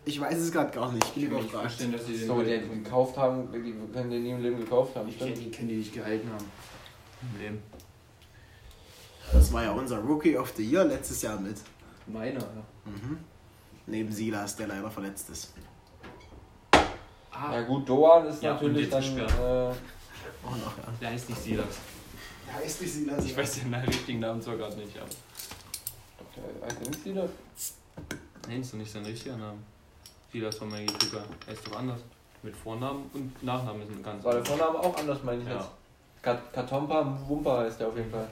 Ich 0.06 0.20
weiß 0.20 0.38
es 0.38 0.52
gerade 0.52 0.72
gar 0.72 0.92
nicht. 0.92 1.06
Ich 1.16 1.16
will 1.16 1.38
lieber 1.38 1.42
verstehen, 1.42 1.92
dass 1.92 2.06
sie 2.06 2.18
den 2.18 2.28
so, 2.28 2.42
die, 2.42 2.60
die 2.60 2.84
gekauft 2.84 3.18
haben, 3.18 3.50
die 3.52 3.74
können 3.94 4.10
den 4.10 4.24
nie 4.24 4.32
im 4.32 4.42
Leben 4.42 4.58
gekauft 4.58 4.96
haben. 4.96 5.08
Ich 5.08 5.18
kenne 5.18 5.32
die, 5.32 5.50
kenn 5.50 5.68
die 5.68 5.78
nicht 5.78 5.94
gehalten 5.94 6.30
haben. 6.30 6.46
Im 7.22 7.42
Leben. 7.42 7.64
Das 9.34 9.52
war 9.52 9.64
ja 9.64 9.72
unser 9.72 9.98
Rookie 9.98 10.38
of 10.38 10.54
the 10.56 10.64
Year 10.64 10.86
letztes 10.86 11.24
Jahr 11.24 11.40
mit. 11.40 11.58
Meiner, 12.06 12.40
ja. 12.40 12.64
Mhm. 12.86 13.18
Neben 13.88 14.12
Silas, 14.12 14.56
der 14.56 14.68
leider 14.68 14.90
verletzt 14.92 15.30
ist. 15.32 15.54
Ah. 17.32 17.56
Ja 17.56 17.62
gut, 17.64 17.90
Doan 17.90 18.28
ist 18.28 18.44
ja, 18.44 18.54
natürlich 18.54 18.90
dann... 18.90 19.04
Äh, 19.04 19.24
auch 20.46 20.52
noch, 20.52 20.78
ja. 20.78 20.84
Der 21.02 21.10
heißt 21.10 21.30
nicht 21.30 21.42
Silas. 21.42 21.66
Der 22.46 22.56
heißt 22.56 22.82
nicht 22.82 22.94
Silas. 22.94 23.26
Ich 23.26 23.36
weiß 23.36 23.60
den 23.62 23.74
richtigen 23.74 24.20
Namen 24.20 24.42
zwar 24.42 24.56
gerade 24.56 24.76
nicht, 24.76 24.96
aber... 24.98 25.10
Der 26.62 26.68
heißt 26.68 26.82
nicht 26.82 27.04
Silas? 27.04 27.30
Nein, 28.48 28.62
ist 28.62 28.74
doch 28.74 28.78
nicht 28.78 28.92
sein 28.92 29.06
richtiger 29.06 29.38
Name. 29.38 29.58
Silas 30.32 30.58
von 30.58 30.70
Maggie 30.70 30.86
Tucker. 30.86 31.24
Er 31.48 31.54
ist 31.54 31.68
doch 31.68 31.78
anders. 31.78 32.02
Mit 32.44 32.56
Vornamen 32.56 33.10
und 33.14 33.44
Nachnamen 33.44 33.82
ist 33.82 33.92
ein 33.92 34.04
ganz 34.04 34.24
War 34.24 34.34
der 34.34 34.46
Vorname 34.46 34.78
auch 34.78 34.96
anders, 34.96 35.24
meine 35.24 35.42
ich 35.42 35.48
ja. 35.48 35.56
jetzt. 35.56 36.54
Katompa 36.54 37.18
Wumpa 37.28 37.60
heißt 37.60 37.80
der 37.80 37.88
auf 37.88 37.98
jeden 37.98 38.12
Fall. 38.12 38.28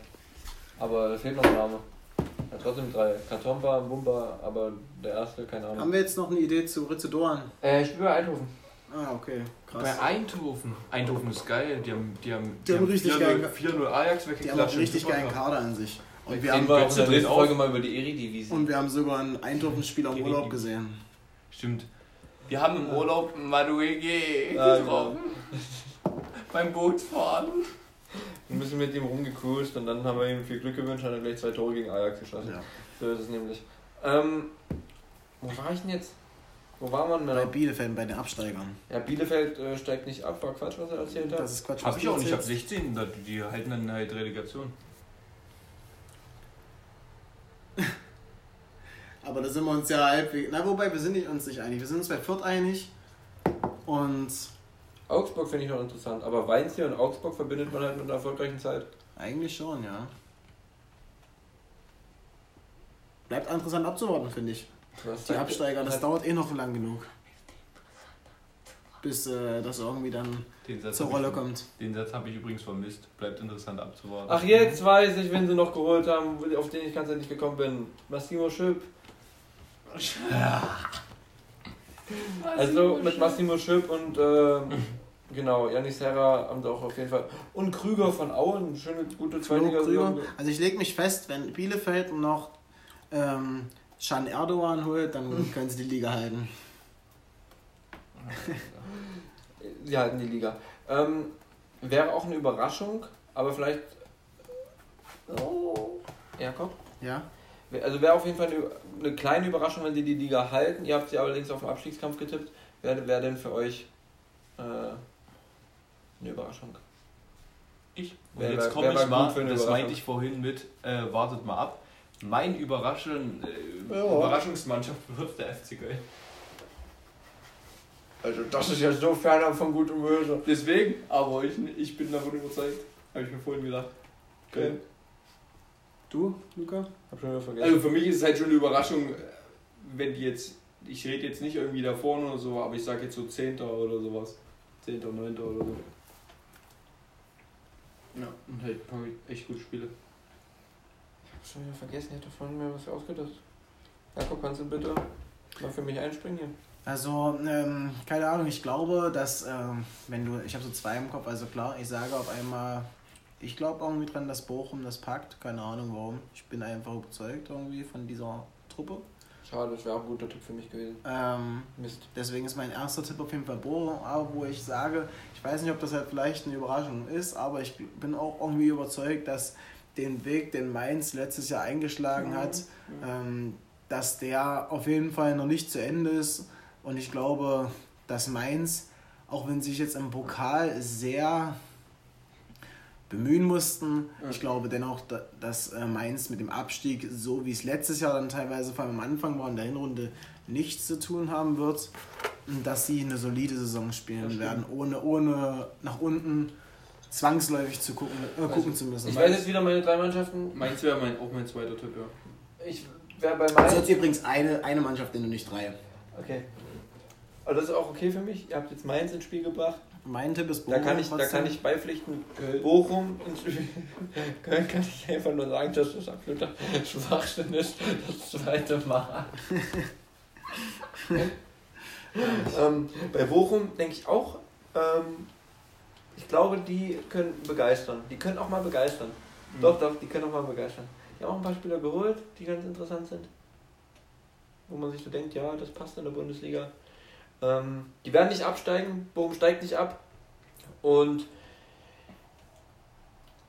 Aber 0.82 1.10
da 1.10 1.17
fehlt 1.17 1.36
noch 1.36 1.44
ein 1.44 1.54
Name. 1.54 1.74
Ja, 2.17 2.58
trotzdem 2.62 2.91
drei. 2.91 3.13
Kartomba, 3.30 3.80
Bumba, 3.80 4.39
aber 4.44 4.72
der 5.04 5.13
erste, 5.13 5.46
keine 5.46 5.67
Ahnung. 5.67 5.80
Haben 5.80 5.91
wir 5.91 6.00
jetzt 6.00 6.17
noch 6.17 6.32
eine 6.32 6.39
Idee 6.39 6.65
zu 6.65 6.86
Ritzedoran? 6.86 7.44
Äh, 7.62 7.84
ich 7.84 7.91
bin 7.91 8.04
bei 8.04 8.15
Eindhoven. 8.15 8.48
Ah, 8.94 9.13
okay. 9.13 9.41
Krass. 9.67 9.84
Bei 9.84 10.02
Eindhoven. 10.02 10.76
Eindhoven 10.89 11.30
ist 11.30 11.46
geil. 11.46 11.82
Die 11.86 11.91
haben, 11.91 12.17
die 12.24 12.34
haben, 12.34 12.58
die, 12.65 12.72
die 12.72 12.78
haben 12.78 12.86
richtig 12.86 13.13
4-0 13.13 13.86
Ajax 13.86 14.28
weggeklatscht. 14.28 14.44
Die 14.44 14.50
haben 14.52 14.60
einen 14.60 14.80
richtig 14.80 15.08
geilen 15.08 15.30
Kader 15.30 15.60
an 15.60 15.76
sich. 15.76 16.02
Und 16.26 16.44
wir 16.44 16.52
haben 16.52 16.67
wir 16.67 16.76
auch 16.76 16.89
in 16.89 16.96
der 16.96 17.08
nächsten 17.10 17.32
Folge 17.32 17.54
mal 17.54 17.70
über 17.70 17.80
die 17.80 17.98
Eredivisie. 17.98 18.54
Und 18.54 18.67
wir 18.67 18.76
haben 18.76 18.89
sogar 18.89 19.20
einen 19.20 19.41
Eindhoven-Spieler 19.41 20.15
im 20.17 20.24
Urlaub 20.24 20.50
gesehen. 20.50 20.89
Stimmt. 21.52 21.86
Wir 22.50 22.60
haben 22.60 22.78
im 22.78 22.89
Urlaub 22.89 23.38
Maduege 23.38 24.54
getroffen. 24.54 25.20
Beim 26.52 26.74
Bootsfahren. 26.74 27.50
Wir 28.52 28.58
müssen 28.58 28.78
mit 28.78 28.94
ihm 28.94 29.06
rumgecruised 29.06 29.78
und 29.78 29.86
dann 29.86 30.04
haben 30.04 30.20
wir 30.20 30.28
ihm 30.28 30.44
viel 30.44 30.60
Glück 30.60 30.76
gewünscht 30.76 31.06
und 31.06 31.14
dann 31.14 31.24
gleich 31.24 31.38
zwei 31.38 31.52
Tore 31.52 31.74
gegen 31.74 31.90
Ajax 31.90 32.20
geschossen. 32.20 32.52
Ja. 32.52 32.62
So 33.00 33.12
ist 33.12 33.22
es 33.22 33.30
nämlich. 33.30 33.62
Ähm, 34.04 34.48
wo 35.40 35.48
war 35.58 35.72
ich 35.72 35.80
denn 35.80 35.92
jetzt? 35.92 36.12
Wo 36.82 36.92
war 36.92 37.08
man 37.08 37.26
denn? 37.26 37.34
Bei 37.34 37.46
Bielefeld, 37.46 37.96
bei 37.96 38.04
den 38.04 38.18
Absteigern. 38.18 38.76
Ja, 38.90 39.00
Bielefeld 39.00 39.58
äh, 39.58 39.78
steigt 39.78 40.06
nicht 40.06 40.26
ab, 40.26 40.44
war 40.44 40.54
Quatsch, 40.54 40.76
was 40.80 40.92
er 40.92 40.98
erzählt 40.98 41.32
hat. 41.32 41.40
Das 41.40 41.54
ist 41.54 41.66
Quatsch. 41.66 41.86
Hab 41.86 41.98
ich 41.98 42.10
auch 42.10 42.18
nicht, 42.18 42.28
ich 42.28 42.34
hab 42.34 42.42
16, 42.42 43.00
die 43.26 43.42
halten 43.42 43.70
dann 43.70 43.90
halt 43.90 44.14
Relegation. 44.14 44.74
Aber 49.24 49.42
da 49.42 49.48
sind 49.48 49.64
wir 49.64 49.72
uns 49.72 49.88
ja 49.88 50.10
halbwegs. 50.10 50.50
Na, 50.52 50.66
wobei, 50.66 50.92
wir 50.92 51.00
sind 51.00 51.26
uns 51.30 51.48
nicht 51.48 51.62
einig. 51.62 51.80
Wir 51.80 51.88
sind 51.88 52.00
uns 52.00 52.10
bei 52.10 52.18
Fürth 52.18 52.44
einig. 52.44 52.92
Und 53.86 54.30
Augsburg 55.12 55.50
finde 55.50 55.65
ich 55.65 55.71
noch 55.71 55.82
interessant, 55.82 56.24
aber 56.24 56.47
Weinziel 56.47 56.86
und 56.86 57.00
Augsburg 57.00 57.36
verbindet 57.36 57.71
man 57.74 57.84
halt 57.84 57.95
mit 57.97 58.06
einer 58.06 58.13
erfolgreichen 58.13 58.60
Zeit. 58.60 58.86
Eigentlich 59.17 59.56
schon, 59.56 59.84
ja. 59.84 60.08
bleibt 63.32 63.50
interessant 63.50 63.86
abzuwarten, 63.86 64.30
finde 64.30 64.52
ich. 64.52 64.67
Was 65.06 65.24
Die 65.24 65.36
Absteiger, 65.36 65.86
das 65.86 66.02
dauert 66.02 66.28
eh 66.28 66.34
noch 66.34 66.54
lang 66.54 66.74
genug. 66.74 67.06
Bis 69.02 69.26
äh, 69.26 69.62
das 69.62 69.80
irgendwie 69.80 70.12
dann 70.12 70.45
zur 70.91 71.06
hab 71.06 71.10
ich- 71.10 71.15
Rolle 71.15 71.32
kommt. 71.32 71.63
Den 71.80 71.93
Satz 71.93 72.13
habe 72.13 72.30
ich 72.30 72.36
übrigens 72.36 72.62
vermisst. 72.62 73.08
Bleibt 73.17 73.39
interessant 73.39 73.80
abzuwarten. 73.80 74.28
Ach, 74.30 74.43
jetzt 74.43 74.84
weiß 74.84 75.15
ich, 75.17 75.32
wen 75.32 75.47
sie 75.47 75.56
noch 75.56 75.74
geholt 75.74 76.08
haben, 76.08 76.38
auf 76.58 76.69
den 76.69 76.88
ich 76.88 76.93
ganz 76.93 77.10
endlich 77.10 77.30
gekommen 77.30 77.56
bin. 77.56 77.88
Massimo 78.10 78.50
Schöp. 78.50 78.82
Also 82.58 83.00
mit 83.02 83.17
Massimo 83.17 83.58
Schöp 83.58 83.89
und 83.89 84.17
ähm, 84.17 84.86
genau, 85.34 85.70
Janis 85.70 86.00
Serra 86.00 86.48
haben 86.50 86.62
sie 86.62 86.70
auch 86.70 86.82
auf 86.82 86.98
jeden 86.98 87.10
Fall. 87.10 87.26
Und 87.54 87.72
Krüger 87.72 88.12
von 88.12 88.32
Auen, 88.32 88.76
schöne, 88.76 89.06
gute 89.17 89.39
Krüger. 89.39 90.17
Also 90.38 90.52
ich 90.52 90.60
lege 90.60 90.78
mich 90.78 90.96
fest, 90.96 91.30
wenn 91.30 91.54
Bielefeld 91.54 92.13
noch 92.13 92.52
ähm, 93.12 93.67
Can 94.06 94.28
Erdogan 94.28 94.86
holt, 94.86 95.15
dann 95.15 95.52
können 95.54 95.70
sie 95.70 95.84
die 95.84 95.96
Liga 95.96 96.12
halten. 96.12 96.48
Sie 99.84 99.98
halten 99.98 100.20
die 100.20 100.28
Liga. 100.28 100.56
Ähm, 100.89 101.26
wäre 101.82 102.13
auch 102.13 102.26
eine 102.26 102.36
Überraschung, 102.36 103.06
aber 103.34 103.54
vielleicht. 103.54 103.82
Oh. 105.28 106.00
Jakob? 106.39 106.72
Ja? 107.02 107.22
Also 107.84 108.02
wäre 108.02 108.13
auf 108.13 108.26
jeden 108.26 108.38
Fall 108.38 108.48
eine, 108.48 108.63
eine 109.00 109.15
kleine 109.15 109.48
Überraschung, 109.48 109.84
wenn 109.84 109.94
sie 109.94 110.04
die 110.04 110.15
Liga 110.15 110.52
halten. 110.52 110.84
Ihr 110.86 110.96
habt 110.96 111.10
sie 111.10 111.17
allerdings 111.17 111.50
auf 111.52 111.62
den 111.62 111.70
Abstiegskampf 111.70 112.17
getippt. 112.17 112.52
Wer 112.82 113.08
wäre 113.08 113.22
denn 113.22 113.38
für 113.38 113.54
euch 113.54 113.86
äh, 114.58 114.62
eine 116.21 116.29
Überraschung? 116.31 116.69
Ich. 117.95 118.12
Und 118.12 118.41
Wer 118.41 118.53
jetzt 118.53 118.71
komme 118.71 118.93
ich 118.93 119.07
mal, 119.07 119.34
das 119.45 119.67
meinte 119.67 119.91
ich 119.91 120.03
vorhin 120.03 120.41
mit, 120.41 120.65
äh, 120.84 121.03
wartet 121.12 121.45
mal 121.45 121.57
ab. 121.57 121.79
Mein 122.23 122.57
Überraschung, 122.57 123.43
äh, 123.43 123.93
Ja. 123.93 124.03
Überraschungsmannschaft 124.05 124.99
wird 125.17 125.38
der 125.39 125.55
FC 125.55 125.79
Köln. 125.79 125.97
Also 128.23 128.43
das 128.51 128.69
ist 128.69 128.81
ja 128.81 128.91
so 128.91 129.15
fernab 129.15 129.55
von 129.55 129.73
Gut 129.73 129.89
und 129.89 130.03
Böse. 130.03 130.39
Deswegen, 130.45 130.95
aber 131.10 131.43
ich, 131.43 131.53
ich 131.77 131.97
bin 131.97 132.12
davon 132.12 132.34
überzeugt. 132.34 132.79
Habe 133.13 133.25
ich 133.25 133.31
mir 133.31 133.39
vorhin 133.39 133.65
gedacht. 133.65 133.88
Köln. 134.51 134.79
Du, 136.10 136.36
Luca? 136.55 136.88
Hab 137.10 137.19
schon 137.19 137.29
wieder 137.31 137.41
vergessen. 137.41 137.63
Also 137.63 137.79
für 137.79 137.89
mich 137.89 138.05
ist 138.05 138.17
es 138.17 138.23
halt 138.23 138.38
schon 138.38 138.47
eine 138.47 138.55
Überraschung, 138.55 139.15
wenn 139.95 140.13
die 140.13 140.21
jetzt, 140.21 140.55
ich 140.88 141.05
rede 141.07 141.27
jetzt 141.27 141.41
nicht 141.41 141.55
irgendwie 141.55 141.81
da 141.81 141.95
vorne 141.95 142.27
oder 142.27 142.38
so, 142.38 142.62
aber 142.62 142.75
ich 142.75 142.84
sage 142.84 143.03
jetzt 143.03 143.15
so 143.15 143.25
10. 143.25 143.60
oder 143.60 143.99
sowas. 143.99 144.36
10., 144.86 144.99
9. 144.99 145.38
oder 145.38 145.65
so. 145.65 145.75
Und 148.62 148.67
halt 148.67 148.82
ein 148.82 148.88
paar 148.88 149.00
echt 149.28 149.47
gute 149.47 149.60
Spiele. 149.60 149.88
hab 151.34 151.52
schon 151.52 151.65
wieder 151.65 151.74
vergessen, 151.74 152.10
ich 152.12 152.17
hätte 152.17 152.30
vorhin 152.30 152.58
mir 152.58 152.74
was 152.74 152.88
ausgedacht. 152.88 153.32
Jakob, 154.15 154.41
kannst 154.41 154.62
du 154.62 154.65
bitte 154.65 154.93
mal 155.60 155.71
für 155.71 155.82
mich 155.82 155.97
einspringen 155.97 156.38
hier? 156.38 156.50
Also, 156.86 157.39
ähm, 157.47 157.91
keine 158.06 158.30
Ahnung, 158.30 158.47
ich 158.47 158.62
glaube, 158.62 159.12
dass, 159.12 159.45
ähm, 159.47 159.86
wenn 160.08 160.26
du, 160.26 160.39
ich 160.41 160.54
habe 160.54 160.63
so 160.63 160.71
zwei 160.71 160.97
im 160.97 161.10
Kopf, 161.10 161.28
also 161.28 161.45
klar, 161.47 161.76
ich 161.80 161.88
sage 161.88 162.15
auf 162.15 162.30
einmal, 162.30 162.84
ich 163.39 163.58
glaube 163.58 163.84
irgendwie 163.84 164.06
dran, 164.06 164.28
dass 164.28 164.45
Bochum 164.45 164.84
das 164.84 165.00
packt, 165.00 165.41
keine 165.41 165.62
Ahnung 165.62 165.91
warum. 165.93 166.19
Ich 166.34 166.43
bin 166.45 166.62
einfach 166.62 166.93
überzeugt 166.93 167.50
irgendwie 167.50 167.84
von 167.84 168.06
dieser 168.08 168.45
Truppe. 168.69 168.97
Schade, 169.52 169.76
das 169.76 169.84
wäre 169.84 169.98
auch 169.98 170.02
ein 170.02 170.08
guter 170.08 170.30
Tipp 170.30 170.42
für 170.42 170.54
mich 170.54 170.72
gewesen. 170.72 170.96
Ähm, 171.06 171.64
Mist. 171.76 172.08
deswegen 172.16 172.46
ist 172.46 172.56
mein 172.56 172.72
erster 172.72 173.04
Tipp 173.04 173.20
auf 173.20 173.32
jeden 173.34 173.44
Fall 173.44 173.58
Bochum, 173.58 174.00
aber 174.02 174.34
wo 174.34 174.46
ich 174.46 174.64
sage, 174.64 175.10
ich 175.36 175.44
weiß 175.44 175.62
nicht, 175.64 175.72
ob 175.72 175.80
das 175.80 175.92
halt 175.92 176.08
vielleicht 176.10 176.48
eine 176.48 176.56
Überraschung 176.56 177.10
ist, 177.10 177.36
aber 177.36 177.62
ich 177.62 177.76
bin 178.00 178.16
auch 178.16 178.40
irgendwie 178.40 178.68
überzeugt, 178.68 179.28
dass 179.28 179.56
den 179.98 180.24
Weg, 180.24 180.54
den 180.54 180.72
Mainz 180.72 181.14
letztes 181.14 181.50
Jahr 181.50 181.64
eingeschlagen 181.64 182.34
hat, 182.34 182.64
ähm, 183.04 183.56
dass 183.90 184.20
der 184.20 184.72
auf 184.72 184.88
jeden 184.88 185.12
Fall 185.12 185.36
noch 185.36 185.48
nicht 185.48 185.70
zu 185.70 185.82
Ende 185.82 186.12
ist. 186.12 186.48
Und 186.84 186.96
ich 186.96 187.12
glaube, 187.12 187.70
dass 188.08 188.30
Mainz, 188.30 188.88
auch 189.28 189.50
wenn 189.50 189.62
sie 189.62 189.72
sich 189.72 189.80
jetzt 189.80 189.98
im 189.98 190.12
Pokal 190.12 190.82
sehr 190.82 191.56
bemühen 193.12 193.43
mussten, 193.43 194.10
ich 194.30 194.39
glaube 194.39 194.67
dennoch, 194.69 195.02
da- 195.02 195.26
dass 195.39 195.69
äh, 195.74 195.86
Mainz 195.86 196.30
mit 196.30 196.39
dem 196.39 196.50
Abstieg, 196.50 197.08
so 197.13 197.45
wie 197.45 197.52
es 197.52 197.63
letztes 197.63 198.00
Jahr 198.00 198.13
dann 198.13 198.30
teilweise 198.30 198.74
vor 198.74 198.86
allem 198.86 199.00
am 199.00 199.06
Anfang 199.12 199.38
war, 199.39 199.50
in 199.50 199.56
der 199.56 199.65
Hinrunde 199.65 200.12
nichts 200.47 200.88
zu 200.88 200.97
tun 201.00 201.30
haben 201.30 201.58
wird. 201.58 201.89
Und 202.47 202.65
dass 202.65 202.88
sie 202.88 203.02
eine 203.02 203.17
solide 203.17 203.56
Saison 203.56 203.91
spielen 203.91 204.39
werden, 204.39 204.65
ohne, 204.71 205.00
ohne 205.02 205.67
nach 205.84 206.02
unten 206.02 206.52
zwangsläufig 207.10 207.80
zu 207.82 207.93
gucken, 207.93 208.15
äh, 208.38 208.47
gucken 208.47 208.74
zu 208.76 208.86
müssen. 208.86 209.10
Ich 209.10 209.15
weiß 209.15 209.32
jetzt 209.32 209.47
wieder 209.47 209.62
meine 209.62 209.82
drei 209.82 209.97
Mannschaften. 209.97 210.52
Meins 210.58 210.82
wäre 210.82 211.00
mein, 211.00 211.19
auch 211.19 211.32
mein 211.32 211.45
zweiter 211.45 211.78
Tipp, 211.78 211.93
ja. 211.95 212.65
Ich 212.65 212.86
wäre 213.19 213.36
bei 213.38 213.43
Also 213.43 213.56
Mainz. 213.56 213.74
jetzt 213.76 213.89
übrigens 213.89 214.24
eine, 214.26 214.63
eine 214.63 214.82
Mannschaft, 214.82 215.13
denn 215.13 215.30
nicht 215.30 215.50
drei. 215.52 215.74
Okay. 216.19 216.43
Aber 217.45 217.56
das 217.56 217.65
ist 217.65 217.71
auch 217.71 217.89
okay 217.89 218.12
für 218.12 218.21
mich. 218.21 218.50
Ihr 218.50 218.56
habt 218.56 218.71
jetzt 218.71 218.86
Mainz 218.86 219.12
ins 219.12 219.24
Spiel 219.24 219.43
gebracht. 219.43 219.80
Mein 220.04 220.34
Tipp 220.34 220.50
ist 220.50 220.68
Da 220.68 220.80
kann 220.80 220.98
ich, 220.98 221.10
da 221.10 221.26
kann 221.26 221.46
ich 221.46 221.62
beipflichten. 221.62 222.26
Bochum 222.64 223.20
ins 223.28 223.40
Spiel. 223.42 223.68
Köln 224.42 224.68
kann 224.68 224.82
ich 224.82 225.10
einfach 225.10 225.34
nur 225.34 225.48
sagen, 225.48 225.72
dass 225.74 225.96
das 225.96 226.10
absoluter 226.10 226.50
Schwachsinn 226.84 227.54
ist. 227.54 227.76
Das 228.08 228.32
zweite 228.32 228.78
Mal. 228.80 229.26
ähm, 232.60 232.90
bei 233.14 233.24
Bochum 233.26 233.78
denke 233.78 233.94
ich 233.94 234.08
auch, 234.08 234.40
ähm, 234.74 235.28
ich 236.18 236.28
glaube, 236.28 236.58
die 236.68 236.98
können 237.10 237.40
begeistern. 237.44 238.02
Die 238.10 238.18
können 238.18 238.38
auch 238.38 238.50
mal 238.50 238.62
begeistern. 238.62 239.12
Doch, 239.60 239.80
doch, 239.80 240.00
die 240.00 240.08
können 240.08 240.26
auch 240.26 240.32
mal 240.32 240.44
begeistern. 240.44 240.88
Die 241.20 241.24
haben 241.24 241.34
auch 241.34 241.38
ein 241.38 241.44
paar 241.44 241.54
Spieler 241.54 241.80
geholt, 241.80 242.18
die 242.40 242.46
ganz 242.46 242.64
interessant 242.66 243.08
sind. 243.08 243.28
Wo 244.68 244.78
man 244.78 244.92
sich 244.92 245.04
so 245.04 245.10
denkt, 245.10 245.34
ja, 245.34 245.56
das 245.56 245.70
passt 245.70 245.98
in 245.98 246.06
der 246.06 246.12
Bundesliga. 246.12 246.72
Ähm, 247.41 247.86
die 248.06 248.13
werden 248.13 248.30
nicht 248.30 248.43
absteigen, 248.43 249.10
Bochum 249.13 249.34
steigt 249.34 249.62
nicht 249.63 249.75
ab. 249.75 249.99
Und 250.82 251.25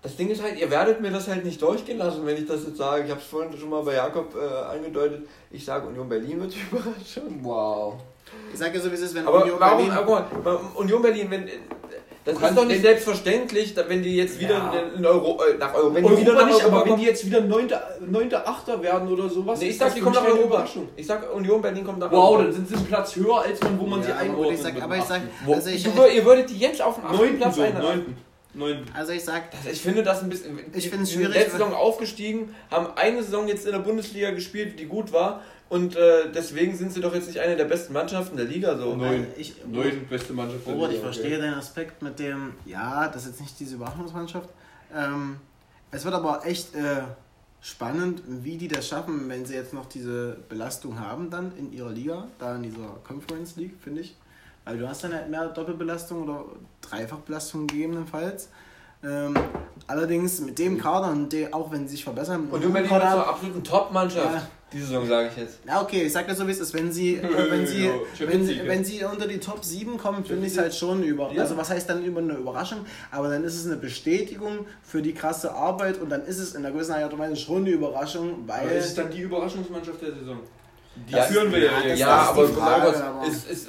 das 0.03 0.17
Ding 0.17 0.31
ist 0.31 0.43
halt, 0.43 0.59
ihr 0.59 0.71
werdet 0.71 1.01
mir 1.01 1.11
das 1.11 1.29
halt 1.29 1.45
nicht 1.45 1.63
durchgehen 1.63 1.99
lassen, 1.99 2.27
wenn 2.27 2.37
ich 2.37 2.47
das 2.47 2.65
jetzt 2.65 2.77
sage. 2.79 3.05
Ich 3.05 3.11
habe 3.11 3.21
es 3.21 3.27
vorhin 3.27 3.57
schon 3.57 3.71
mal 3.71 3.83
bei 3.83 3.95
Jakob 3.95 4.35
äh, 4.35 4.65
angedeutet. 4.77 5.29
Ich 5.51 5.65
sage, 5.65 5.87
Union 5.87 6.09
Berlin 6.09 6.41
wird 6.41 6.55
die 6.55 6.61
Überraschung. 6.71 7.39
Wow. 7.43 7.95
Ich 8.53 8.59
sage 8.59 8.77
ja 8.77 8.81
so, 8.83 8.91
wie 8.91 8.95
es 8.95 9.03
ist, 9.03 9.15
wenn 9.15 9.27
Aber 9.27 9.43
Union 9.43 9.61
warum, 9.61 9.77
Berlin- 9.79 9.93
aber 9.93 10.27
guck 10.33 10.45
mal, 10.45 10.57
Union 10.75 11.03
Berlin, 11.03 11.31
wenn. 11.31 11.49
Das 12.25 12.41
ist 12.41 12.57
doch 12.57 12.65
nicht 12.67 12.83
selbstverständlich, 12.83 13.75
wenn 13.89 14.03
die 14.03 14.15
jetzt 14.17 14.39
wieder 14.39 14.55
Ja. 15.01 15.09
Euro, 15.11 15.43
äh, 15.45 15.59
nach 15.59 15.75
Euro. 15.75 15.93
Wenn 15.93 16.03
die 16.05 16.09
Europa 16.09 16.21
wieder 16.21 16.33
nach 16.35 16.47
nicht, 16.47 16.55
Europa 16.55 16.69
aber 16.69 16.85
wenn 16.85 16.91
kommen- 16.91 17.01
die 17.03 17.07
jetzt 17.09 17.27
wieder 17.27 17.41
9. 17.41 17.69
9. 18.01 18.35
8. 18.47 18.81
werden 18.83 19.09
oder 19.09 19.29
sowas, 19.29 19.59
Nee, 19.61 19.69
ich 19.71 19.79
sag, 19.79 19.87
das 19.89 19.95
die 19.97 20.01
kommen 20.03 20.15
nach 20.15 20.25
Europa. 20.27 20.65
Ich 20.97 21.07
sag, 21.07 21.35
Union 21.35 21.61
Berlin 21.61 21.85
kommt 21.85 21.99
nach 21.99 22.13
Wow, 22.13 22.31
Europa. 22.31 22.43
dann 22.45 22.53
sind 22.53 22.69
sie 22.69 22.75
einen 22.77 22.87
Platz 22.87 23.17
höher, 23.17 23.41
als 23.43 23.61
man, 23.61 23.81
wo 23.81 23.87
man 23.87 24.01
Ja, 24.01 24.07
sie 24.07 24.13
einordnet. 24.13 24.55
ich 24.55 24.63
sag, 24.63 24.81
aber 24.83 24.97
ich 24.97 25.05
sag, 25.05 25.21
also 25.49 25.69
ich, 25.71 25.83
Du, 25.83 25.91
ihr 26.07 26.25
würdet 26.25 26.51
die 26.51 26.59
jetzt 26.59 26.81
auf 26.81 26.95
den 26.97 27.05
achten 27.07 27.17
Neunten 27.17 27.37
Platz 27.39 27.57
so, 27.57 27.63
ein. 27.63 27.75
neunten. 27.75 28.17
Neunten. 28.55 28.85
also 28.95 29.13
ich 29.13 29.25
sag, 29.25 29.45
Ich 29.73 29.81
finde 29.81 30.03
das 30.03 30.23
ein 30.23 30.29
bisschen. 30.29 30.59
Ich 30.75 30.91
find's 30.91 31.09
die 31.11 31.15
sind 31.17 31.23
schwierig, 31.25 31.35
Letzte 31.43 31.53
Saison 31.53 31.73
aufgestiegen, 31.75 32.55
haben 32.71 32.87
eine 32.97 33.23
Saison 33.23 33.49
jetzt 33.49 33.65
in 33.67 33.73
der 33.73 33.79
Bundesliga 33.79 34.31
gespielt, 34.31 34.79
die 34.79 34.85
gut 34.85 35.13
war. 35.13 35.41
Und 35.73 35.97
äh, 35.97 36.31
deswegen 36.31 36.77
sind 36.77 36.93
sie 36.93 37.01
doch 37.01 37.15
jetzt 37.15 37.29
nicht 37.29 37.41
eine 37.41 37.57
der 37.57 37.65
besten 37.65 37.95
Mannschaften 37.95 38.37
der 38.37 38.45
Liga. 38.45 38.77
So. 38.77 38.95
Neun. 38.95 39.27
ich, 39.39 39.55
Neun 39.65 40.07
beste 40.07 40.35
Mannschaft. 40.35 40.67
der 40.67 40.75
Robert, 40.75 40.91
ich 40.91 40.97
Liga, 40.99 41.09
okay. 41.09 41.19
verstehe 41.19 41.39
deinen 41.39 41.55
Aspekt 41.55 42.03
mit 42.03 42.19
dem, 42.19 42.53
ja, 42.67 43.09
das 43.09 43.23
ist 43.23 43.31
jetzt 43.31 43.41
nicht 43.41 43.59
diese 43.59 43.77
Überwachungsmannschaft. 43.77 44.51
Ähm, 44.95 45.39
es 45.91 46.05
wird 46.05 46.13
aber 46.15 46.45
echt 46.45 46.75
äh, 46.75 47.05
spannend, 47.63 48.23
wie 48.27 48.59
die 48.59 48.69
das 48.69 48.87
schaffen, 48.87 49.31
wenn 49.31 49.47
sie 49.47 49.55
jetzt 49.55 49.73
noch 49.73 49.87
diese 49.87 50.37
Belastung 50.51 51.01
haben 51.01 51.31
dann 51.31 51.57
in 51.57 51.73
ihrer 51.73 51.91
Liga, 51.91 52.29
da 52.39 52.55
in 52.55 52.65
dieser 52.65 52.99
Conference 53.03 53.57
League, 53.57 53.77
finde 53.83 54.03
ich. 54.03 54.15
Weil 54.67 54.77
du 54.77 54.87
hast 54.87 55.05
dann 55.05 55.15
halt 55.15 55.31
mehr 55.31 55.49
Doppelbelastung 55.49 56.25
oder 56.25 56.45
Dreifachbelastung 56.83 57.67
gegebenenfalls. 57.67 58.51
Ähm, 59.05 59.35
allerdings 59.87 60.41
mit 60.41 60.59
dem 60.59 60.79
Kader 60.79 61.11
und 61.11 61.33
de, 61.33 61.53
auch 61.53 61.71
wenn 61.73 61.87
sie 61.89 61.97
sich 61.97 62.05
verbessern, 62.05 62.43
Und 62.43 62.51
dem 62.63 62.71
Union 62.71 62.73
Berlin 62.73 62.89
Kader- 62.91 63.05
ist 63.09 63.13
eine 63.15 63.27
absolute 63.27 63.63
Top-Mannschaft. 63.63 64.35
Ja. 64.35 64.43
Diese 64.73 64.87
Saison 64.87 65.07
sage 65.07 65.29
ich 65.31 65.37
jetzt. 65.37 65.59
Ja, 65.67 65.83
okay, 65.83 66.03
ich 66.05 66.13
sag 66.13 66.27
das 66.29 66.39
so, 66.39 66.47
wie 66.47 66.51
es 66.53 66.61
ist. 66.61 66.73
Wenn 66.73 66.91
sie, 66.91 67.17
äh, 67.17 67.51
wenn 67.51 67.67
sie, 67.67 67.91
wenn, 68.21 68.47
sie, 68.47 68.61
wenn 68.65 68.85
sie 68.85 69.05
unter 69.05 69.27
die 69.29 69.39
Top 69.39 69.63
7 69.63 69.99
kommen, 69.99 70.25
finde 70.25 70.47
ich 70.47 70.53
es 70.53 70.59
halt 70.59 70.75
schon 70.75 71.03
über. 71.03 71.31
Ja. 71.33 71.43
Also, 71.43 71.57
was 71.59 71.69
heißt 71.69 71.91
dann 71.91 72.03
über 72.05 72.21
eine 72.21 72.35
Überraschung? 72.35 72.87
Aber 73.11 73.29
dann 73.29 73.45
ist 73.45 73.55
es 73.57 73.67
eine 73.67 73.77
Bestätigung 73.77 74.65
für 74.83 75.03
die 75.03 75.13
krasse 75.13 75.53
Arbeit 75.53 76.01
und 76.01 76.09
dann 76.09 76.25
ist 76.25 76.39
es 76.39 76.55
in 76.55 76.65
einer 76.65 76.73
gewissen 76.73 76.93
Art 76.95 77.13
und 77.13 77.19
Weise 77.19 77.37
schon 77.37 77.59
eine 77.59 77.71
Überraschung, 77.71 78.45
weil. 78.47 78.61
Aber 78.61 78.73
ist 78.73 78.87
es 78.87 78.95
dann 78.95 79.11
die 79.11 79.21
Überraschungsmannschaft 79.21 80.01
der 80.01 80.15
Saison? 80.15 80.39
Die 81.07 81.13
Ja, 81.13 81.23
führen 81.25 81.53
wir 81.53 81.59
ja, 81.59 81.65
ja 81.65 81.77
das 81.77 81.85
jetzt. 81.89 81.99
Ja, 81.99 82.23
ist 82.23 82.29
aber, 82.31 82.63
aber 82.63 83.05
aber- 83.05 83.27
es 83.29 83.45
ist. 83.47 83.69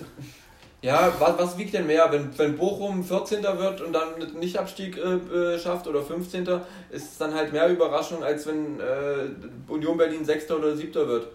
Ja, 0.84 1.14
was, 1.18 1.38
was 1.40 1.58
wiegt 1.58 1.74
denn 1.74 1.88
mehr? 1.88 2.12
Wenn, 2.12 2.38
wenn 2.38 2.58
Bochum 2.58 3.04
14. 3.06 3.42
wird 3.42 3.80
und 3.80 3.94
dann 3.94 4.16
einen 4.16 4.38
Nicht-Abstieg 4.38 4.98
äh, 4.98 5.54
äh, 5.54 5.58
schafft 5.58 5.88
oder 5.88 6.02
15. 6.04 6.46
ist 6.92 7.12
es 7.14 7.18
dann 7.18 7.34
halt 7.34 7.54
mehr 7.54 7.70
Überraschung, 7.70 8.22
als 8.22 8.46
wenn 8.48 8.82
äh, 8.82 9.72
Union 9.72 9.98
Berlin 9.98 10.26
6. 10.26 10.52
oder 10.52 10.76
7. 10.76 10.94
wird. 10.94 11.28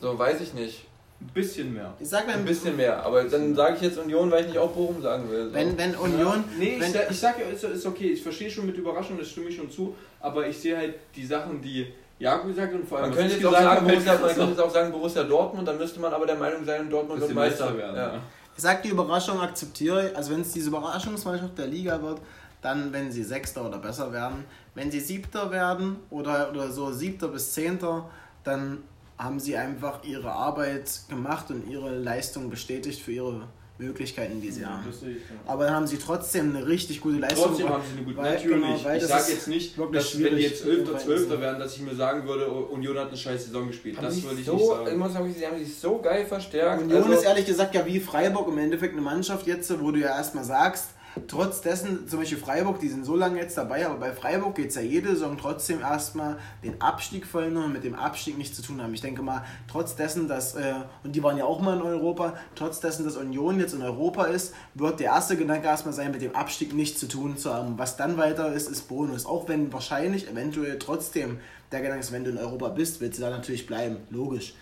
So, 0.00 0.18
weiß 0.18 0.40
ich 0.40 0.54
nicht. 0.54 0.86
Ein 1.20 1.28
bisschen 1.34 1.74
mehr. 1.74 1.92
ich 2.00 2.08
sag, 2.08 2.26
Ein 2.26 2.38
wenn, 2.38 2.44
bisschen 2.46 2.76
mehr. 2.76 3.02
Aber 3.04 3.22
dann 3.24 3.54
sage 3.54 3.76
ich 3.76 3.82
jetzt 3.82 3.98
Union, 3.98 4.30
weil 4.30 4.40
ich 4.42 4.48
nicht 4.48 4.58
auch 4.58 4.70
Bochum 4.72 5.00
sagen 5.02 5.30
will. 5.30 5.48
So. 5.48 5.54
wenn, 5.54 5.76
wenn 5.76 5.94
Union. 5.94 6.44
Nee, 6.58 6.76
wenn, 6.78 6.86
ich, 6.88 6.92
sag- 6.92 7.10
ich 7.10 7.20
sag 7.20 7.38
ja, 7.38 7.46
ist, 7.46 7.64
ist 7.64 7.86
okay, 7.86 8.12
ich 8.12 8.22
verstehe 8.22 8.50
schon 8.50 8.64
mit 8.66 8.76
Überraschung, 8.76 9.18
das 9.18 9.28
stimme 9.28 9.48
ich 9.50 9.56
schon 9.56 9.70
zu, 9.70 9.94
aber 10.20 10.46
ich 10.48 10.58
sehe 10.58 10.76
halt 10.76 10.94
die 11.14 11.24
Sachen, 11.24 11.60
die 11.60 11.86
Jakob 12.18 12.48
gesagt 12.48 12.74
und 12.74 12.88
vor 12.88 12.98
allem 12.98 13.10
Man 13.10 13.18
könnte 13.18 13.34
jetzt 13.34 13.46
auch 13.46 13.52
sagen, 13.52 13.86
Borussia, 13.86 14.14
man 14.14 14.34
könnte 14.34 14.50
jetzt 14.50 14.60
auch 14.60 14.70
sagen 14.70 14.92
Borussia 14.92 15.22
Dortmund, 15.24 15.68
dann 15.68 15.78
müsste 15.78 16.00
man 16.00 16.12
aber 16.12 16.26
der 16.26 16.36
Meinung 16.36 16.64
sein, 16.64 16.88
Dortmund 16.88 17.20
wird. 17.20 17.34
Meister 17.34 17.76
werden. 17.76 17.96
Ja. 17.96 18.20
Ich 18.56 18.62
sag, 18.62 18.82
die 18.82 18.90
Überraschung 18.90 19.40
akzeptiere 19.40 20.10
ich. 20.10 20.16
Also 20.16 20.32
wenn 20.32 20.42
es 20.42 20.52
diese 20.52 20.68
Überraschungsmannschaft 20.68 21.58
der 21.58 21.66
Liga 21.66 22.00
wird, 22.00 22.20
dann 22.62 22.92
wenn 22.92 23.10
sie 23.10 23.24
Sechster 23.24 23.66
oder 23.66 23.78
besser 23.78 24.12
werden. 24.12 24.44
Wenn 24.74 24.90
sie 24.90 25.00
Siebter 25.00 25.50
werden 25.50 25.96
oder, 26.10 26.50
oder 26.50 26.70
so 26.70 26.92
Siebter 26.92 27.28
bis 27.28 27.52
Zehnter, 27.52 28.08
dann 28.44 28.78
haben 29.18 29.38
sie 29.38 29.56
einfach 29.56 30.02
ihre 30.04 30.32
Arbeit 30.32 30.90
gemacht 31.08 31.50
und 31.50 31.68
ihre 31.68 31.96
Leistung 31.96 32.50
bestätigt 32.50 33.02
für 33.02 33.12
ihre 33.12 33.48
Möglichkeiten, 33.76 34.40
die 34.40 34.50
sie 34.52 34.64
haben. 34.64 34.84
Das 34.86 35.00
sehe 35.00 35.10
ich, 35.10 35.16
ja. 35.16 35.34
Aber 35.50 35.64
dann 35.64 35.74
haben 35.74 35.86
sie 35.88 35.96
trotzdem 35.98 36.54
eine 36.54 36.64
richtig 36.66 37.00
gute 37.00 37.18
Leistung 37.18 37.48
Trotzdem 37.48 37.68
haben 37.68 37.82
sie 37.90 37.96
eine 37.96 38.04
gute. 38.04 38.16
weil- 38.18 38.34
Natürlich. 38.34 38.62
genau, 38.62 38.76
ich 38.96 39.02
sage 39.02 39.32
jetzt 39.32 39.48
nicht, 39.48 39.76
dass 39.92 40.22
wenn 40.22 40.36
die 40.36 40.42
jetzt 40.42 40.64
11. 40.64 40.84
zu 40.86 40.92
12. 40.96 41.04
beweisen. 41.28 41.40
wären, 41.40 41.58
dass 41.58 41.74
ich 41.76 41.82
mir 41.82 41.94
sagen 41.94 42.24
würde, 42.26 42.48
oh, 42.52 42.72
Union 42.72 42.96
hat 42.98 43.08
eine 43.08 43.16
scheiß 43.16 43.46
Saison 43.46 43.66
gespielt. 43.66 43.96
Haben 43.96 44.04
das 44.06 44.22
würde 44.22 44.38
ich 44.40 44.46
so, 44.46 44.54
nicht 44.54 44.66
sagen. 44.66 44.86
Ich 44.92 44.96
muss 44.96 45.12
sagen, 45.12 45.34
sie 45.36 45.46
haben 45.46 45.58
sich 45.58 45.74
so 45.76 45.98
geil 45.98 46.24
verstärkt. 46.24 46.82
Union 46.82 47.02
Also- 47.02 47.12
ist 47.14 47.24
ehrlich 47.24 47.46
gesagt 47.46 47.74
ja 47.74 47.84
wie 47.84 47.98
Freiburg 47.98 48.46
im 48.48 48.58
Endeffekt 48.58 48.92
eine 48.92 49.02
Mannschaft 49.02 49.44
jetzt, 49.48 49.68
wo 49.80 49.90
du 49.90 49.98
ja 49.98 50.16
erstmal 50.16 50.44
sagst, 50.44 50.90
trotz 51.28 51.60
dessen, 51.60 52.08
zum 52.08 52.20
Beispiel 52.20 52.38
Freiburg, 52.38 52.80
die 52.80 52.88
sind 52.88 53.04
so 53.04 53.16
lange 53.16 53.38
jetzt 53.38 53.56
dabei, 53.56 53.86
aber 53.86 53.96
bei 53.96 54.12
Freiburg 54.12 54.54
geht 54.56 54.70
es 54.70 54.74
ja 54.74 54.82
jede 54.82 55.10
Saison 55.10 55.36
trotzdem 55.38 55.80
erstmal 55.80 56.38
den 56.62 56.80
Abstieg 56.80 57.26
verhindern 57.26 57.64
und 57.64 57.72
mit 57.72 57.84
dem 57.84 57.94
Abstieg 57.94 58.38
nichts 58.38 58.56
zu 58.56 58.62
tun 58.62 58.82
haben. 58.82 58.94
Ich 58.94 59.00
denke 59.00 59.22
mal, 59.22 59.44
trotz 59.68 59.96
dessen, 59.96 60.28
dass, 60.28 60.54
äh, 60.54 60.74
und 61.02 61.14
die 61.14 61.22
waren 61.22 61.36
ja 61.36 61.44
auch 61.44 61.60
mal 61.60 61.76
in 61.76 61.82
Europa, 61.82 62.34
trotz 62.54 62.80
dessen, 62.80 63.04
dass 63.04 63.16
Union 63.16 63.58
jetzt 63.58 63.74
in 63.74 63.82
Europa 63.82 64.24
ist, 64.24 64.54
wird 64.74 65.00
der 65.00 65.06
erste 65.06 65.36
Gedanke 65.36 65.66
erstmal 65.66 65.94
sein, 65.94 66.10
mit 66.10 66.22
dem 66.22 66.34
Abstieg 66.34 66.74
nichts 66.74 67.00
zu 67.00 67.06
tun 67.06 67.36
zu 67.36 67.52
haben. 67.52 67.78
Was 67.78 67.96
dann 67.96 68.16
weiter 68.16 68.52
ist, 68.52 68.68
ist 68.68 68.88
Bonus. 68.88 69.26
Auch 69.26 69.48
wenn 69.48 69.72
wahrscheinlich 69.72 70.30
eventuell 70.30 70.78
trotzdem 70.78 71.38
der 71.72 71.80
Gedanke 71.80 72.00
ist, 72.00 72.12
wenn 72.12 72.24
du 72.24 72.30
in 72.30 72.38
Europa 72.38 72.68
bist, 72.68 73.00
willst 73.00 73.18
du 73.18 73.22
da 73.22 73.30
natürlich 73.30 73.66
bleiben. 73.66 73.98
Logisch. 74.10 74.54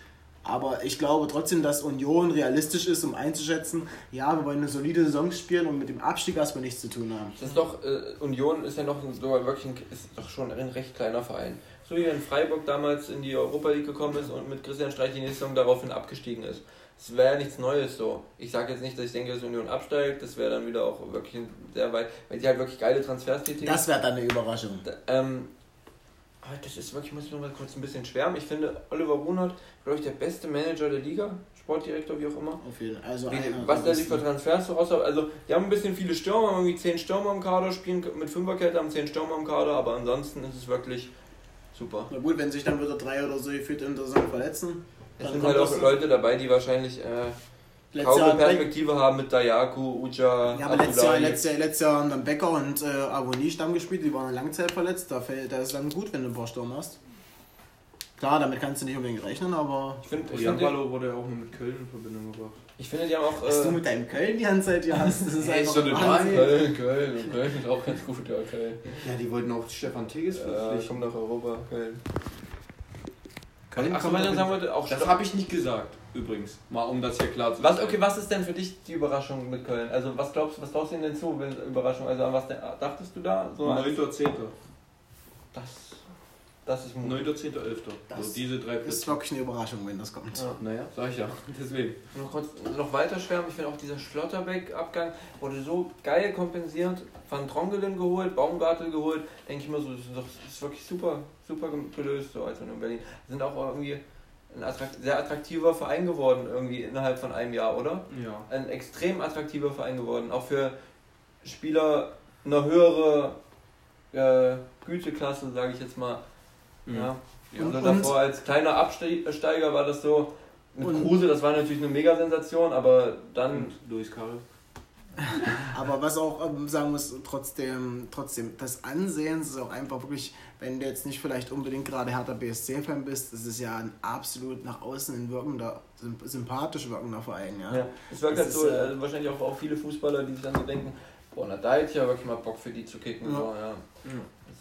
Aber 0.43 0.83
ich 0.83 0.99
glaube 0.99 1.27
trotzdem, 1.27 1.63
dass 1.63 1.83
Union 1.83 2.31
realistisch 2.31 2.87
ist, 2.87 3.03
um 3.05 3.15
einzuschätzen, 3.15 3.87
ja, 4.11 4.35
wir 4.35 4.43
wollen 4.43 4.57
eine 4.57 4.67
solide 4.67 5.05
Saison 5.05 5.31
spielen 5.31 5.67
und 5.67 5.79
mit 5.79 5.87
dem 5.87 6.01
Abstieg 6.01 6.35
erstmal 6.35 6.63
nichts 6.63 6.81
zu 6.81 6.89
tun 6.89 7.13
haben. 7.17 7.31
Das 7.39 7.49
ist 7.49 7.57
doch, 7.57 7.81
äh, 7.83 8.15
Union 8.19 8.65
ist 8.65 8.77
ja 8.77 8.83
noch 8.83 9.01
ein, 9.01 9.21
wirklich 9.21 9.65
ein, 9.65 9.75
ist 9.89 10.09
doch 10.15 10.29
schon 10.29 10.51
ein 10.51 10.69
recht 10.69 10.95
kleiner 10.95 11.23
Verein. 11.23 11.57
So 11.87 11.95
wie 11.95 12.05
wenn 12.05 12.21
Freiburg 12.21 12.65
damals 12.65 13.09
in 13.09 13.21
die 13.21 13.35
Europa 13.35 13.69
League 13.69 13.85
gekommen 13.85 14.17
ist 14.17 14.29
und 14.29 14.49
mit 14.49 14.63
Christian 14.63 14.91
Streich 14.91 15.13
die 15.13 15.21
nächste 15.21 15.39
Saison 15.39 15.55
daraufhin 15.55 15.91
abgestiegen 15.91 16.43
ist. 16.43 16.61
Das 16.97 17.17
wäre 17.17 17.33
ja 17.33 17.39
nichts 17.39 17.57
Neues 17.57 17.97
so. 17.97 18.23
Ich 18.37 18.51
sage 18.51 18.73
jetzt 18.73 18.81
nicht, 18.81 18.97
dass 18.97 19.05
ich 19.05 19.11
denke, 19.11 19.33
dass 19.33 19.43
Union 19.43 19.67
absteigt, 19.67 20.21
das 20.21 20.37
wäre 20.37 20.51
dann 20.51 20.67
wieder 20.67 20.85
auch 20.85 21.11
wirklich 21.11 21.41
sehr 21.73 21.91
weit, 21.91 22.07
weil 22.29 22.39
sie 22.39 22.47
halt 22.47 22.59
wirklich 22.59 22.79
geile 22.79 23.01
Transfers 23.01 23.43
tätigen. 23.43 23.65
Das 23.65 23.87
wäre 23.87 24.01
dann 24.01 24.13
eine 24.13 24.23
Überraschung. 24.23 24.79
Ähm, 25.07 25.47
aber 26.45 26.57
das 26.61 26.77
ist 26.77 26.93
wirklich, 26.93 27.13
muss 27.13 27.25
ich 27.25 27.31
noch 27.31 27.39
mal 27.39 27.49
kurz 27.51 27.75
ein 27.75 27.81
bisschen 27.81 28.03
schwärmen. 28.03 28.35
Ich 28.35 28.43
finde, 28.43 28.81
Oliver 28.89 29.13
Runert, 29.13 29.53
glaube 29.83 29.97
ich, 29.97 30.03
der 30.03 30.11
beste 30.11 30.47
Manager 30.47 30.89
der 30.89 30.99
Liga, 30.99 31.31
Sportdirektor, 31.57 32.19
wie 32.19 32.27
auch 32.27 32.37
immer. 32.37 32.53
Auf 32.53 32.81
jeden 32.81 33.01
Fall. 33.01 33.11
Also 33.11 33.31
Wie, 33.31 33.37
was 33.65 33.83
der 33.83 33.95
sich 33.95 34.07
für. 34.07 34.21
Transfers 34.21 34.67
so 34.67 34.73
raus 34.73 34.91
Also, 34.91 35.29
die 35.47 35.53
haben 35.53 35.63
ein 35.63 35.69
bisschen 35.69 35.95
viele 35.95 36.13
Stürmer, 36.13 36.51
haben 36.51 36.65
irgendwie 36.65 36.75
10 36.75 36.97
Stürmer 36.97 37.31
im 37.31 37.41
Kader, 37.41 37.71
spielen 37.71 38.05
mit 38.19 38.29
Fünferkette, 38.29 38.77
haben 38.77 38.89
10 38.89 39.07
Stürmer 39.07 39.37
im 39.37 39.45
Kader, 39.45 39.71
aber 39.71 39.95
ansonsten 39.95 40.43
ist 40.43 40.55
es 40.57 40.67
wirklich 40.67 41.09
super. 41.77 42.07
Na 42.11 42.19
gut, 42.19 42.37
wenn 42.37 42.51
sich 42.51 42.63
dann 42.63 42.81
wieder 42.81 42.97
drei 42.97 43.23
oder 43.23 43.37
so 43.39 43.51
gefühlt 43.51 43.81
in 43.81 43.95
der 43.95 44.05
Saison 44.05 44.29
verletzen. 44.29 44.85
Es 45.17 45.25
dann 45.25 45.33
sind 45.33 45.43
halt 45.43 45.57
auch 45.57 45.81
Leute 45.81 46.07
dabei, 46.07 46.35
die 46.35 46.49
wahrscheinlich 46.49 46.99
äh, 46.99 47.31
Letztes 47.93 48.13
kaum 48.15 48.23
eine 48.23 48.39
Jahr, 48.39 48.47
Perspektive 48.49 48.95
haben 48.95 49.17
mit 49.17 49.31
Dayaku, 49.31 50.03
Uja, 50.05 50.57
ja, 50.59 50.65
aber 50.65 50.77
letztes 50.77 51.03
Jahr, 51.03 51.19
letztes, 51.19 51.51
Jahr, 51.51 51.59
letztes 51.59 51.79
Jahr 51.81 51.99
haben 51.99 52.09
dann 52.09 52.23
Becker 52.23 52.49
und 52.49 52.81
äh, 52.81 52.85
Avoni 52.87 53.51
Stamm 53.51 53.73
gespielt, 53.73 54.03
die 54.03 54.13
waren 54.13 54.33
Langzeit 54.33 54.71
verletzt. 54.71 55.11
Da, 55.11 55.21
fällt, 55.21 55.51
da 55.51 55.57
ist 55.57 55.73
dann 55.75 55.89
gut, 55.89 56.11
wenn 56.11 56.23
du 56.23 56.29
ein 56.29 56.33
paar 56.33 56.47
Sturm 56.47 56.73
hast. 56.75 56.97
Klar, 58.17 58.39
damit 58.39 58.59
kannst 58.61 58.81
du 58.81 58.85
nicht 58.85 58.95
unbedingt 58.97 59.23
rechnen, 59.23 59.53
aber. 59.53 59.97
Ich 60.01 60.07
finde, 60.07 60.33
ich, 60.33 60.39
finde, 60.41 60.63
Ballo 60.63 60.89
wurde 60.89 61.07
ja 61.09 61.13
auch 61.13 61.27
nur 61.27 61.37
mit 61.37 61.51
Köln 61.51 61.75
in 61.79 61.87
Verbindung 61.87 62.31
gebracht. 62.31 62.53
ich 62.77 62.89
finde, 62.89 63.07
die 63.07 63.15
haben 63.15 63.25
auch. 63.25 63.41
Was 63.43 63.61
du 63.63 63.67
Äh, 63.69 63.71
mit 63.73 63.85
deinem 63.85 64.07
Köln 64.07 64.37
die 64.37 64.43
ganze 64.43 64.67
Zeit 64.71 64.85
hier 64.85 64.97
hast, 64.97 65.27
das 65.27 65.33
ist 65.33 65.47
Hey, 65.47 65.59
einfach 65.59 65.75
Wahnsinn. 66.07 66.35
Köln, 66.35 66.77
Köln, 66.77 67.31
Köln 67.31 67.51
ist 67.61 67.69
auch 67.69 67.85
ganz 67.85 68.05
gut, 68.05 68.27
ja, 68.29 68.35
Köln. 68.49 68.73
Ja, 69.07 69.15
die 69.19 69.29
wollten 69.29 69.51
auch 69.51 69.69
Stefan 69.69 70.07
Tigges 70.07 70.37
Äh, 70.39 70.43
verpflichten. 70.43 70.87
komm 70.87 70.99
nach 71.09 71.13
Europa, 71.15 71.57
Köln. 71.69 71.99
Köln 73.73 73.95
Achso, 73.95 74.09
noch 74.11 74.33
sagen 74.35 74.49
wollte, 74.49 74.73
auch 74.73 74.87
Das 74.87 75.05
habe 75.07 75.23
ich 75.23 75.33
nicht 75.33 75.49
gesagt, 75.49 75.95
übrigens. 76.13 76.59
Mal 76.69 76.83
um 76.83 77.01
das 77.01 77.17
hier 77.17 77.31
klar 77.31 77.55
zu 77.55 77.63
Was, 77.63 77.81
okay, 77.81 77.99
was 77.99 78.17
ist 78.19 78.29
denn 78.29 78.43
für 78.43 78.53
dich 78.53 78.83
die 78.83 78.93
Überraschung 78.93 79.49
mit 79.49 79.65
Köln? 79.65 79.89
Also 79.91 80.15
was 80.15 80.31
glaubst 80.31 80.57
du, 80.57 80.61
was 80.61 80.71
glaubst 80.71 80.91
du 80.93 80.97
denn 80.97 81.15
zu, 81.15 81.39
wenn 81.39 81.51
Überraschung? 81.57 82.07
Also 82.07 82.25
an 82.25 82.33
was 82.33 82.47
dachtest 82.47 83.15
du 83.15 83.21
da? 83.21 83.49
So 83.57 83.71
als- 83.71 83.85
9.10. 83.87 84.29
das, 85.53 85.63
das 86.65 86.85
ist 86.85 86.95
mutig. 86.95 87.27
9.10. 87.27 87.59
11. 87.59 87.81
Das 88.07 88.27
So 88.27 88.33
diese 88.33 88.59
drei 88.59 88.77
Ist 88.77 89.07
wirklich 89.07 89.31
eine 89.33 89.41
Überraschung, 89.41 89.79
wenn 89.85 89.99
das 89.99 90.13
kommt. 90.13 90.37
Ja. 90.37 90.55
Naja, 90.61 90.85
sag 90.95 91.09
ich 91.09 91.17
ja. 91.17 91.29
Deswegen. 91.59 91.95
Noch 92.15 92.31
kurz 92.31 92.47
noch 92.77 92.93
weiter 92.93 93.19
schwärmen, 93.19 93.47
ich 93.49 93.55
finde 93.55 93.69
auch 93.69 93.77
dieser 93.77 93.99
Schlotterbeck-Abgang 93.99 95.11
wurde 95.39 95.61
so 95.61 95.91
geil 96.03 96.31
kompensiert. 96.33 97.01
Van 97.29 97.47
Drongelen 97.47 97.97
geholt, 97.97 98.35
Baumgartel 98.35 98.91
geholt. 98.91 99.23
Denke 99.47 99.63
ich 99.63 99.69
mir 99.69 99.81
so, 99.81 99.91
das 99.91 100.01
ist, 100.01 100.15
doch, 100.15 100.23
das 100.23 100.53
ist 100.53 100.61
wirklich 100.61 100.83
super, 100.83 101.19
super 101.45 101.69
gelöst 101.95 102.31
so 102.31 102.45
als 102.45 102.61
in 102.61 102.79
Berlin. 102.79 102.99
Sind 103.27 103.41
auch 103.41 103.55
irgendwie 103.69 103.99
ein 104.55 104.63
attrakt 104.63 105.01
sehr 105.01 105.19
attraktiver 105.19 105.73
Verein 105.73 106.05
geworden, 106.05 106.47
irgendwie 106.47 106.83
innerhalb 106.83 107.17
von 107.17 107.31
einem 107.31 107.53
Jahr, 107.53 107.77
oder? 107.77 108.05
Ja. 108.23 108.39
Ein 108.49 108.69
extrem 108.69 109.19
attraktiver 109.19 109.71
Verein 109.71 109.97
geworden. 109.97 110.31
Auch 110.31 110.45
für 110.45 110.71
Spieler 111.43 112.13
eine 112.45 112.63
höhere 112.63 113.35
äh, 114.13 114.55
Güteklasse, 114.85 115.51
sage 115.51 115.73
ich 115.73 115.79
jetzt 115.79 115.97
mal. 115.97 116.19
Ja. 116.85 117.15
Ja. 117.51 117.65
Also 117.65 117.77
Und- 117.77 117.83
davor 117.85 118.17
als 118.19 118.43
kleiner 118.43 118.75
Absteiger 118.75 119.73
war 119.73 119.85
das 119.85 120.01
so. 120.01 120.33
Mit 120.75 120.87
Und- 120.87 121.03
Kruse, 121.07 121.27
das 121.27 121.41
war 121.41 121.51
natürlich 121.51 121.77
eine 121.77 121.87
Mega-Sensation, 121.87 122.73
aber 122.73 123.17
dann. 123.33 123.57
Und 123.65 123.73
Luis 123.89 124.09
Karel. 124.09 124.37
Aber 125.77 126.01
was 126.01 126.17
auch 126.17 126.43
ähm, 126.49 126.67
sagen 126.67 126.89
muss, 126.89 127.13
trotzdem, 127.23 128.07
trotzdem, 128.09 128.57
das 128.57 128.83
Ansehen 128.83 129.41
ist 129.41 129.55
auch 129.59 129.69
einfach 129.71 130.01
wirklich, 130.01 130.33
wenn 130.59 130.79
du 130.79 130.87
jetzt 130.87 131.05
nicht 131.05 131.19
vielleicht 131.19 131.51
unbedingt 131.51 131.85
gerade 131.87 132.09
Hertha 132.09 132.33
BSC-Fan 132.33 133.05
bist, 133.05 133.31
das 133.31 133.45
ist 133.45 133.59
ja 133.59 133.77
ein 133.77 133.91
absolut 134.01 134.65
nach 134.65 134.81
außen 134.81 135.13
hin 135.13 135.29
wirkender, 135.29 135.81
symp- 136.03 136.25
sympathisch 136.27 136.89
wirkender 136.89 137.21
Verein, 137.21 137.59
ja. 137.59 137.75
Ja, 137.77 137.85
es 138.11 138.23
wirkt 138.23 138.39
Das 138.39 138.45
halt 138.45 138.53
so, 138.55 138.65
ist, 138.65 138.73
äh, 138.73 138.77
also 138.77 139.01
wahrscheinlich 139.01 139.29
auch 139.29 139.39
auf 139.41 139.59
viele 139.59 139.77
Fußballer, 139.77 140.23
die 140.23 140.33
sich 140.33 140.41
dann 140.41 140.55
so 140.55 140.61
denken, 140.63 140.91
boah, 141.35 141.45
na 141.47 141.57
da 141.57 141.75
hätte 141.75 141.89
ich 141.91 141.95
ja 141.95 142.07
wirklich 142.07 142.25
mal 142.25 142.37
Bock 142.37 142.57
für 142.57 142.71
die 142.71 142.83
zu 142.83 142.97
kicken. 142.97 143.31
Ja. 143.31 143.37
So, 143.37 143.53
ja. 143.55 143.73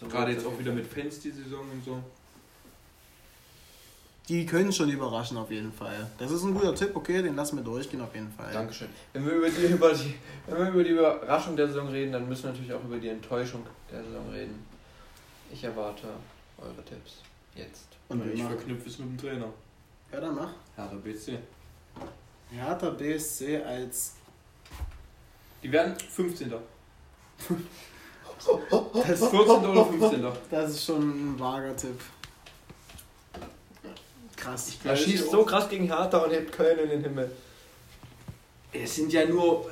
So 0.03 0.09
Gerade 0.09 0.33
jetzt 0.33 0.45
auch 0.45 0.59
wieder 0.59 0.73
mit 0.73 0.87
Fans 0.87 1.21
die 1.21 1.31
Saison 1.31 1.61
und 1.71 1.85
so. 1.85 2.03
Die 4.29 4.47
können 4.47 4.73
schon 4.73 4.89
überraschen 4.89 5.37
auf 5.37 5.51
jeden 5.51 5.73
Fall. 5.73 6.09
Das 6.19 6.31
ist 6.31 6.43
ein 6.43 6.55
guter 6.55 6.75
Tipp, 6.75 6.95
okay, 6.95 7.23
den 7.23 7.37
lassen 7.37 7.57
wir 7.57 7.65
durchgehen 7.65 8.01
auf 8.01 8.15
jeden 8.15 8.31
Fall. 8.31 8.53
Dankeschön. 8.53 8.89
Wenn 9.13 9.27
wir, 9.27 9.33
über 9.33 9.49
die, 9.49 9.67
über 9.73 9.93
die, 9.93 10.15
wenn 10.47 10.59
wir 10.59 10.69
über 10.69 10.85
die 10.85 10.91
Überraschung 10.91 11.57
der 11.57 11.69
Saison 11.69 11.89
reden, 11.89 12.13
dann 12.13 12.29
müssen 12.29 12.45
wir 12.45 12.51
natürlich 12.51 12.73
auch 12.73 12.85
über 12.85 12.99
die 12.99 13.09
Enttäuschung 13.09 13.65
der 13.91 14.03
Saison 14.03 14.29
reden. 14.31 14.65
Ich 15.53 15.63
erwarte 15.63 16.09
eure 16.59 16.85
Tipps. 16.85 17.19
Jetzt. 17.55 17.89
Und 18.09 18.27
ich 18.27 18.41
ich 18.41 18.43
verknüpfe 18.43 18.89
es 18.89 18.99
mit 18.99 19.09
dem 19.09 19.19
Trainer. 19.19 19.53
ja, 20.13 20.21
dann 20.21 20.35
mach. 20.35 20.53
Hertha 20.77 20.97
BC. 20.97 21.39
Hertha 22.51 22.91
BSC 22.91 23.63
als 23.63 24.15
Die 25.63 25.71
werden 25.71 25.97
15. 25.99 26.53
das, 29.09 29.29
14. 29.29 29.67
oder 29.67 29.85
15. 29.87 30.27
das 30.51 30.71
ist 30.71 30.85
schon 30.85 31.01
ein 31.35 31.41
vager 31.41 31.77
Tipp. 31.77 32.01
Krass. 34.37 34.73
Er 34.85 34.97
schießt 34.97 35.31
so 35.31 35.45
krass 35.45 35.69
gegen 35.69 35.87
Hertha 35.87 36.19
und 36.19 36.31
hebt 36.33 36.53
Köln 36.53 36.79
in 36.81 36.89
den 36.91 37.03
Himmel. 37.03 37.31
Es 38.73 38.97
sind 38.97 39.13
ja 39.13 39.25
nur, 39.27 39.71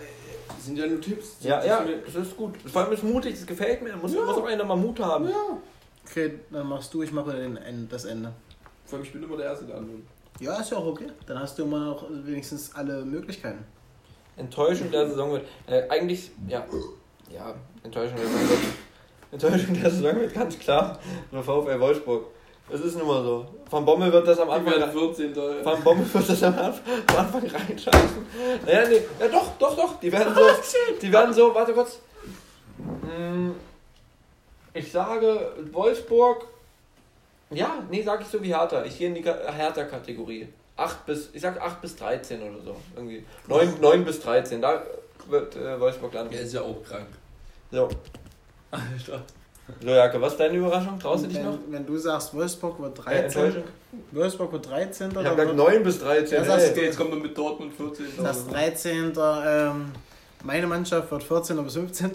es 0.58 0.66
sind 0.66 0.76
ja 0.76 0.86
nur 0.86 1.00
Tipps. 1.00 1.36
Ja, 1.40 1.56
Das 1.56 1.66
ja, 1.66 1.78
ist 1.78 2.14
das 2.16 2.26
ist 2.28 2.36
gut. 2.36 2.54
Vor 2.70 2.82
allem 2.82 2.92
ist 2.92 3.02
mutig, 3.02 3.34
das 3.34 3.46
gefällt 3.46 3.82
mir. 3.82 3.90
Da 3.90 3.96
muss, 3.96 4.12
muss 4.12 4.28
auch 4.36 4.44
einer 4.44 4.64
mal 4.64 4.76
Mut 4.76 5.00
haben. 5.00 5.28
Okay, 6.08 6.38
dann 6.50 6.68
machst 6.68 6.92
du, 6.94 7.02
ich 7.02 7.10
mache 7.12 7.32
den, 7.32 7.56
End- 7.56 7.92
das 7.92 8.04
Ende. 8.04 8.32
Vor 8.86 8.98
allem, 8.98 9.06
ich 9.06 9.12
bin 9.12 9.22
immer 9.22 9.36
der 9.36 9.46
Erste, 9.46 9.64
der 9.64 9.76
antwortet. 9.76 10.04
Ja, 10.40 10.60
ist 10.60 10.70
ja 10.70 10.76
auch 10.78 10.86
okay. 10.86 11.06
Dann 11.26 11.38
hast 11.38 11.58
du 11.58 11.64
immer 11.64 11.78
noch 11.86 12.04
wenigstens 12.10 12.74
alle 12.74 13.04
Möglichkeiten. 13.04 13.64
Enttäuschung 14.36 14.90
der 14.90 15.08
Saison 15.08 15.32
wird. 15.32 15.46
Äh, 15.66 15.88
eigentlich, 15.88 16.30
ja. 16.48 16.64
Ja, 17.30 17.54
Enttäuschung 17.82 18.16
der 18.16 18.24
wird. 18.26 18.58
Enttäuschung 19.32 19.80
der 19.80 19.90
Saison 19.90 20.16
wird 20.20 20.34
ganz 20.34 20.58
klar 20.58 20.98
der 21.32 21.42
VfL 21.42 21.78
Wolfsburg. 21.80 22.24
Es 22.72 22.80
ist 22.80 22.96
nun 22.98 23.06
mal 23.08 23.22
so. 23.22 23.46
Van 23.68 23.84
Bommel 23.84 24.12
wird 24.12 24.26
das 24.28 24.38
am 24.38 24.50
Anfang. 24.50 24.74
werden 24.78 24.92
14. 24.92 25.34
Van 25.64 25.82
Bommel 25.82 26.14
wird 26.14 26.28
das 26.28 26.42
am 26.44 26.54
Anfang, 26.58 27.46
reinscheißen. 27.46 28.26
Naja, 28.64 28.88
nee, 28.88 29.00
ja 29.18 29.28
doch, 29.28 29.50
doch, 29.58 29.76
doch. 29.76 29.98
Die 30.00 30.10
werden 30.12 30.34
so. 30.34 30.40
Die 31.02 31.12
werden 31.12 31.34
so, 31.34 31.52
warte 31.54 31.72
kurz. 31.72 31.98
Hm, 32.78 33.54
Ich 34.74 34.90
sage 34.92 35.52
Wolfsburg. 35.72 36.46
Ja, 37.50 37.82
nee, 37.90 38.02
sag 38.02 38.20
ich 38.20 38.28
so 38.28 38.40
wie 38.42 38.54
Hertha. 38.54 38.84
Ich 38.84 38.96
gehe 38.98 39.08
in 39.08 39.14
die 39.14 39.22
Ka- 39.22 39.50
Hertha-Kategorie. 39.52 40.48
8 40.76 41.04
bis, 41.06 41.30
ich 41.32 41.42
sag 41.42 41.60
8 41.60 41.80
bis 41.82 41.96
13 41.96 42.40
oder 42.40 42.62
so. 42.64 42.76
Irgendwie. 42.94 43.24
9, 43.48 43.80
9 43.80 44.04
bis 44.04 44.20
13. 44.20 44.62
Da 44.62 44.80
wird 45.28 45.56
äh, 45.56 45.78
Wolfsburg 45.80 46.14
landen. 46.14 46.30
Der 46.32 46.42
ist 46.42 46.54
ja 46.54 46.62
auch 46.62 46.80
krank. 46.84 47.08
So. 47.70 47.88
Alter. 48.70 49.22
So, 49.80 49.88
Jacke, 49.88 50.20
was 50.20 50.32
ist 50.32 50.40
deine 50.40 50.56
Überraschung? 50.56 50.98
Traust 50.98 51.24
du 51.24 51.28
dich 51.28 51.36
wenn, 51.38 51.44
noch? 51.46 51.58
wenn 51.68 51.86
du 51.86 51.96
sagst, 51.96 52.34
Wolfsburg 52.34 52.80
wird 52.80 52.98
Äh, 52.98 53.02
13. 53.02 53.24
Enttäuschung? 53.24 53.62
Wolfsburg 54.10 54.52
wird 54.52 54.68
13. 54.68 55.10
Ich 55.10 55.16
habe 55.16 55.26
wird- 55.28 55.36
gesagt 55.36 55.56
9 55.56 55.82
bis 55.84 55.98
13. 56.00 56.38
Ja, 56.38 56.44
sagst 56.44 56.68
ey. 56.68 56.74
du. 56.74 56.80
jetzt 56.82 56.96
kommt 56.98 57.10
man 57.10 57.22
mit 57.22 57.38
Dortmund 57.38 57.72
14. 57.74 58.06
Das 58.22 58.46
13. 58.48 59.12
Ähm, 59.16 59.92
meine 60.42 60.66
Mannschaft 60.66 61.10
wird 61.12 61.22
14. 61.22 61.62
bis 61.62 61.74
15. 61.74 62.10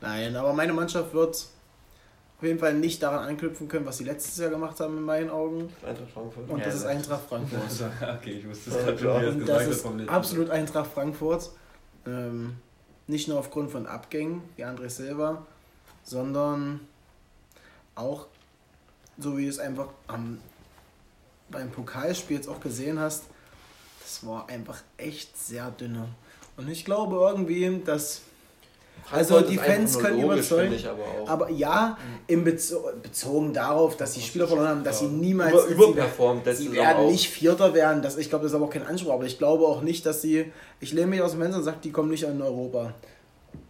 Nein, 0.00 0.36
aber 0.36 0.52
meine 0.54 0.72
Mannschaft 0.72 1.12
wird 1.12 1.34
auf 2.38 2.42
jeden 2.42 2.58
Fall 2.58 2.74
nicht 2.74 3.02
daran 3.02 3.28
anknüpfen 3.28 3.68
können, 3.68 3.84
was 3.86 3.98
sie 3.98 4.04
letztes 4.04 4.38
Jahr 4.38 4.50
gemacht 4.50 4.78
haben, 4.80 4.96
in 4.96 5.02
meinen 5.04 5.28
Augen. 5.30 5.70
Eintracht 5.86 6.10
Frankfurt. 6.14 6.48
Und 6.48 6.58
Ja, 6.58 6.64
das 6.64 6.74
ist 6.76 6.84
das- 6.84 6.90
Eintracht 6.90 7.28
Frankfurt. 7.28 7.60
okay, 8.20 8.30
ich 8.38 8.48
wusste 8.48 8.70
es 8.70 8.76
gerade 8.78 8.98
schon, 8.98 9.20
wie 9.20 9.24
es 9.26 9.34
Und 9.34 9.40
gesagt 9.40 9.60
das 9.60 9.76
ist 9.76 10.08
absolut 10.08 10.50
Eintracht 10.50 10.90
Frankfurt. 10.92 11.50
Ähm, 12.06 12.56
nicht 13.06 13.28
nur 13.28 13.38
aufgrund 13.38 13.70
von 13.70 13.86
Abgängen 13.86 14.42
wie 14.56 14.64
André 14.64 14.88
Silva, 14.88 15.46
sondern 16.02 16.80
auch, 17.94 18.26
so 19.18 19.36
wie 19.38 19.44
du 19.44 19.50
es 19.50 19.58
einfach 19.58 19.88
am, 20.06 20.38
beim 21.50 21.70
Pokalspiel 21.70 22.36
jetzt 22.36 22.48
auch 22.48 22.60
gesehen 22.60 22.98
hast, 22.98 23.24
das 24.02 24.26
war 24.26 24.48
einfach 24.48 24.82
echt 24.96 25.36
sehr 25.36 25.70
dünne. 25.70 26.08
Und 26.56 26.68
ich 26.68 26.84
glaube 26.84 27.16
irgendwie, 27.16 27.82
dass 27.84 28.22
Also 29.12 29.40
die 29.40 29.56
Fans 29.56 29.98
können 29.98 30.20
überzeugen, 30.22 30.72
ich 30.74 30.86
aber 30.88 31.02
auch. 31.02 31.28
Aber 31.28 31.50
ja, 31.50 31.96
im 32.26 32.44
Bezo 32.44 32.90
bezogen 33.02 33.52
darauf, 33.52 33.96
dass 33.96 34.12
die 34.14 34.20
Spieler 34.20 34.46
verloren 34.48 34.68
haben, 34.68 34.84
dass 34.84 34.98
sie 35.00 35.06
niemals. 35.06 35.52
Über, 35.52 35.62
sie- 35.66 35.72
überperformt 35.74 36.44
Sie 36.46 36.52
Saison 36.54 36.74
werden 36.74 36.96
auch. 37.06 37.10
nicht 37.10 37.28
Vierter 37.28 37.72
werden. 37.74 38.02
Das, 38.02 38.16
ich 38.16 38.28
glaube, 38.28 38.44
das 38.44 38.52
ist 38.52 38.56
aber 38.56 38.66
auch 38.66 38.70
kein 38.70 38.86
Anspruch. 38.86 39.12
Aber 39.12 39.24
ich 39.24 39.38
glaube 39.38 39.64
auch 39.64 39.82
nicht, 39.82 40.04
dass 40.06 40.22
sie. 40.22 40.50
Ich 40.80 40.92
lehne 40.92 41.06
mich 41.08 41.22
aus 41.22 41.32
dem 41.32 41.40
Fenster 41.40 41.58
und 41.58 41.64
sage, 41.64 41.78
die 41.84 41.92
kommen 41.92 42.10
nicht 42.10 42.24
in 42.24 42.40
Europa. 42.42 42.94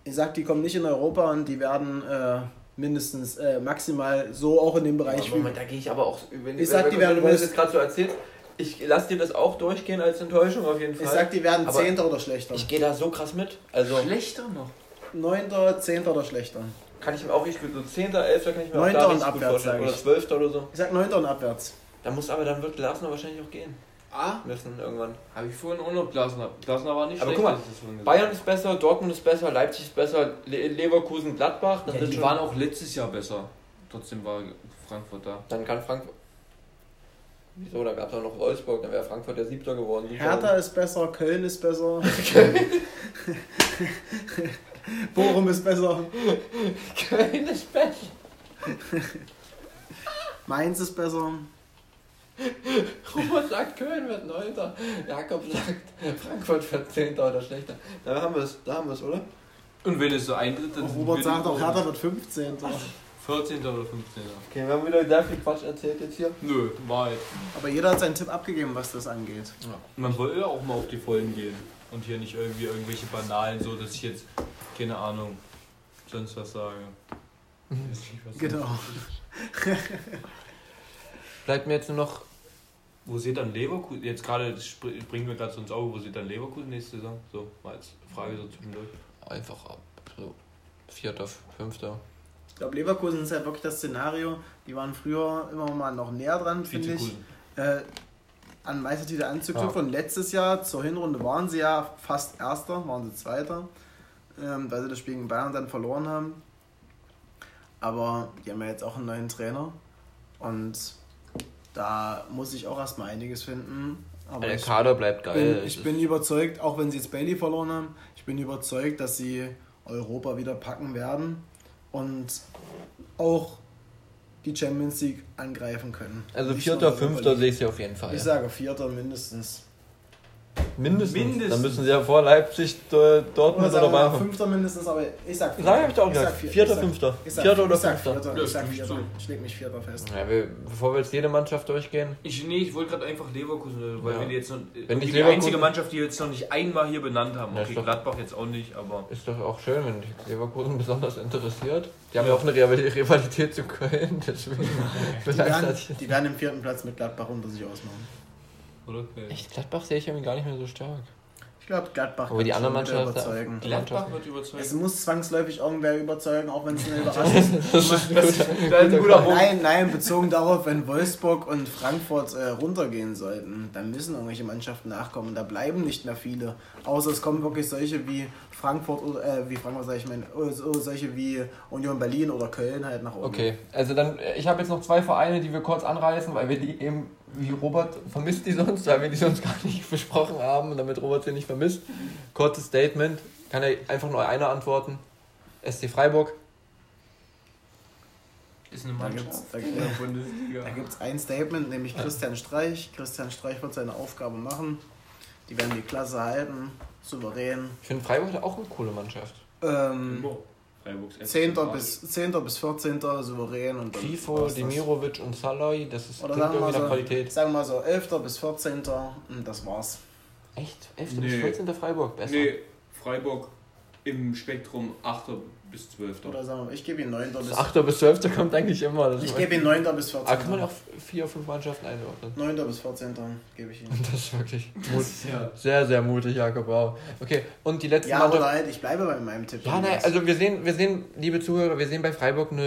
Ich 0.04 0.14
sage, 0.14 0.32
die 0.34 0.44
kommen 0.44 0.62
nicht 0.62 0.74
in 0.76 0.86
Europa 0.86 1.30
und 1.30 1.46
die 1.46 1.58
werden 1.60 2.02
äh, 2.08 2.38
mindestens 2.76 3.36
äh, 3.36 3.60
maximal 3.60 4.28
so 4.32 4.60
auch 4.60 4.76
in 4.76 4.84
dem 4.84 4.96
Bereich. 4.96 5.26
Aber 5.28 5.36
Moment, 5.38 5.56
da 5.56 5.64
gehe 5.64 5.78
ich 5.78 5.90
aber 5.90 6.06
auch. 6.06 6.18
Wenn, 6.30 6.58
Ich 6.58 6.68
sag, 6.68 6.84
wenn, 6.84 6.90
die 6.92 6.96
wenn 6.96 7.00
werden 7.02 7.16
du 7.16 7.22
mir 7.26 7.32
das 7.32 7.42
jetzt 7.42 7.54
gerade 7.54 7.72
so 7.72 7.78
erzählst, 7.78 8.14
ich 8.58 8.86
lasse 8.86 9.08
dir 9.08 9.18
das 9.18 9.34
auch 9.34 9.58
durchgehen 9.58 10.00
als 10.00 10.20
Enttäuschung 10.20 10.64
auf 10.64 10.80
jeden 10.80 10.94
Fall. 10.94 11.04
ich 11.04 11.10
sage, 11.10 11.28
die 11.32 11.42
werden 11.44 11.70
Zehnter 11.70 12.06
oder 12.08 12.18
schlechter. 12.18 12.54
ich 12.54 12.66
gehe 12.66 12.80
da 12.80 12.94
so 12.94 13.10
krass 13.10 13.34
mit. 13.34 13.58
Also 13.72 13.98
Schlechter 13.98 14.44
noch. 14.48 14.70
Neunter, 15.12 15.80
Zehnter 15.80 16.12
oder 16.12 16.24
schlechter. 16.24 16.60
kann 17.00 17.14
ich 17.14 17.24
mir 17.24 17.32
auch 17.32 17.44
richtig 17.46 17.62
gut. 17.72 17.74
So 17.74 17.82
10., 17.88 18.14
11. 18.14 18.44
kann 18.44 18.54
ich 18.62 18.68
mir 18.72 18.76
Neunter 18.76 19.06
auch 19.06 19.10
und 19.10 19.16
richtig 19.16 19.32
gut 19.32 19.42
abwärts, 19.42 19.50
vorstellen. 19.64 19.74
sag 19.74 19.82
Oder 19.82 19.90
ich. 19.90 20.02
12. 20.26 20.30
oder 20.32 20.48
so. 20.50 20.68
Ich 20.72 20.78
sag 20.78 20.92
Neunter 20.92 21.16
und 21.18 21.26
abwärts. 21.26 21.74
Da 22.02 22.10
muss 22.10 22.30
aber 22.30 22.44
dann 22.44 22.62
wird 22.62 22.76
Glasner 22.76 23.10
wahrscheinlich 23.10 23.42
auch 23.44 23.50
gehen 23.50 23.74
Ah, 24.12 24.36
müssen 24.46 24.78
irgendwann. 24.78 25.14
habe 25.34 25.48
ich 25.48 25.54
vorhin 25.54 25.84
auch 25.84 25.92
noch 25.92 26.10
Glasner. 26.10 26.48
Glasner 26.64 26.96
war 26.96 27.06
nicht 27.06 27.20
Aber 27.20 27.32
schlecht. 27.32 27.44
guck 27.44 27.52
mal, 27.52 27.58
vorhin 27.58 27.98
gesagt. 27.98 28.04
Bayern 28.04 28.30
ist 28.30 28.46
besser, 28.46 28.74
Dortmund 28.76 29.12
ist 29.12 29.22
besser, 29.24 29.50
Leipzig 29.50 29.86
ist 29.86 29.94
besser, 29.94 30.30
Le 30.46 30.68
Leverkusen, 30.68 31.36
Gladbach. 31.36 31.82
Das 31.84 31.96
Ja, 31.96 32.00
die 32.06 32.12
schon- 32.14 32.22
waren 32.22 32.38
auch 32.38 32.54
letztes 32.54 32.94
Jahr 32.94 33.08
besser. 33.08 33.44
Trotzdem 33.90 34.24
war 34.24 34.40
Frankfurt 34.88 35.26
da. 35.26 35.38
Dann 35.48 35.64
kann 35.66 35.82
Frankfurt. 35.82 36.14
Wieso? 37.56 37.82
Da 37.84 37.92
gab 37.92 38.08
es 38.08 38.14
auch 38.14 38.22
noch 38.22 38.38
Wolfsburg, 38.38 38.82
dann 38.82 38.92
wäre 38.92 39.02
Frankfurt 39.04 39.36
der 39.38 39.46
Siebter 39.46 39.74
geworden. 39.74 40.08
Hertha 40.08 40.50
ist 40.50 40.74
besser, 40.74 41.08
Köln 41.08 41.44
ist 41.44 41.60
besser. 41.60 42.00
Bochum 45.14 45.48
ist 45.48 45.64
besser. 45.64 46.04
Köln 47.08 47.48
ist 47.48 47.72
besser. 47.72 48.06
Mainz 50.46 50.80
ist 50.80 50.94
besser. 50.94 51.32
Robert 53.14 53.48
sagt, 53.48 53.78
Köln 53.78 54.08
wird 54.08 54.26
Neunter. 54.26 54.76
Jakob 55.08 55.42
sagt, 55.50 56.20
Frankfurt 56.20 56.72
wird 56.72 56.92
Zehnter 56.92 57.30
oder 57.30 57.40
schlechter. 57.40 57.74
Da 58.04 58.20
haben 58.20 58.34
wir 58.34 58.42
es, 58.42 58.58
da 58.64 58.74
haben 58.74 58.88
wir 58.88 58.94
es, 58.94 59.02
oder? 59.02 59.20
Und 59.84 60.00
wenn 60.00 60.12
es 60.12 60.26
so 60.26 60.34
eintritt, 60.34 60.76
dann 60.76 60.86
Robert 60.86 61.22
sind 61.22 61.32
sagt 61.32 61.46
auch, 61.46 61.58
Hertha 61.58 61.84
wird 61.84 61.96
15. 61.96 62.58
14. 63.26 63.58
oder 63.60 63.84
15. 63.84 64.22
Okay, 64.50 64.66
wir 64.66 64.74
haben 64.74 64.86
wieder 64.86 65.04
sehr 65.04 65.24
viel 65.24 65.36
Quatsch 65.38 65.64
erzählt 65.64 66.00
jetzt 66.00 66.16
hier. 66.16 66.30
Nö, 66.42 66.70
war 66.86 67.06
halt. 67.06 67.18
Aber 67.56 67.68
jeder 67.68 67.90
hat 67.90 68.00
seinen 68.00 68.14
Tipp 68.14 68.28
abgegeben, 68.28 68.72
was 68.74 68.92
das 68.92 69.06
angeht. 69.06 69.52
Man 69.96 70.16
will 70.16 70.38
ja 70.38 70.46
auch 70.46 70.62
mal 70.62 70.74
auf 70.74 70.88
die 70.88 70.98
Vollen 70.98 71.34
gehen. 71.34 71.54
Und 71.90 72.04
hier 72.04 72.18
nicht 72.18 72.34
irgendwie 72.34 72.64
irgendwelche 72.64 73.06
Banalen, 73.06 73.60
so 73.60 73.74
dass 73.76 73.94
ich 73.94 74.02
jetzt, 74.02 74.24
keine 74.76 74.96
Ahnung, 74.96 75.36
sonst 76.06 76.36
was 76.36 76.52
sage. 76.52 76.76
Weiß 77.68 77.78
nicht, 77.98 78.20
was 78.24 78.38
Genau. 78.38 78.66
Bleibt 81.46 81.66
mir 81.66 81.74
jetzt 81.74 81.88
nur 81.88 81.98
noch. 81.98 82.22
Wo 83.04 83.18
seht 83.18 83.36
dann 83.36 83.52
Leverkusen? 83.52 84.02
Jetzt 84.02 84.24
gerade 84.24 84.52
das 84.52 84.64
spr- 84.64 85.04
bringen 85.04 85.28
wir 85.28 85.36
gerade 85.36 85.52
so 85.52 85.60
ins 85.60 85.70
Auge, 85.70 85.92
wo 85.94 85.98
seht 85.98 86.16
dann 86.16 86.26
Leverkusen 86.26 86.68
nächste 86.70 86.96
Saison? 86.96 87.20
So, 87.30 87.46
mal 87.62 87.74
als 87.76 87.90
Frage 88.12 88.36
so 88.36 88.48
zwischendurch. 88.48 88.88
Einfach 89.28 89.64
ab. 89.66 89.78
So. 90.16 90.34
Vierter, 90.88 91.26
fünfter. 91.56 91.98
Ich 92.48 92.56
glaube, 92.56 92.74
Leverkusen 92.74 93.22
ist 93.22 93.30
halt 93.30 93.44
wirklich 93.44 93.62
das 93.62 93.76
Szenario. 93.76 94.38
Die 94.66 94.74
waren 94.74 94.92
früher 94.94 95.48
immer 95.52 95.70
mal 95.70 95.94
noch 95.94 96.10
näher 96.10 96.38
dran, 96.38 96.64
finde 96.64 96.94
ich, 96.94 97.12
äh, 97.56 97.80
an 98.64 98.82
Meistertitel 98.82 99.22
anzuknüpfen. 99.24 99.82
Und 99.86 99.90
letztes 99.90 100.32
Jahr 100.32 100.62
zur 100.64 100.82
Hinrunde 100.82 101.22
waren 101.22 101.48
sie 101.48 101.58
ja 101.58 101.94
fast 101.98 102.40
Erster, 102.40 102.86
waren 102.88 103.10
sie 103.10 103.16
Zweiter, 103.16 103.68
ähm, 104.42 104.70
weil 104.70 104.82
sie 104.82 104.88
das 104.88 104.98
Spiel 104.98 105.14
gegen 105.14 105.28
Bayern 105.28 105.52
dann 105.52 105.68
verloren 105.68 106.06
haben. 106.08 106.42
Aber 107.80 108.32
die 108.44 108.50
haben 108.50 108.60
ja 108.62 108.68
jetzt 108.68 108.82
auch 108.82 108.96
einen 108.96 109.06
neuen 109.06 109.28
Trainer. 109.28 109.72
Und 110.38 110.94
da 111.74 112.24
muss 112.30 112.54
ich 112.54 112.66
auch 112.66 112.78
erstmal 112.78 113.10
einiges 113.10 113.42
finden. 113.42 114.04
Aber 114.30 114.46
Der 114.46 114.58
Kader 114.58 114.94
bleibt 114.94 115.24
geil. 115.24 115.54
bin, 115.56 115.64
ich 115.66 115.82
bin 115.82 116.00
überzeugt, 116.00 116.60
auch 116.60 116.78
wenn 116.78 116.90
sie 116.90 116.96
jetzt 116.96 117.10
Bailey 117.10 117.36
verloren 117.36 117.70
haben, 117.70 117.88
ich 118.16 118.24
bin 118.24 118.38
überzeugt, 118.38 118.98
dass 119.00 119.16
sie 119.16 119.48
Europa 119.84 120.36
wieder 120.36 120.54
packen 120.54 120.94
werden 120.94 121.42
und 121.92 122.26
auch 123.18 123.58
die 124.44 124.54
Champions 124.54 125.00
League 125.00 125.22
angreifen 125.36 125.92
können. 125.92 126.24
also 126.34 126.54
vierter, 126.54 126.92
fünfter 126.92 127.36
sehe 127.36 127.50
ich 127.50 127.58
sie 127.58 127.66
auf 127.66 127.78
jeden 127.78 127.96
Fall. 127.96 128.14
Ich 128.14 128.22
sage 128.22 128.48
vierter 128.48 128.88
mindestens. 128.88 129.65
Mindestens. 130.76 131.12
Mindestens. 131.18 131.50
Dann 131.50 131.62
müssen 131.62 131.84
sie 131.84 131.90
ja 131.90 132.00
vor 132.02 132.22
Leipzig, 132.22 132.76
äh, 132.92 133.22
Dortmund 133.34 133.72
oder 133.72 133.88
mal 133.88 134.08
Bayern. 134.08 134.18
fünfter 134.18 134.46
mindestens, 134.46 134.86
aber 134.86 135.02
ich 135.26 135.36
sag 135.38 135.54
Sag 135.58 135.82
hab 135.82 135.88
ich 135.88 135.94
doch 135.94 136.06
Ich 136.06 136.12
gesagt. 136.12 136.30
sag 136.30 136.40
vier- 136.40 136.50
Vierter, 136.50 136.70
ich 136.70 136.74
sag- 136.76 136.84
fünfter. 136.84 137.16
Ich 137.24 137.34
sag, 137.34 137.42
Vierter 137.44 137.64
oder 137.64 137.74
ich 137.74 137.80
sag 137.80 137.98
fünfter. 138.00 138.22
Vierter. 138.22 138.38
Ja, 138.38 138.44
Ich 138.44 138.50
sag 138.50 138.64
ich 138.64 138.70
vierter. 138.70 138.88
zu. 138.94 138.98
Ich 139.18 139.28
leg 139.28 139.40
mich 139.42 139.56
vierter 139.56 139.80
fest. 139.80 140.08
Ja, 140.10 140.28
wir, 140.28 140.48
bevor 140.68 140.92
wir 140.92 140.98
jetzt 141.00 141.12
jede 141.12 141.28
Mannschaft 141.28 141.68
durchgehen, 141.68 142.16
Ich, 142.22 142.46
nee, 142.46 142.56
ich 142.58 142.74
wollte 142.74 142.90
gerade 142.90 143.06
einfach 143.06 143.24
Leverkusen, 143.32 144.04
weil 144.04 144.14
Ja. 144.14 144.20
wir 144.20 144.36
jetzt 144.36 144.50
noch, 144.50 144.58
Wenn 144.86 144.98
ich 145.00 145.06
die 145.06 145.12
Leverkusen- 145.12 145.34
einzige 145.34 145.58
Mannschaft, 145.58 145.92
die 145.92 145.96
wir 145.98 146.04
jetzt 146.04 146.20
noch 146.20 146.28
nicht 146.28 146.50
einmal 146.52 146.88
hier 146.88 147.02
benannt 147.02 147.36
haben. 147.36 147.54
Ja, 147.56 147.62
Okay, 147.62 147.74
doch- 147.74 147.84
Gladbach 147.84 148.14
jetzt 148.18 148.34
auch 148.34 148.46
nicht, 148.46 148.74
aber 148.76 149.04
ist 149.10 149.26
doch 149.26 149.38
auch 149.40 149.58
schön, 149.60 149.84
wenn 149.84 150.00
dich 150.00 150.10
Leverkusen 150.28 150.78
besonders 150.78 151.16
interessiert. 151.16 151.88
Die 152.12 152.18
haben 152.18 152.26
Ja. 152.26 152.32
ja 152.32 152.38
auch 152.38 152.42
eine 152.42 152.54
Rival- 152.54 152.88
Rivalität 152.94 153.54
zu 153.54 153.62
Köln, 153.64 154.20
deswegen 154.26 154.62
Die 155.26 155.38
werden, 155.38 155.68
ich. 155.74 155.90
die 155.98 156.08
werden 156.08 156.26
im 156.26 156.34
vierten 156.36 156.62
Platz 156.62 156.84
mit 156.84 156.96
Gladbach 156.96 157.28
unter 157.28 157.48
sich 157.48 157.62
ausmachen. 157.64 158.25
Oder? 158.86 159.00
Okay. 159.00 159.26
Echt, 159.30 159.50
Gladbach 159.52 159.84
sehe 159.84 159.98
ich 159.98 160.08
irgendwie 160.08 160.24
gar 160.24 160.34
nicht 160.34 160.46
mehr 160.46 160.56
so 160.56 160.66
stark. 160.66 160.90
Ich 161.60 161.66
glaube, 161.68 161.88
Gladbach 161.92 162.30
Aber 162.30 162.44
die 162.44 162.52
Mannschaften- 162.52 163.10
überzeugen. 163.10 163.58
Gladbach 163.60 164.12
wird 164.12 164.24
überzeugt. 164.26 164.62
Es 164.62 164.72
muss 164.72 165.02
zwangsläufig 165.02 165.58
irgendwer 165.58 165.98
überzeugen, 165.98 166.48
auch 166.48 166.64
wenn 166.64 166.76
es 166.76 166.86
eine 166.86 166.96
Überraschung 167.02 167.34
ist. 167.34 167.74
Das 167.74 167.90
ist 167.90 168.10
ein 168.12 168.90
guter, 168.90 168.98
guter 168.98 169.18
Punkt. 169.22 169.34
Nein, 169.36 169.58
nein, 169.62 169.90
bezogen 169.90 170.30
darauf, 170.30 170.64
wenn 170.66 170.86
Wolfsburg 170.86 171.48
und 171.48 171.68
Frankfurt 171.68 172.34
äh, 172.36 172.50
runtergehen 172.50 173.16
sollten, 173.16 173.68
dann 173.72 173.90
müssen 173.90 174.14
irgendwelche 174.14 174.44
Mannschaften 174.44 174.90
nachkommen. 174.90 175.34
Da 175.34 175.42
bleiben 175.42 175.80
nicht 175.82 176.04
mehr 176.04 176.14
viele. 176.14 176.54
Außer 176.84 177.10
es 177.10 177.20
kommen 177.20 177.42
wirklich 177.42 177.68
solche 177.68 178.06
wie 178.06 178.28
Frankfurt 178.52 179.02
oder 179.02 179.24
äh, 179.24 179.50
wie 179.50 179.56
Frankfurt 179.56 179.86
sag 179.86 179.96
ich 179.96 180.06
mein, 180.06 180.22
oder 180.36 180.52
so- 180.52 180.72
solche 180.72 181.16
wie 181.16 181.42
Union 181.70 181.98
Berlin 181.98 182.30
oder 182.30 182.46
Köln 182.46 182.86
halt 182.86 183.02
nach 183.02 183.16
oben. 183.16 183.24
Okay, 183.26 183.58
also 183.72 183.92
dann, 183.92 184.20
äh, 184.20 184.36
ich 184.36 184.46
habe 184.46 184.60
jetzt 184.60 184.68
noch 184.68 184.82
zwei 184.82 185.02
Vereine, 185.02 185.40
die 185.40 185.52
wir 185.52 185.62
kurz 185.62 185.82
anreißen, 185.82 186.32
weil 186.32 186.48
wir 186.48 186.60
die 186.60 186.80
eben, 186.80 187.10
wie 187.38 187.50
Robert 187.50 187.96
vermisst 188.10 188.46
die 188.46 188.52
sonst, 188.52 188.86
weil 188.86 189.02
wir 189.02 189.08
die 189.08 189.16
sonst 189.16 189.42
gar 189.42 189.54
nicht 189.62 189.88
besprochen 189.90 190.38
haben, 190.38 190.70
und 190.70 190.76
damit 190.76 191.00
Robert 191.00 191.24
sie 191.24 191.32
nicht 191.32 191.46
vermisst. 191.46 191.82
Kurzes 192.34 192.66
Statement, 192.66 193.20
kann 193.50 193.62
ja 193.62 193.70
einfach 193.88 194.10
nur 194.10 194.26
einer 194.26 194.48
antworten. 194.48 194.98
SC 195.68 195.88
Freiburg. 195.88 196.32
Ist 198.70 198.84
eine 198.84 198.94
Da 198.94 199.04
Mannschaft 199.04 199.44
da, 199.52 199.58
da 199.58 200.70
gibt's 200.70 201.00
ein 201.00 201.18
Statement, 201.18 201.70
nämlich 201.70 201.96
Christian 201.96 202.36
Streich. 202.36 202.90
Christian 202.94 203.30
Streich 203.30 203.62
wird 203.62 203.74
seine 203.74 203.94
Aufgabe 203.94 204.36
machen. 204.36 204.78
Die 205.48 205.56
werden 205.56 205.72
die 205.76 205.82
Klasse 205.82 206.20
halten, 206.20 206.72
souverän. 207.02 207.70
Ich 207.80 207.88
finde 207.88 208.04
Freiburg 208.04 208.32
hat 208.32 208.42
auch 208.42 208.56
eine 208.56 208.66
coole 208.66 208.90
Mannschaft. 208.90 209.34
Ähm, 209.62 210.24
Freiburgs 210.86 211.16
FC 211.16 211.26
10. 211.26 211.54
Prag. 211.54 211.72
bis, 211.72 212.00
10. 212.00 212.32
bis 212.44 212.58
14. 212.58 213.00
souverän 213.00 213.76
und 213.78 213.92
Grifo, 213.92 214.44
das. 214.44 214.54
Dimirovic 214.54 215.20
und 215.20 215.34
Salai, 215.36 215.88
das 215.90 216.08
ist 216.10 216.22
Oder 216.22 216.36
sagen 216.36 216.60
wir, 216.60 216.72
so, 216.72 216.78
Qualität. 216.80 217.32
sagen 217.32 217.50
wir 217.50 217.58
mal 217.58 217.64
so 217.64 217.80
11. 217.80 218.22
bis 218.22 218.38
14. 218.38 218.82
und 219.28 219.46
das 219.46 219.66
war's. 219.66 219.98
Echt? 220.54 220.88
11. 220.96 221.12
Nee. 221.14 221.20
bis 221.22 221.34
14. 221.40 221.74
Freiburg, 221.74 222.16
besser. 222.16 222.32
Nee, 222.34 222.54
Freiburg 223.02 223.48
im 224.04 224.34
Spektrum 224.34 224.94
8. 225.02 225.30
bis 225.70 225.90
12. 225.90 226.24
Oder 226.24 226.44
sagen 226.44 226.66
wir, 226.66 226.72
ich 226.72 226.84
gebe 226.84 227.02
ihm 227.02 227.10
9. 227.10 227.32
bis. 227.32 227.50
Das 227.50 227.58
8. 227.58 227.84
bis 227.84 227.98
12. 227.98 228.34
kommt 228.34 228.54
eigentlich 228.54 228.82
immer. 228.82 229.10
Das 229.10 229.22
Ich 229.24 229.36
gebe 229.36 229.54
ihm 229.54 229.62
9. 229.62 229.84
bis 229.96 230.10
14. 230.10 230.28
Ah, 230.28 230.36
kann 230.36 230.50
man 230.50 230.60
auch 230.62 230.70
vier, 230.98 231.26
fünf 231.26 231.46
Mannschaften 231.46 231.86
einordnen. 231.86 232.32
9. 232.56 232.66
bis 232.66 232.78
14. 232.80 233.14
gebe 233.56 233.72
ich 233.72 233.82
ihm. 233.82 233.88
Das 234.10 234.14
ist 234.20 234.38
wirklich 234.38 234.70
Das 234.74 234.90
mut 234.92 235.00
ist 235.02 235.24
ja. 235.30 235.50
sehr, 235.54 235.86
sehr 235.86 236.02
mutig, 236.02 236.36
Jakob 236.36 236.68
Rau. 236.68 236.96
Okay, 237.20 237.42
und 237.64 237.82
die 237.82 237.88
letzte 237.88 238.10
Ja, 238.10 238.18
Mannschaft. 238.20 238.40
oder 238.42 238.50
halt, 238.52 238.68
ich 238.68 238.80
bleibe 238.80 239.04
bei 239.06 239.18
meinem 239.20 239.46
Tipp. 239.46 239.60
Ja, 239.64 239.80
nein, 239.80 239.98
also 240.02 240.26
wir 240.26 240.34
sehen, 240.34 240.64
wir 240.64 240.74
sehen, 240.74 241.04
liebe 241.18 241.40
Zuhörer, 241.40 241.78
wir 241.78 241.86
sehen 241.88 242.02
bei 242.02 242.12
Freiburg 242.12 242.52
eine 242.52 242.62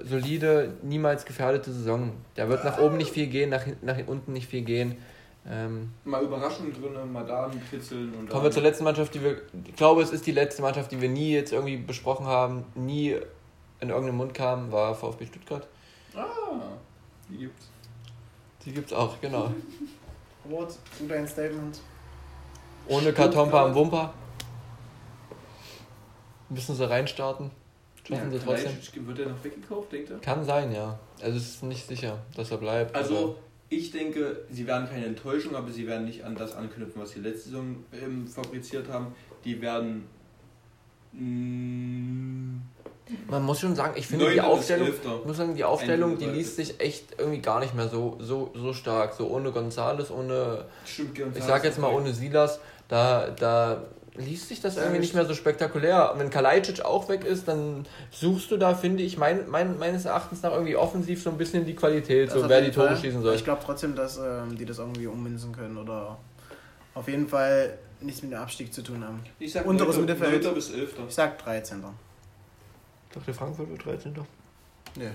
äh, 0.00 0.06
solide, 0.06 0.72
niemals 0.82 1.24
gefährdete 1.24 1.72
Saison. 1.72 2.12
Da 2.34 2.48
wird 2.48 2.64
nach 2.64 2.78
oben 2.78 2.96
nicht 2.96 3.10
viel 3.12 3.26
gehen, 3.26 3.50
nach, 3.50 3.64
nach 3.82 3.98
unten 4.06 4.32
nicht 4.32 4.48
viel 4.48 4.62
gehen. 4.62 4.96
Ähm, 5.48 5.92
Mal 6.04 6.22
Überraschung 6.22 6.72
drin, 6.72 7.12
mal 7.12 7.26
da 7.26 7.46
ein 7.46 7.62
Kitzeln 7.68 8.14
und 8.14 8.30
kommen 8.30 8.44
wir 8.44 8.50
zur 8.52 8.62
letzten 8.62 8.84
Mannschaft, 8.84 9.12
die 9.14 9.22
wir, 9.22 9.42
ich 9.66 9.74
glaube, 9.74 10.02
es 10.02 10.12
ist 10.12 10.24
die 10.26 10.32
letzte 10.32 10.62
Mannschaft, 10.62 10.92
die 10.92 11.00
wir 11.00 11.08
nie 11.08 11.32
jetzt 11.32 11.52
irgendwie 11.52 11.76
besprochen 11.76 12.26
haben, 12.26 12.64
nie 12.76 13.16
in 13.80 13.88
irgendeinem 13.88 14.18
Mund 14.18 14.34
kam, 14.34 14.70
war 14.70 14.94
VfB 14.94 15.26
Stuttgart. 15.26 15.66
Ah, 16.14 16.20
die 17.28 17.38
gibt's. 17.38 17.68
Die 18.64 18.72
gibt's 18.72 18.92
auch, 18.92 19.20
genau. 19.20 19.52
Robert, 20.48 20.78
du 20.98 21.08
dein 21.08 21.26
Statement. 21.26 21.80
Ohne 22.86 23.12
Kartonpa 23.12 23.64
am 23.64 23.74
Wumper. 23.74 24.14
Müssen 26.48 26.76
sie 26.76 26.88
reinstarten. 26.88 27.50
Schaffen 28.06 28.30
sie 28.30 28.38
trotzdem. 28.38 29.06
Wird 29.06 29.18
er 29.20 29.28
noch 29.28 29.44
weggekauft, 29.44 29.92
denkt 29.92 30.10
er? 30.10 30.18
Kann 30.18 30.44
sein, 30.44 30.72
ja. 30.72 30.98
Also 31.20 31.36
es 31.36 31.54
ist 31.54 31.62
nicht 31.62 31.86
sicher, 31.86 32.18
dass 32.36 32.50
er 32.50 32.58
bleibt. 32.58 32.94
Also, 32.94 33.36
ich 33.72 33.90
denke, 33.90 34.44
sie 34.50 34.66
werden 34.66 34.88
keine 34.88 35.06
Enttäuschung, 35.06 35.56
aber 35.56 35.70
sie 35.70 35.86
werden 35.86 36.04
nicht 36.04 36.24
an 36.24 36.34
das 36.34 36.54
anknüpfen, 36.54 37.00
was 37.00 37.10
sie 37.10 37.20
letzte 37.20 37.50
Saison 37.50 37.76
ähm, 37.92 38.26
fabriziert 38.26 38.88
haben. 38.88 39.14
Die 39.44 39.60
werden. 39.60 40.04
mm, 41.12 42.60
Man 43.28 43.42
muss 43.42 43.60
schon 43.60 43.74
sagen, 43.74 43.94
ich 43.96 44.06
finde 44.06 44.30
die 44.30 44.40
Aufstellung, 44.40 44.88
muss 45.24 45.36
sagen, 45.36 45.54
die 45.54 45.64
Aufstellung, 45.64 46.18
die 46.18 46.26
liest 46.26 46.56
sich 46.56 46.80
echt 46.80 47.14
irgendwie 47.18 47.40
gar 47.40 47.60
nicht 47.60 47.74
mehr 47.74 47.88
so, 47.88 48.18
so, 48.20 48.50
so 48.54 48.72
stark. 48.72 49.14
So 49.14 49.28
ohne 49.28 49.50
Gonzales, 49.52 50.10
ohne, 50.10 50.66
Stimmt, 50.84 51.18
ich 51.34 51.44
sag 51.44 51.64
jetzt 51.64 51.78
mal 51.78 51.92
ohne 51.92 52.12
Silas, 52.12 52.60
da, 52.88 53.30
da 53.30 53.82
liest 54.14 54.48
sich 54.48 54.60
das 54.60 54.76
irgendwie 54.76 54.98
nicht 54.98 55.14
mehr 55.14 55.24
so 55.24 55.34
spektakulär. 55.34 56.12
Wenn 56.16 56.28
Kalajdzic 56.30 56.84
auch 56.84 57.08
weg 57.08 57.24
ist, 57.24 57.48
dann 57.48 57.86
suchst 58.10 58.50
du 58.50 58.56
da, 58.58 58.74
finde 58.74 59.02
ich, 59.02 59.16
mein, 59.16 59.48
mein, 59.48 59.78
meines 59.78 60.04
Erachtens 60.04 60.42
nach 60.42 60.52
irgendwie 60.52 60.76
offensiv 60.76 61.22
so 61.22 61.30
ein 61.30 61.38
bisschen 61.38 61.64
die 61.64 61.74
Qualität, 61.74 62.28
Das 62.28 62.34
so 62.34 62.48
wer 62.48 62.60
die 62.60 62.70
Tore 62.70 62.88
Fall. 62.88 62.96
schießen 62.98 63.22
soll. 63.22 63.34
Ich 63.34 63.44
glaube 63.44 63.62
trotzdem, 63.64 63.94
dass 63.94 64.18
ähm, 64.18 64.56
die 64.56 64.66
das 64.66 64.78
irgendwie 64.78 65.06
ummünzen 65.06 65.52
können 65.52 65.78
oder 65.78 66.18
auf 66.94 67.08
jeden 67.08 67.26
Fall 67.26 67.78
nichts 68.00 68.22
mit 68.22 68.32
dem 68.32 68.38
Abstieg 68.38 68.72
zu 68.74 68.82
tun 68.82 69.02
haben. 69.02 69.20
Ich 69.38 69.52
sag 69.52 69.64
Unteres 69.64 69.96
Mittelfeld. 69.96 70.32
neunter 70.32 70.52
bis 70.52 70.70
11. 70.70 70.94
Ich 71.08 71.14
sag 71.14 71.38
13. 71.38 71.78
Ich 73.08 73.14
dachte, 73.14 73.32
Frankfurt 73.34 73.70
wird 73.70 73.84
13. 73.84 74.14
Nö. 74.96 75.06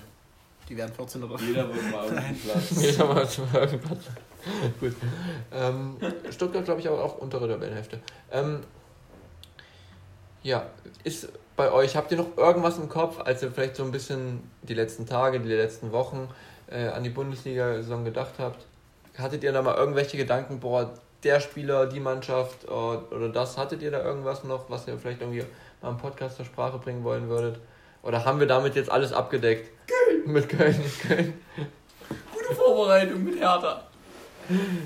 Die 0.70 0.76
werden 0.76 0.94
14 0.94 1.24
oder 1.24 1.40
Jeder 1.42 1.68
wird 1.68 1.92
mal 1.92 2.00
auf 2.04 2.10
den 2.10 2.40
Platz. 2.40 2.82
Jeder 2.82 3.06
mal 3.06 3.28
zum 3.30 3.48
Platz. 3.48 3.76
Gut. 4.80 4.96
Ähm, 5.54 5.98
Stuttgart, 6.32 6.66
glaube 6.66 6.82
ich, 6.82 6.88
aber 6.88 7.04
auch 7.04 7.18
untere 7.20 7.48
Tabellenhälfte. 7.48 8.00
Ähm, 8.32 8.62
ja, 10.48 10.66
ist 11.04 11.28
bei 11.58 11.72
euch, 11.74 11.98
habt 11.98 12.10
ihr 12.12 12.18
noch 12.18 12.38
irgendwas 12.38 12.78
im 12.78 12.88
Kopf, 12.88 13.20
als 13.20 13.44
ihr 13.44 13.52
vielleicht 13.52 13.76
so 13.76 13.84
ein 13.84 13.92
bisschen 13.92 14.50
die 14.62 14.76
letzten 14.76 15.06
Tage, 15.06 15.42
die 15.42 15.50
letzten 15.50 15.92
Wochen 15.92 16.30
äh, 16.72 16.88
an 16.88 17.04
die 17.04 17.10
Bundesliga-Saison 17.10 18.06
gedacht 18.06 18.36
habt? 18.40 18.66
Hattet 19.18 19.44
ihr 19.44 19.52
da 19.52 19.62
mal 19.62 19.76
irgendwelche 19.76 20.16
Gedanken, 20.16 20.62
boah, 20.62 20.94
der 21.24 21.42
Spieler, 21.42 21.88
die 21.88 22.00
Mannschaft 22.00 22.64
äh, 22.64 22.70
oder 22.70 23.28
das, 23.28 23.58
hattet 23.58 23.82
ihr 23.82 23.92
da 23.92 24.02
irgendwas 24.02 24.46
noch, 24.46 24.70
was 24.70 24.88
ihr 24.88 24.98
vielleicht 24.98 25.20
irgendwie 25.20 25.44
mal 25.82 25.90
im 25.90 25.98
Podcast 25.98 26.38
zur 26.38 26.46
Sprache 26.46 26.78
bringen 26.78 27.04
wollen 27.04 27.28
würdet? 27.28 27.60
Oder 28.02 28.24
haben 28.24 28.40
wir 28.40 28.48
damit 28.48 28.76
jetzt 28.76 28.90
alles 28.90 29.12
abgedeckt? 29.12 29.70
Köln! 29.86 30.32
Mit 30.32 30.48
Köln, 30.48 30.78
mit 30.78 31.00
Köln. 31.02 31.34
Gute 32.34 32.56
Vorbereitung 32.56 33.22
mit 33.22 33.38
Hertha. 33.38 33.84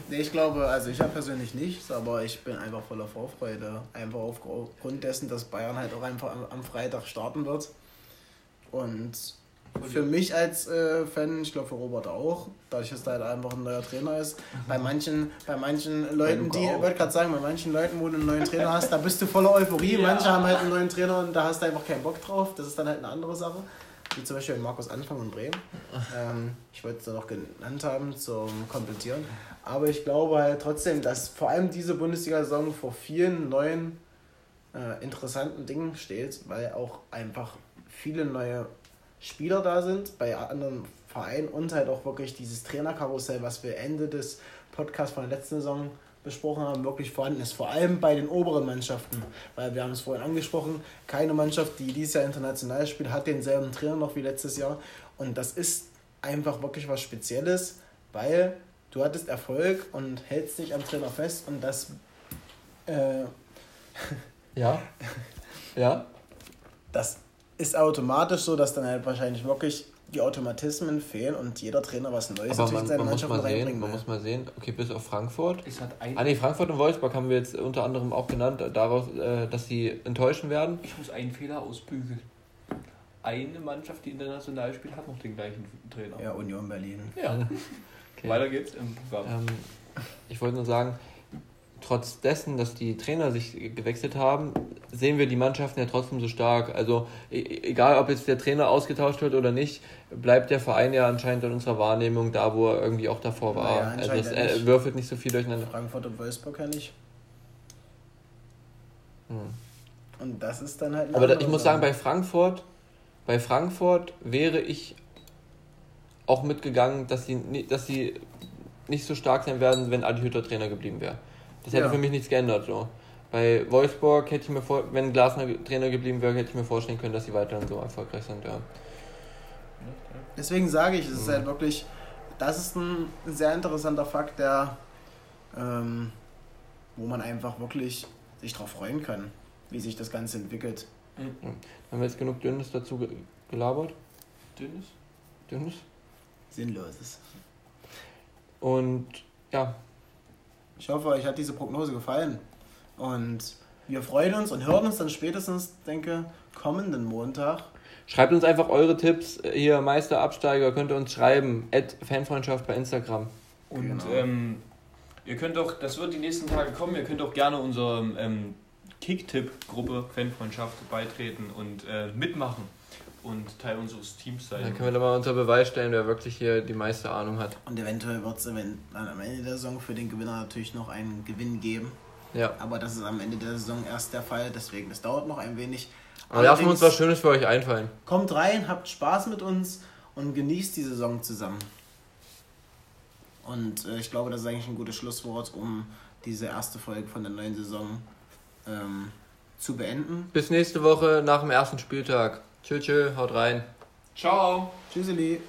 Nee, 0.09 0.17
ich 0.17 0.31
glaube, 0.31 0.67
also 0.67 0.89
ich 0.89 0.99
habe 0.99 1.11
persönlich 1.11 1.53
nichts, 1.53 1.91
aber 1.91 2.23
ich 2.23 2.39
bin 2.41 2.57
einfach 2.57 2.81
voller 2.83 3.07
Vorfreude. 3.07 3.81
Einfach 3.93 4.19
aufgrund 4.19 5.03
dessen, 5.03 5.29
dass 5.29 5.45
Bayern 5.45 5.75
halt 5.75 5.93
auch 5.93 6.03
einfach 6.03 6.35
am, 6.49 6.63
Freitag 6.63 7.07
starten 7.07 7.45
wird. 7.45 7.69
Und 8.71 9.11
für 9.87 10.01
mich 10.01 10.35
als 10.35 10.67
äh, 10.67 11.05
Fan, 11.05 11.41
ich 11.41 11.53
glaube 11.53 11.69
für 11.69 11.75
Robert 11.75 12.07
auch, 12.07 12.47
dadurch, 12.69 12.89
dass 12.89 13.03
da 13.03 13.11
halt 13.11 13.21
einfach 13.21 13.53
ein 13.53 13.63
neuer 13.63 13.81
Trainer 13.81 14.17
ist. 14.17 14.37
Bei 14.67 14.77
manchen, 14.77 15.31
bei 15.47 15.55
manchen 15.55 16.15
Leuten, 16.15 16.49
die, 16.49 16.65
ich 16.65 16.81
wollte 16.81 16.97
gerade 16.97 17.11
sagen, 17.11 17.31
bei 17.31 17.39
manchen 17.39 17.71
Leuten, 17.71 17.99
wo 17.99 18.09
du 18.09 18.15
einen 18.15 18.25
neuen 18.25 18.45
Trainer 18.45 18.73
hast, 18.73 18.91
da 18.91 18.97
bist 18.97 19.21
du 19.21 19.27
voller 19.27 19.53
Euphorie. 19.53 19.97
Ja. 20.01 20.07
Manche 20.07 20.29
haben 20.29 20.43
halt 20.43 20.57
einen 20.57 20.69
neuen 20.69 20.89
Trainer 20.89 21.19
und 21.19 21.33
da 21.33 21.45
hast 21.45 21.61
du 21.61 21.67
einfach 21.67 21.85
keinen 21.85 22.03
Bock 22.03 22.21
drauf. 22.21 22.55
Das 22.55 22.67
ist 22.67 22.77
dann 22.77 22.87
halt 22.87 22.99
eine 22.99 23.09
andere 23.09 23.35
Sache. 23.35 23.63
Wie 24.15 24.23
zum 24.25 24.35
Beispiel 24.35 24.57
Markus 24.57 24.89
Anfang 24.89 25.19
und 25.19 25.31
Bremen. 25.31 25.55
Ähm, 26.17 26.51
ich 26.73 26.83
wollte 26.83 26.99
es 26.99 27.05
da 27.05 27.13
noch 27.13 27.27
genannt 27.27 27.83
haben 27.83 28.15
zum 28.15 28.67
Komplettieren. 28.67 29.23
Aber 29.63 29.87
ich 29.87 30.03
glaube 30.03 30.37
halt 30.37 30.61
trotzdem, 30.61 31.01
dass 31.01 31.29
vor 31.29 31.49
allem 31.49 31.69
diese 31.69 31.95
Bundesliga-Saison 31.95 32.73
vor 32.73 32.91
vielen 32.91 33.47
neuen, 33.47 33.97
äh, 34.73 35.01
interessanten 35.01 35.65
Dingen 35.65 35.95
steht, 35.95 36.41
weil 36.47 36.73
auch 36.73 36.99
einfach 37.09 37.55
viele 37.87 38.25
neue 38.25 38.65
Spieler 39.21 39.61
da 39.61 39.81
sind 39.81 40.17
bei 40.17 40.35
anderen 40.35 40.85
Vereinen 41.07 41.47
und 41.47 41.73
halt 41.73 41.87
auch 41.87 42.03
wirklich 42.03 42.33
dieses 42.33 42.63
Trainerkarussell, 42.63 43.41
was 43.41 43.63
wir 43.63 43.77
Ende 43.77 44.09
des 44.09 44.39
Podcasts 44.71 45.13
von 45.13 45.29
der 45.29 45.37
letzten 45.37 45.55
Saison 45.55 45.91
besprochen 46.23 46.63
haben, 46.63 46.83
wirklich 46.83 47.11
vorhanden 47.11 47.41
ist. 47.41 47.53
Vor 47.53 47.69
allem 47.69 47.99
bei 47.99 48.15
den 48.15 48.27
oberen 48.27 48.65
Mannschaften, 48.65 49.23
weil 49.55 49.73
wir 49.73 49.83
haben 49.83 49.91
es 49.91 50.01
vorhin 50.01 50.23
angesprochen, 50.23 50.81
keine 51.07 51.33
Mannschaft, 51.33 51.79
die 51.79 51.91
dieses 51.91 52.13
Jahr 52.13 52.25
international 52.25 52.85
spielt, 52.85 53.09
hat 53.09 53.27
denselben 53.27 53.71
Trainer 53.71 53.95
noch 53.95 54.15
wie 54.15 54.21
letztes 54.21 54.57
Jahr. 54.57 54.79
Und 55.17 55.37
das 55.37 55.53
ist 55.53 55.87
einfach 56.21 56.61
wirklich 56.61 56.87
was 56.87 57.01
Spezielles, 57.01 57.79
weil 58.13 58.57
du 58.91 59.03
hattest 59.03 59.29
Erfolg 59.29 59.85
und 59.93 60.21
hältst 60.27 60.59
dich 60.59 60.73
am 60.73 60.83
Trainer 60.83 61.09
fest 61.09 61.45
und 61.47 61.61
das 61.63 61.87
äh, 62.85 63.23
Ja. 64.55 64.81
Ja. 65.75 66.05
das 66.91 67.17
ist 67.57 67.77
automatisch 67.77 68.41
so, 68.41 68.57
dass 68.57 68.73
dann 68.73 68.85
halt 68.85 69.05
wahrscheinlich 69.05 69.45
wirklich 69.45 69.85
die 70.13 70.21
Automatismen 70.21 70.99
fehlen 70.99 71.35
und 71.35 71.61
jeder 71.61 71.81
Trainer 71.81 72.11
was 72.11 72.29
Neues 72.31 72.59
Aber 72.59 72.71
natürlich 72.71 72.73
man, 72.73 72.81
in 72.81 72.87
seine 72.87 72.97
man 73.03 73.11
muss 73.11 73.21
Mannschaft 73.21 73.43
mal 73.43 73.49
sehen, 73.49 73.79
man 73.79 73.89
will. 73.89 73.95
muss 73.97 74.07
mal 74.07 74.19
sehen, 74.19 74.47
okay, 74.57 74.71
bis 74.71 74.91
auf 74.91 75.05
Frankfurt. 75.05 75.63
Es 75.65 75.79
hat 75.79 75.89
ein, 75.99 76.17
Ah 76.17 76.23
nee, 76.23 76.35
Frankfurt 76.35 76.69
und 76.69 76.77
Wolfsburg 76.77 77.13
haben 77.13 77.29
wir 77.29 77.37
jetzt 77.37 77.55
unter 77.55 77.83
anderem 77.83 78.11
auch 78.11 78.27
genannt, 78.27 78.61
daraus, 78.73 79.07
äh, 79.15 79.47
dass 79.47 79.67
sie 79.67 79.99
enttäuschen 80.03 80.49
werden. 80.49 80.79
ich 80.83 80.97
muss 80.97 81.09
einen 81.09 81.31
Fehler 81.31 81.61
ausbügeln. 81.61 82.19
Eine 83.23 83.59
Mannschaft, 83.59 84.03
die 84.03 84.11
international 84.11 84.73
spielt, 84.73 84.95
hat 84.95 85.07
noch 85.07 85.17
den 85.19 85.35
gleichen 85.35 85.63
Trainer. 85.89 86.19
Ja, 86.21 86.31
Union 86.31 86.67
Berlin. 86.67 86.99
Ja. 87.21 87.47
Okay. 88.17 88.29
Weiter 88.29 88.49
geht's 88.49 88.75
im 88.75 88.93
Programm. 89.09 89.25
Ähm, 89.39 89.45
ich 90.29 90.39
wollte 90.39 90.55
nur 90.55 90.65
sagen, 90.65 90.93
trotz 91.81 92.19
dessen, 92.21 92.57
dass 92.57 92.73
die 92.73 92.97
Trainer 92.97 93.31
sich 93.31 93.75
gewechselt 93.75 94.15
haben, 94.15 94.53
sehen 94.91 95.17
wir 95.17 95.27
die 95.27 95.35
Mannschaften 95.35 95.79
ja 95.79 95.85
trotzdem 95.85 96.19
so 96.19 96.27
stark. 96.27 96.73
Also 96.75 97.07
e- 97.31 97.41
egal, 97.63 97.97
ob 97.97 98.09
jetzt 98.09 98.27
der 98.27 98.37
Trainer 98.37 98.69
ausgetauscht 98.69 99.21
wird 99.21 99.33
oder 99.33 99.51
nicht, 99.51 99.81
bleibt 100.09 100.49
der 100.51 100.59
Verein 100.59 100.93
ja 100.93 101.07
anscheinend 101.07 101.43
in 101.43 101.51
unserer 101.51 101.79
Wahrnehmung 101.79 102.31
da, 102.31 102.55
wo 102.55 102.69
er 102.69 102.81
irgendwie 102.81 103.09
auch 103.09 103.19
davor 103.19 103.55
war. 103.55 103.95
Naja, 103.95 103.97
also 103.97 104.11
es 104.13 104.31
ja 104.31 104.43
nicht. 104.43 104.65
würfelt 104.65 104.95
nicht 104.95 105.07
so 105.07 105.15
viel 105.15 105.31
durcheinander. 105.31 105.67
Frankfurt 105.67 106.05
und 106.05 106.19
Wolfsburg 106.19 106.59
ja 106.59 106.67
nicht. 106.67 106.93
Hm. 109.29 109.37
Und 110.19 110.39
das 110.41 110.61
ist 110.61 110.81
dann 110.81 110.95
halt. 110.95 111.13
Aber 111.15 111.27
da, 111.27 111.39
ich 111.39 111.47
muss 111.47 111.63
sagen, 111.63 111.81
bei 111.81 111.93
Frankfurt, 111.93 112.63
bei 113.25 113.39
Frankfurt 113.39 114.13
wäre 114.21 114.59
ich 114.59 114.95
auch 116.27 116.43
mitgegangen, 116.43 117.07
dass 117.07 117.25
sie, 117.25 117.65
dass 117.67 117.87
sie 117.87 118.13
nicht 118.87 119.05
so 119.05 119.15
stark 119.15 119.45
sein 119.45 119.59
werden, 119.59 119.89
wenn 119.89 120.03
Adi 120.03 120.21
Hütter 120.21 120.43
Trainer 120.43 120.69
geblieben 120.69 121.01
wäre. 121.01 121.17
Das 121.63 121.73
hätte 121.73 121.85
Ja. 121.85 121.89
für 121.89 121.97
mich 121.97 122.11
nichts 122.11 122.29
geändert. 122.29 122.65
So. 122.65 122.87
Bei 123.31 123.65
Wolfsburg 123.69 124.29
hätte 124.31 124.43
ich 124.45 124.49
mir 124.49 124.61
vor, 124.61 124.91
wenn 124.93 125.13
Glasner 125.13 125.45
Trainer 125.63 125.89
geblieben 125.89 126.21
wäre, 126.21 126.33
hätte 126.33 126.49
ich 126.49 126.55
mir 126.55 126.63
vorstellen 126.63 126.97
können, 126.99 127.13
dass 127.13 127.25
sie 127.25 127.33
weiterhin 127.33 127.67
so 127.67 127.77
erfolgreich 127.79 128.23
sind. 128.23 128.43
Ja. 128.43 128.59
Deswegen 130.37 130.69
sage 130.69 130.97
ich, 130.97 131.05
es 131.07 131.13
ist 131.13 131.27
Mhm. 131.27 131.31
halt 131.31 131.45
wirklich. 131.45 131.85
Das 132.37 132.57
ist 132.57 132.75
ein 132.75 133.07
sehr 133.25 133.53
interessanter 133.53 134.05
Fakt, 134.05 134.39
der. 134.39 134.77
Ähm, 135.57 136.11
wo 136.97 137.05
man 137.07 137.21
einfach 137.21 137.59
wirklich 137.59 138.05
sich 138.41 138.53
darauf 138.53 138.71
freuen 138.71 139.01
kann, 139.03 139.31
wie 139.69 139.79
sich 139.79 139.95
das 139.95 140.11
Ganze 140.11 140.37
entwickelt. 140.37 140.87
Haben 141.17 141.99
wir 141.99 142.03
jetzt 142.03 142.17
genug 142.17 142.39
Dünnes 142.41 142.71
dazu 142.71 142.97
ge 142.97 143.09
gelabert? 143.49 143.93
Dünnes? 144.59 144.85
Dünnes? 145.49 145.73
Sinnloses. 146.49 147.19
Und 148.59 149.07
ja, 149.51 149.75
Ich 150.81 150.89
hoffe, 150.89 151.09
euch 151.09 151.27
hat 151.27 151.37
diese 151.37 151.53
Prognose 151.53 151.93
gefallen. 151.93 152.39
Und 152.97 153.53
wir 153.87 154.01
freuen 154.01 154.33
uns 154.33 154.51
und 154.51 154.65
hören 154.65 154.87
uns 154.87 154.97
dann 154.97 155.11
spätestens, 155.11 155.75
denke, 155.85 156.25
kommenden 156.55 157.05
Montag. 157.05 157.65
schreibt 158.07 158.33
uns 158.33 158.43
einfach 158.43 158.67
eure 158.67 158.97
Tipps. 158.97 159.39
Hier, 159.53 159.79
Meister, 159.81 160.21
Absteiger, 160.21 160.71
könnt 160.71 160.89
ihr 160.89 160.97
uns 160.97 161.13
schreiben. 161.13 161.67
At 161.71 161.95
Fanfreundschaft 162.03 162.65
bei 162.65 162.73
Instagram. 162.73 163.27
Und 163.69 163.99
Genau. 163.99 164.11
ähm, 164.11 164.63
ihr 165.23 165.37
könnt 165.37 165.55
auch, 165.59 165.73
das 165.73 165.99
wird 165.99 166.15
die 166.15 166.17
nächsten 166.17 166.47
Tage 166.47 166.71
kommen, 166.71 166.95
ihr 166.95 167.03
könnt 167.03 167.21
auch 167.21 167.35
gerne 167.35 167.59
unserem 167.59 168.17
ähm, 168.17 168.55
Kicktipp-Gruppe, 169.01 170.05
Fanfreundschaft 170.15 170.89
beitreten 170.89 171.51
und 171.55 171.85
äh, 171.87 172.07
mitmachen 172.07 172.63
und 173.23 173.59
Teil 173.59 173.77
unseres 173.77 174.17
Teams 174.17 174.49
sein. 174.49 174.63
Dann 174.63 174.73
können 174.73 174.87
wir 174.87 174.93
da 174.93 174.99
mal 174.99 175.15
unter 175.15 175.33
Beweis 175.33 175.67
stellen, 175.67 175.91
wer 175.91 176.07
wirklich 176.07 176.37
hier 176.37 176.61
die 176.61 176.73
meiste 176.73 177.11
Ahnung 177.11 177.39
hat. 177.39 177.57
Und 177.65 177.77
eventuell 177.79 178.23
wird 178.23 178.37
es 178.37 178.47
am 178.47 178.57
Ende 178.57 179.43
der 179.43 179.53
Saison 179.53 179.79
für 179.79 179.93
den 179.93 180.09
Gewinner 180.09 180.41
natürlich 180.41 180.73
noch 180.73 180.89
einen 180.89 181.23
Gewinn 181.25 181.61
geben. 181.61 181.91
Ja. 182.33 182.53
Aber 182.59 182.79
das 182.79 182.95
ist 182.95 183.03
am 183.03 183.19
Ende 183.19 183.37
der 183.37 183.51
Saison 183.51 183.83
erst 183.89 184.13
der 184.13 184.21
Fall, 184.21 184.51
deswegen 184.53 184.89
das 184.89 185.01
dauert 185.01 185.27
noch 185.27 185.37
ein 185.37 185.57
wenig. 185.57 185.89
Aber 186.29 186.43
lassen 186.43 186.63
wir 186.63 186.71
uns 186.71 186.81
was 186.81 186.95
Schönes 186.95 187.19
für 187.19 187.29
euch 187.29 187.45
einfallen. 187.45 187.89
Kommt 188.05 188.33
rein, 188.33 188.67
habt 188.67 188.87
Spaß 188.87 189.27
mit 189.27 189.41
uns 189.41 189.81
und 190.15 190.33
genießt 190.33 190.77
die 190.77 190.83
Saison 190.83 191.21
zusammen. 191.21 191.59
Und 193.43 193.85
äh, 193.85 193.97
ich 193.97 194.11
glaube, 194.11 194.29
das 194.29 194.41
ist 194.41 194.47
eigentlich 194.47 194.67
ein 194.67 194.75
gutes 194.75 194.95
Schlusswort, 194.95 195.51
um 195.53 195.85
diese 196.25 196.45
erste 196.45 196.79
Folge 196.79 197.07
von 197.07 197.23
der 197.23 197.31
neuen 197.31 197.55
Saison 197.55 198.01
ähm, 198.67 199.11
zu 199.59 199.75
beenden. 199.75 200.29
Bis 200.31 200.49
nächste 200.49 200.83
Woche 200.83 201.21
nach 201.25 201.41
dem 201.41 201.51
ersten 201.51 201.79
Spieltag. 201.79 202.41
Tschö, 202.63 202.79
tschö, 202.79 203.11
haut 203.15 203.31
rein. 203.31 203.63
Ciao! 204.15 204.71
Tschüsseli! 204.91 205.41